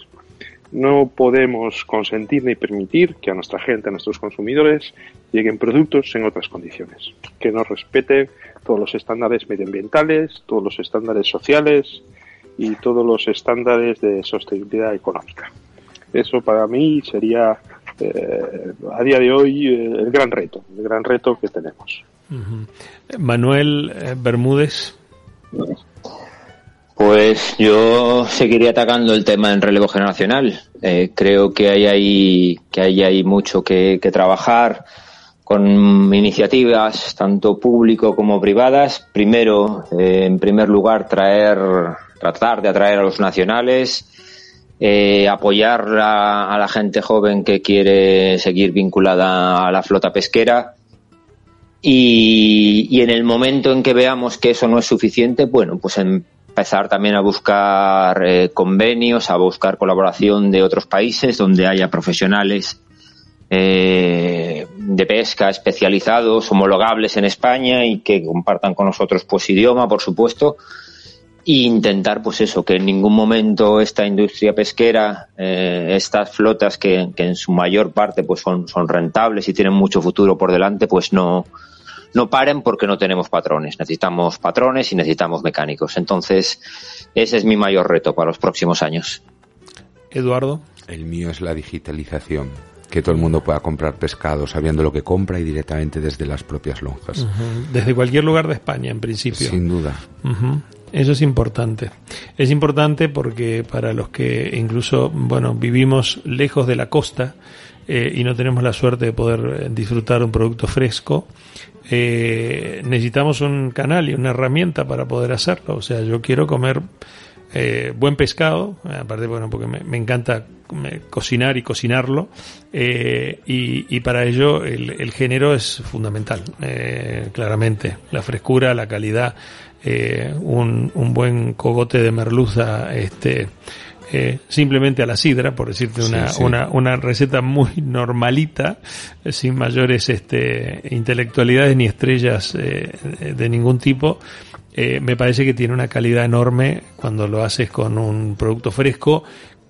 No 0.70 1.10
podemos 1.14 1.84
consentir 1.84 2.44
ni 2.44 2.54
permitir 2.54 3.16
que 3.16 3.30
a 3.30 3.34
nuestra 3.34 3.58
gente, 3.58 3.88
a 3.88 3.92
nuestros 3.92 4.18
consumidores, 4.18 4.94
lleguen 5.30 5.58
productos 5.58 6.14
en 6.14 6.24
otras 6.24 6.48
condiciones, 6.48 7.12
que 7.38 7.52
no 7.52 7.62
respeten 7.64 8.30
todos 8.64 8.80
los 8.80 8.94
estándares 8.94 9.46
medioambientales, 9.48 10.42
todos 10.46 10.62
los 10.62 10.78
estándares 10.78 11.28
sociales, 11.28 12.02
y 12.58 12.74
todos 12.76 13.04
los 13.04 13.26
estándares 13.28 14.00
de 14.00 14.22
sostenibilidad 14.22 14.94
económica. 14.94 15.50
Eso 16.12 16.40
para 16.40 16.66
mí 16.66 17.00
sería 17.02 17.58
eh, 17.98 18.72
a 18.92 19.02
día 19.02 19.18
de 19.18 19.32
hoy 19.32 19.66
eh, 19.66 19.92
el 19.98 20.10
gran 20.10 20.30
reto, 20.30 20.64
el 20.76 20.82
gran 20.82 21.04
reto 21.04 21.38
que 21.40 21.48
tenemos. 21.48 22.04
Manuel 23.18 23.92
eh, 23.94 24.14
Bermúdez. 24.16 24.94
Pues 26.94 27.56
yo 27.58 28.26
seguiría 28.26 28.70
atacando 28.70 29.14
el 29.14 29.24
tema 29.24 29.52
en 29.52 29.60
relevo 29.60 29.88
generacional. 29.88 30.60
creo 31.14 31.52
que 31.52 31.68
hay 31.68 31.86
ahí, 31.86 32.60
que 32.70 32.80
hay 32.80 33.02
ahí 33.02 33.24
mucho 33.24 33.62
que, 33.62 33.98
que 34.00 34.12
trabajar 34.12 34.84
con 35.42 36.14
iniciativas 36.14 37.14
tanto 37.16 37.58
público 37.58 38.14
como 38.14 38.40
privadas. 38.40 39.06
Primero, 39.12 39.84
en 39.90 40.38
primer 40.38 40.68
lugar, 40.68 41.08
traer 41.08 41.58
tratar 42.22 42.62
de 42.62 42.68
atraer 42.68 43.00
a 43.00 43.02
los 43.02 43.18
nacionales, 43.18 44.06
eh, 44.84 45.28
apoyar 45.28 45.86
a, 45.96 46.58
la 46.58 46.66
gente 46.66 47.02
joven 47.02 47.44
que 47.44 47.62
quiere 47.62 48.36
seguir 48.40 48.72
vinculada 48.72 49.64
a 49.64 49.70
la 49.70 49.80
flota 49.84 50.12
pesquera. 50.12 50.74
Y, 51.80 53.00
en 53.00 53.10
el 53.10 53.22
momento 53.22 53.70
en 53.70 53.84
que 53.84 53.94
veamos 53.94 54.38
que 54.38 54.50
eso 54.50 54.66
no 54.66 54.80
es 54.80 54.86
suficiente, 54.86 55.44
bueno, 55.44 55.78
pues 55.78 55.98
empezar 55.98 56.88
también 56.88 57.14
a 57.14 57.20
buscar 57.20 58.26
eh, 58.26 58.50
convenios, 58.52 59.30
a 59.30 59.36
buscar 59.36 59.78
colaboración 59.78 60.50
de 60.50 60.64
otros 60.64 60.86
países 60.86 61.38
donde 61.38 61.68
haya 61.68 61.88
profesionales 61.88 62.80
eh, 63.50 64.66
de 64.78 65.06
pesca 65.06 65.48
especializados, 65.48 66.50
homologables 66.50 67.16
en 67.16 67.24
España 67.24 67.86
y 67.86 68.00
que 68.00 68.24
compartan 68.24 68.74
con 68.74 68.86
nosotros 68.86 69.24
pues 69.24 69.48
idioma, 69.48 69.86
por 69.86 70.00
supuesto, 70.00 70.56
e 71.44 71.52
intentar 71.52 72.22
pues 72.22 72.40
eso 72.40 72.64
que 72.64 72.76
en 72.76 72.86
ningún 72.86 73.14
momento 73.14 73.80
esta 73.80 74.06
industria 74.06 74.54
pesquera 74.54 75.28
eh, 75.36 75.94
estas 75.96 76.30
flotas 76.30 76.78
que, 76.78 77.10
en 77.16 77.36
su 77.36 77.52
mayor 77.52 77.92
parte 77.92 78.22
pues 78.22 78.40
son, 78.40 78.68
son 78.68 78.88
rentables 78.88 79.48
y 79.48 79.52
tienen 79.52 79.72
mucho 79.72 80.00
futuro 80.00 80.38
por 80.38 80.52
delante 80.52 80.86
pues 80.86 81.12
no 81.12 81.44
no 82.14 82.28
paren 82.28 82.62
porque 82.62 82.86
no 82.86 82.98
tenemos 82.98 83.28
patrones 83.28 83.78
necesitamos 83.78 84.38
patrones 84.38 84.92
y 84.92 84.96
necesitamos 84.96 85.42
mecánicos 85.42 85.96
entonces 85.96 86.60
ese 87.14 87.38
es 87.38 87.44
mi 87.44 87.56
mayor 87.56 87.88
reto 87.88 88.14
para 88.14 88.28
los 88.28 88.38
próximos 88.38 88.82
años 88.82 89.22
Eduardo 90.10 90.60
el 90.86 91.04
mío 91.04 91.30
es 91.30 91.40
la 91.40 91.54
digitalización 91.54 92.50
que 92.92 93.00
todo 93.00 93.14
el 93.14 93.20
mundo 93.20 93.42
pueda 93.42 93.58
comprar 93.60 93.94
pescado 93.94 94.46
sabiendo 94.46 94.82
lo 94.82 94.92
que 94.92 95.02
compra 95.02 95.40
y 95.40 95.44
directamente 95.44 95.98
desde 95.98 96.26
las 96.26 96.44
propias 96.44 96.82
lonjas. 96.82 97.26
Desde 97.72 97.94
cualquier 97.94 98.22
lugar 98.22 98.46
de 98.46 98.52
España, 98.52 98.90
en 98.90 99.00
principio. 99.00 99.48
Sin 99.48 99.66
duda. 99.66 99.98
Eso 100.92 101.12
es 101.12 101.22
importante. 101.22 101.90
Es 102.36 102.50
importante 102.50 103.08
porque 103.08 103.64
para 103.64 103.92
los 103.92 104.10
que 104.10 104.50
incluso, 104.54 105.10
bueno, 105.10 105.54
vivimos 105.54 106.20
lejos 106.24 106.66
de 106.66 106.76
la 106.76 106.88
costa 106.90 107.34
eh, 107.88 108.12
y 108.14 108.24
no 108.24 108.36
tenemos 108.36 108.62
la 108.62 108.72
suerte 108.72 109.06
de 109.06 109.12
poder 109.12 109.72
disfrutar 109.72 110.22
un 110.22 110.30
producto 110.30 110.66
fresco, 110.66 111.26
eh, 111.90 112.82
necesitamos 112.84 113.40
un 113.40 113.70
canal 113.70 114.08
y 114.08 114.14
una 114.14 114.30
herramienta 114.30 114.86
para 114.86 115.06
poder 115.06 115.32
hacerlo. 115.32 115.76
O 115.76 115.82
sea, 115.82 116.02
yo 116.02 116.20
quiero 116.20 116.46
comer 116.46 116.82
eh, 117.54 117.92
buen 117.94 118.16
pescado, 118.16 118.76
aparte, 118.84 119.26
bueno, 119.26 119.50
porque 119.50 119.66
me, 119.66 119.96
encanta 119.96 120.46
cocinar 121.10 121.58
y 121.58 121.62
cocinarlo, 121.62 122.28
eh, 122.72 123.40
y, 123.44 124.00
para 124.00 124.24
ello 124.24 124.64
el, 124.64 124.88
el 124.98 125.10
género 125.12 125.54
es 125.54 125.82
fundamental, 125.84 126.42
eh, 126.62 127.28
claramente. 127.32 127.98
La 128.10 128.22
frescura, 128.22 128.72
la 128.72 128.88
calidad, 128.88 129.34
eh, 129.84 130.34
un, 130.40 130.90
un 130.94 131.14
buen 131.14 131.54
cogote 131.54 132.02
de 132.02 132.12
merluza, 132.12 132.94
este, 132.94 133.48
eh, 134.12 134.38
simplemente 134.48 135.02
a 135.02 135.06
la 135.06 135.16
sidra, 135.16 135.54
por 135.54 135.68
decirte 135.68 136.02
una, 136.02 136.30
Una, 136.40 136.68
una, 136.68 136.96
receta 136.96 137.40
muy 137.40 137.70
normalita, 137.82 138.78
sin 139.30 139.54
mayores 139.54 140.08
este, 140.08 140.82
intelectualidades 140.90 141.76
ni 141.76 141.86
estrellas 141.86 142.54
eh, 142.54 142.92
de 143.34 143.48
ningún 143.48 143.78
tipo, 143.78 144.18
eh, 144.74 145.00
me 145.00 145.16
parece 145.16 145.44
que 145.44 145.52
tiene 145.52 145.74
una 145.74 145.88
calidad 145.88 146.24
enorme 146.24 146.82
cuando 146.96 147.28
lo 147.28 147.44
haces 147.44 147.70
con 147.70 147.98
un 147.98 148.36
producto 148.36 148.70
fresco 148.70 149.22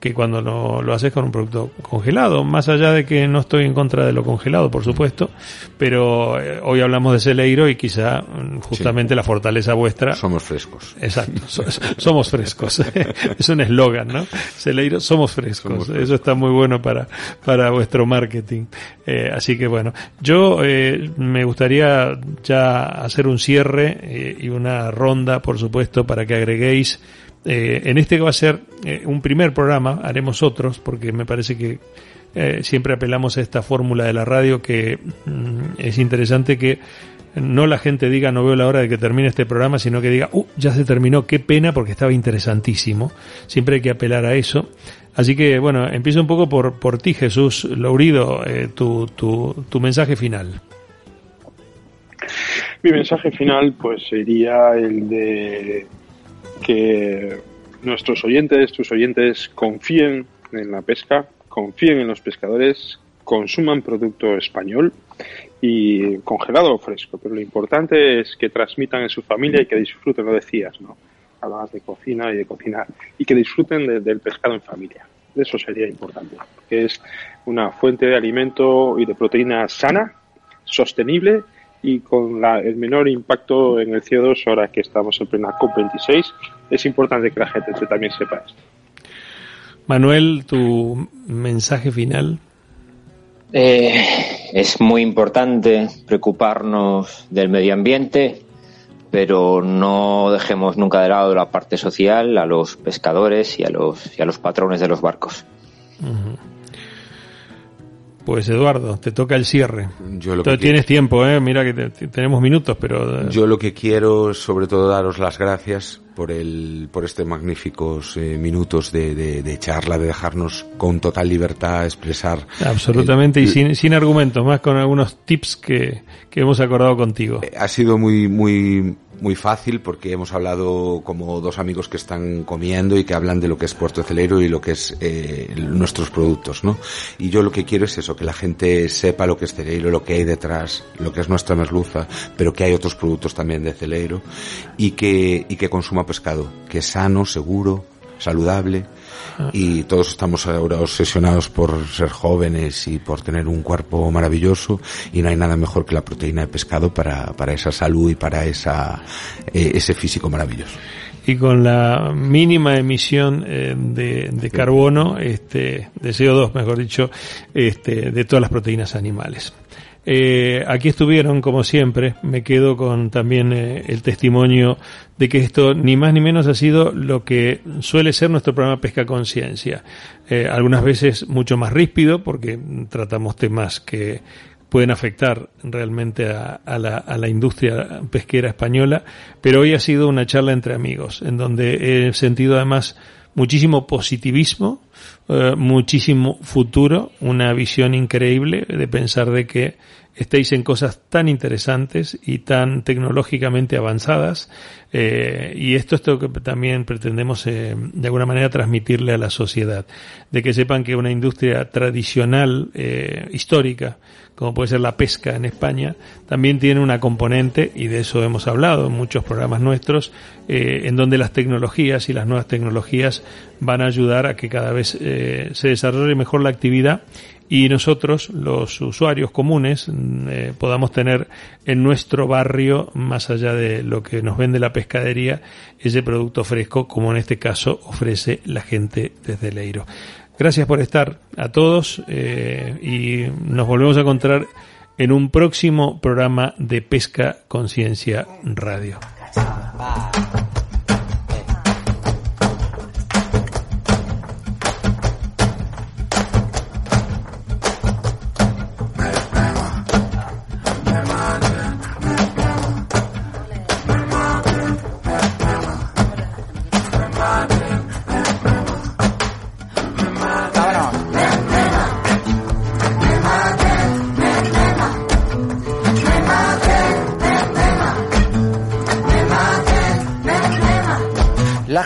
que 0.02 0.12
cuando 0.12 0.42
lo, 0.42 0.82
lo, 0.82 0.94
haces 0.94 1.12
con 1.12 1.26
un 1.26 1.30
producto 1.30 1.70
congelado, 1.80 2.42
más 2.42 2.68
allá 2.68 2.90
de 2.90 3.06
que 3.06 3.28
no 3.28 3.38
estoy 3.38 3.64
en 3.64 3.72
contra 3.72 4.04
de 4.04 4.12
lo 4.12 4.24
congelado, 4.24 4.68
por 4.68 4.82
supuesto, 4.82 5.30
pero 5.78 6.40
eh, 6.40 6.58
hoy 6.60 6.80
hablamos 6.80 7.12
de 7.12 7.20
Celeiro 7.20 7.68
y 7.68 7.76
quizá 7.76 8.20
mm, 8.20 8.58
justamente 8.62 9.14
la 9.14 9.22
fortaleza 9.22 9.74
vuestra. 9.74 10.16
Somos 10.16 10.42
frescos. 10.42 10.96
Exacto, 11.00 11.42
somos 11.98 12.28
frescos. 12.28 12.82
es 13.38 13.48
un 13.48 13.60
eslogan, 13.60 14.08
¿no? 14.08 14.26
Celeiro, 14.56 14.98
somos 14.98 15.30
frescos. 15.30 15.88
Eso 15.90 16.16
está 16.16 16.34
muy 16.34 16.50
bueno 16.50 16.82
para, 16.82 17.06
para 17.44 17.70
vuestro 17.70 18.04
marketing. 18.04 18.64
Eh, 19.06 19.30
así 19.32 19.56
que 19.56 19.68
bueno, 19.68 19.92
yo 20.20 20.64
eh, 20.64 21.12
me 21.16 21.44
gustaría 21.44 22.18
ya 22.42 22.86
hacer 22.86 23.28
un 23.28 23.38
cierre 23.38 23.98
eh, 24.02 24.36
y 24.40 24.48
una 24.48 24.90
ronda, 24.90 25.40
por 25.40 25.60
supuesto, 25.60 26.04
para 26.04 26.26
que 26.26 26.34
agreguéis 26.34 26.98
eh, 27.44 27.82
en 27.86 27.98
este 27.98 28.16
que 28.16 28.22
va 28.22 28.30
a 28.30 28.34
ser 28.34 28.60
eh, 28.84 29.02
un 29.04 29.20
primer 29.20 29.52
programa, 29.52 30.00
haremos 30.02 30.42
otros, 30.42 30.78
porque 30.78 31.12
me 31.12 31.26
parece 31.26 31.56
que 31.56 31.78
eh, 32.34 32.60
siempre 32.62 32.94
apelamos 32.94 33.36
a 33.36 33.40
esta 33.40 33.62
fórmula 33.62 34.04
de 34.04 34.12
la 34.12 34.24
radio 34.24 34.62
que 34.62 34.98
mm, 35.26 35.78
es 35.78 35.98
interesante 35.98 36.56
que 36.56 36.78
no 37.34 37.66
la 37.66 37.78
gente 37.78 38.10
diga 38.10 38.30
no 38.30 38.44
veo 38.44 38.56
la 38.56 38.66
hora 38.66 38.80
de 38.80 38.88
que 38.88 38.98
termine 38.98 39.28
este 39.28 39.46
programa, 39.46 39.78
sino 39.78 40.00
que 40.00 40.10
diga, 40.10 40.28
uh, 40.32 40.46
ya 40.56 40.70
se 40.70 40.84
terminó, 40.84 41.26
qué 41.26 41.40
pena 41.40 41.72
porque 41.72 41.92
estaba 41.92 42.12
interesantísimo. 42.12 43.10
Siempre 43.46 43.76
hay 43.76 43.80
que 43.80 43.90
apelar 43.90 44.24
a 44.24 44.34
eso. 44.34 44.70
Así 45.14 45.34
que 45.34 45.58
bueno, 45.58 45.88
empiezo 45.88 46.20
un 46.20 46.26
poco 46.26 46.48
por, 46.48 46.78
por 46.78 46.98
ti, 46.98 47.14
Jesús 47.14 47.64
Laurido, 47.64 48.42
tu, 48.74 49.06
tu, 49.06 49.64
tu 49.68 49.80
mensaje 49.80 50.14
final. 50.16 50.60
Mi 52.82 52.90
mensaje 52.92 53.30
final 53.30 53.74
pues 53.80 54.02
sería 54.08 54.74
el 54.74 55.08
de 55.08 55.86
que 56.62 57.38
nuestros 57.82 58.24
oyentes, 58.24 58.72
tus 58.72 58.90
oyentes, 58.92 59.50
confíen 59.54 60.26
en 60.52 60.70
la 60.70 60.82
pesca, 60.82 61.26
confíen 61.48 62.00
en 62.00 62.08
los 62.08 62.20
pescadores, 62.20 62.98
consuman 63.24 63.82
producto 63.82 64.36
español 64.36 64.92
y 65.60 66.18
congelado 66.18 66.74
o 66.74 66.78
fresco. 66.78 67.18
Pero 67.18 67.34
lo 67.34 67.40
importante 67.40 68.20
es 68.20 68.36
que 68.36 68.50
transmitan 68.50 69.02
en 69.02 69.08
su 69.08 69.22
familia 69.22 69.62
y 69.62 69.66
que 69.66 69.76
disfruten, 69.76 70.26
lo 70.26 70.32
decías, 70.32 70.80
¿no? 70.80 70.96
Hablabas 71.40 71.72
de 71.72 71.80
cocina 71.80 72.32
y 72.32 72.36
de 72.36 72.46
cocinar. 72.46 72.86
Y 73.18 73.24
que 73.24 73.34
disfruten 73.34 74.02
del 74.02 74.20
pescado 74.20 74.54
en 74.54 74.62
familia. 74.62 75.06
Eso 75.34 75.58
sería 75.58 75.88
importante. 75.88 76.36
Que 76.68 76.84
es 76.84 77.00
una 77.46 77.70
fuente 77.72 78.06
de 78.06 78.16
alimento 78.16 78.98
y 78.98 79.06
de 79.06 79.14
proteína 79.14 79.68
sana, 79.68 80.14
sostenible 80.64 81.42
y 81.82 82.00
con 82.00 82.40
la, 82.40 82.60
el 82.60 82.76
menor 82.76 83.08
impacto 83.08 83.80
en 83.80 83.94
el 83.94 84.02
CO2 84.02 84.42
ahora 84.46 84.70
que 84.70 84.80
estamos 84.80 85.20
en 85.20 85.26
plena 85.26 85.50
COP26. 85.58 86.24
Es 86.70 86.86
importante 86.86 87.30
que 87.30 87.40
la 87.40 87.48
gente 87.48 87.72
también 87.86 88.12
sepa 88.12 88.44
esto. 88.46 88.62
Manuel, 89.86 90.44
tu 90.46 91.08
mensaje 91.26 91.90
final. 91.90 92.38
Eh, 93.52 93.92
es 94.52 94.80
muy 94.80 95.02
importante 95.02 95.88
preocuparnos 96.06 97.26
del 97.30 97.48
medio 97.48 97.74
ambiente, 97.74 98.42
pero 99.10 99.60
no 99.60 100.30
dejemos 100.30 100.76
nunca 100.76 101.02
de 101.02 101.08
lado 101.08 101.34
la 101.34 101.50
parte 101.50 101.76
social 101.76 102.38
a 102.38 102.46
los 102.46 102.76
pescadores 102.76 103.58
y 103.58 103.64
a 103.64 103.70
los, 103.70 104.18
y 104.18 104.22
a 104.22 104.24
los 104.24 104.38
patrones 104.38 104.80
de 104.80 104.88
los 104.88 105.00
barcos. 105.00 105.44
Pues 108.24 108.48
Eduardo, 108.48 108.98
te 108.98 109.12
toca 109.12 109.34
el 109.34 109.44
cierre. 109.44 109.88
Yo 110.18 110.36
lo 110.36 110.42
que 110.42 110.56
tienes 110.58 110.86
tiempo, 110.86 111.26
¿eh? 111.26 111.40
mira 111.40 111.64
que 111.64 111.90
tenemos 112.08 112.40
minutos, 112.40 112.76
pero... 112.80 113.22
Eh, 113.22 113.26
Yo 113.30 113.46
lo 113.46 113.58
que 113.58 113.72
quiero 113.72 114.32
sobre 114.32 114.66
todo 114.66 114.88
daros 114.88 115.18
las 115.18 115.38
gracias 115.38 116.00
por 116.14 116.30
el 116.30 116.88
por 116.92 117.04
este 117.04 117.24
magníficos 117.24 118.16
eh, 118.16 118.36
minutos 118.38 118.92
de, 118.92 119.14
de, 119.14 119.58
charla, 119.58 119.98
de 119.98 120.06
dejarnos 120.06 120.66
con 120.76 121.00
total 121.00 121.28
libertad 121.28 121.84
expresar. 121.84 122.46
Absolutamente, 122.64 123.40
y 123.40 123.46
sin, 123.46 123.74
sin 123.74 123.94
argumentos, 123.94 124.44
más 124.44 124.60
con 124.60 124.76
algunos 124.76 125.24
tips 125.24 125.56
que, 125.56 126.02
que 126.30 126.40
hemos 126.40 126.60
acordado 126.60 126.96
contigo. 126.96 127.40
Ha 127.58 127.68
sido 127.68 127.98
muy, 127.98 128.28
muy, 128.28 128.94
muy 129.20 129.34
fácil 129.36 129.80
porque 129.80 130.12
hemos 130.12 130.32
hablado 130.32 131.02
como 131.04 131.40
dos 131.40 131.58
amigos 131.58 131.88
que 131.88 131.96
están 131.96 132.44
comiendo 132.44 132.96
y 132.96 133.04
que 133.04 133.14
hablan 133.14 133.40
de 133.40 133.48
lo 133.48 133.56
que 133.56 133.66
es 133.66 133.74
Puerto 133.74 134.02
Celero 134.02 134.40
y 134.40 134.48
lo 134.48 134.60
que 134.60 134.72
es 134.72 134.96
eh, 135.00 135.54
nuestros 135.56 136.10
productos, 136.10 136.64
¿no? 136.64 136.78
Y 137.18 137.30
yo 137.30 137.42
lo 137.42 137.52
que 137.52 137.64
quiero 137.64 137.84
es 137.84 137.96
eso, 137.98 138.16
que 138.16 138.24
la 138.24 138.32
gente 138.32 138.88
sepa 138.88 139.26
lo 139.26 139.36
que 139.36 139.44
es 139.44 139.54
Celeiro, 139.54 139.90
lo 139.90 140.04
que 140.04 140.14
hay 140.14 140.24
detrás, 140.24 140.84
lo 140.98 141.12
que 141.12 141.20
es 141.20 141.28
nuestra 141.28 141.54
merluza, 141.54 142.06
pero 142.36 142.52
que 142.52 142.64
hay 142.64 142.72
otros 142.72 142.94
productos 142.94 143.34
también 143.34 143.62
de 143.62 143.72
Celeiro 143.72 144.22
y 144.76 144.92
que, 144.92 145.46
y 145.48 145.56
que 145.56 145.70
consuma 145.70 146.06
pescado, 146.06 146.50
que 146.68 146.78
es 146.78 146.86
sano, 146.86 147.24
seguro, 147.24 147.84
saludable 148.18 148.86
y 149.52 149.84
todos 149.84 150.08
estamos 150.08 150.46
ahora 150.46 150.78
obsesionados 150.78 151.48
por 151.48 151.86
ser 151.86 152.08
jóvenes 152.08 152.86
y 152.88 152.98
por 152.98 153.20
tener 153.20 153.48
un 153.48 153.62
cuerpo 153.62 154.10
maravilloso 154.10 154.80
y 155.12 155.22
no 155.22 155.28
hay 155.28 155.36
nada 155.36 155.56
mejor 155.56 155.84
que 155.84 155.94
la 155.94 156.04
proteína 156.04 156.42
de 156.42 156.48
pescado 156.48 156.92
para, 156.92 157.32
para 157.32 157.52
esa 157.52 157.72
salud 157.72 158.10
y 158.10 158.14
para 158.14 158.44
esa, 158.44 159.02
eh, 159.52 159.72
ese 159.74 159.94
físico 159.94 160.28
maravilloso 160.28 160.78
y 161.26 161.36
con 161.36 161.62
la 161.62 162.12
mínima 162.14 162.76
emisión 162.76 163.44
eh, 163.46 163.74
de, 163.76 164.30
de, 164.32 164.50
carbono, 164.50 165.18
este, 165.18 165.90
de 166.00 166.10
CO2, 166.10 166.52
mejor 166.52 166.78
dicho, 166.78 167.10
este, 167.54 168.10
de 168.10 168.24
todas 168.24 168.40
las 168.40 168.50
proteínas 168.50 168.96
animales. 168.96 169.52
Eh, 170.04 170.64
aquí 170.66 170.88
estuvieron, 170.88 171.40
como 171.40 171.62
siempre, 171.62 172.16
me 172.22 172.42
quedo 172.42 172.76
con 172.76 173.10
también 173.10 173.52
eh, 173.52 173.84
el 173.86 174.02
testimonio 174.02 174.76
de 175.16 175.28
que 175.28 175.38
esto 175.38 175.74
ni 175.74 175.96
más 175.96 176.12
ni 176.12 176.20
menos 176.20 176.48
ha 176.48 176.54
sido 176.54 176.90
lo 176.90 177.24
que 177.24 177.60
suele 177.80 178.12
ser 178.12 178.30
nuestro 178.30 178.54
programa 178.54 178.80
Pesca 178.80 179.06
Conciencia. 179.06 179.84
Eh, 180.28 180.48
algunas 180.50 180.82
veces 180.82 181.28
mucho 181.28 181.56
más 181.56 181.72
ríspido 181.72 182.24
porque 182.24 182.58
tratamos 182.88 183.36
temas 183.36 183.78
que 183.80 184.20
pueden 184.68 184.90
afectar 184.90 185.50
realmente 185.62 186.30
a, 186.30 186.78
la, 186.78 186.96
a, 186.96 187.18
la, 187.18 187.28
industria 187.28 188.00
pesquera 188.10 188.48
española, 188.48 189.04
pero 189.42 189.60
hoy 189.60 189.74
ha 189.74 189.78
sido 189.78 190.08
una 190.08 190.24
charla 190.24 190.52
entre 190.52 190.74
amigos, 190.74 191.20
en 191.20 191.36
donde 191.36 192.08
he 192.08 192.12
sentido 192.14 192.56
además 192.56 192.96
muchísimo 193.34 193.86
positivismo, 193.86 194.80
eh, 195.28 195.54
muchísimo 195.56 196.38
futuro, 196.42 197.12
una 197.20 197.52
visión 197.52 197.94
increíble 197.94 198.66
de 198.68 198.88
pensar 198.88 199.30
de 199.30 199.46
que 199.46 199.76
estéis 200.14 200.52
en 200.52 200.62
cosas 200.62 201.00
tan 201.08 201.28
interesantes 201.28 202.18
y 202.22 202.40
tan 202.40 202.82
tecnológicamente 202.82 203.76
avanzadas 203.76 204.50
eh, 204.92 205.54
y 205.56 205.74
esto 205.74 205.96
es 205.96 206.06
lo 206.06 206.18
que 206.18 206.28
también 206.40 206.84
pretendemos 206.84 207.46
eh, 207.46 207.74
de 207.76 208.08
alguna 208.08 208.26
manera 208.26 208.50
transmitirle 208.50 209.14
a 209.14 209.18
la 209.18 209.30
sociedad, 209.30 209.86
de 210.30 210.42
que 210.42 210.52
sepan 210.52 210.84
que 210.84 210.96
una 210.96 211.10
industria 211.10 211.70
tradicional, 211.70 212.70
eh, 212.74 213.26
histórica, 213.32 213.96
como 214.34 214.54
puede 214.54 214.68
ser 214.68 214.80
la 214.80 214.96
pesca 214.96 215.36
en 215.36 215.44
España, 215.44 215.94
también 216.26 216.58
tiene 216.58 216.80
una 216.80 217.00
componente, 217.00 217.70
y 217.74 217.88
de 217.88 218.00
eso 218.00 218.24
hemos 218.24 218.48
hablado 218.48 218.86
en 218.86 218.92
muchos 218.92 219.24
programas 219.24 219.60
nuestros, 219.60 220.12
eh, 220.48 220.82
en 220.84 220.96
donde 220.96 221.18
las 221.18 221.32
tecnologías 221.32 222.08
y 222.08 222.12
las 222.12 222.26
nuevas 222.26 222.48
tecnologías 222.48 223.22
van 223.60 223.82
a 223.82 223.86
ayudar 223.86 224.26
a 224.26 224.34
que 224.34 224.48
cada 224.48 224.72
vez 224.72 224.96
eh, 225.00 225.50
se 225.52 225.68
desarrolle 225.68 226.14
mejor 226.14 226.42
la 226.42 226.48
actividad 226.48 227.02
y 227.54 227.68
nosotros, 227.68 228.30
los 228.30 228.80
usuarios 228.80 229.30
comunes, 229.30 229.86
mm, 229.86 230.28
eh, 230.30 230.54
podamos 230.56 230.90
tener 230.90 231.28
en 231.66 231.82
nuestro 231.82 232.26
barrio, 232.26 232.90
más 232.94 233.28
allá 233.28 233.52
de 233.52 233.82
lo 233.82 234.02
que 234.02 234.22
nos 234.22 234.38
vende 234.38 234.58
la 234.58 234.72
pescadería, 234.72 235.42
ese 235.78 236.02
producto 236.02 236.44
fresco, 236.44 236.88
como 236.88 237.10
en 237.10 237.18
este 237.18 237.38
caso 237.38 237.78
ofrece 237.84 238.40
la 238.46 238.62
gente 238.62 239.12
desde 239.26 239.52
Leiro. 239.52 239.84
Gracias 240.38 240.66
por 240.66 240.80
estar 240.80 241.18
a 241.36 241.50
todos 241.50 242.02
eh, 242.08 242.78
y 242.80 243.30
nos 243.46 243.66
volvemos 243.66 243.98
a 243.98 244.00
encontrar 244.00 244.46
en 244.96 245.12
un 245.12 245.28
próximo 245.28 246.00
programa 246.00 246.54
de 246.56 246.80
Pesca 246.80 247.36
Conciencia 247.48 248.26
Radio. 248.44 248.98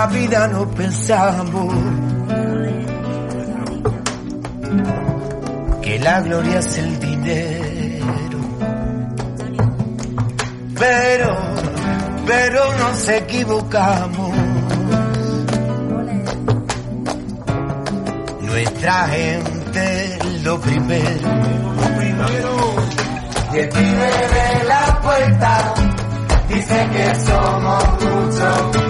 la 0.00 0.06
vida 0.06 0.48
no 0.48 0.66
pensamos 0.70 1.74
que 5.82 5.98
la 5.98 6.22
gloria 6.22 6.58
es 6.60 6.78
el 6.78 6.98
dinero. 7.00 8.38
Pero, 10.78 11.36
pero 12.26 12.78
nos 12.78 13.08
equivocamos. 13.10 14.32
Nuestra 18.40 19.08
gente 19.08 20.18
lo 20.42 20.60
primero. 20.62 21.28
Y 23.52 23.58
el 23.58 23.68
pibe 23.68 24.10
de 24.36 24.64
la 24.64 25.00
puerta 25.02 25.74
dice 26.48 26.88
que 26.90 27.14
somos 27.26 27.84
muchos. 28.02 28.89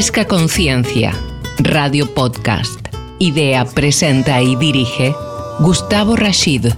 ma. 0.00 0.02
Pesca 0.02 0.24
Conciencia, 0.26 1.12
Radio 1.58 2.06
Podcast. 2.06 2.80
Idea, 3.18 3.66
presenta 3.66 4.40
y 4.40 4.56
dirige 4.56 5.14
Gustavo 5.58 6.16
Rashid. 6.16 6.72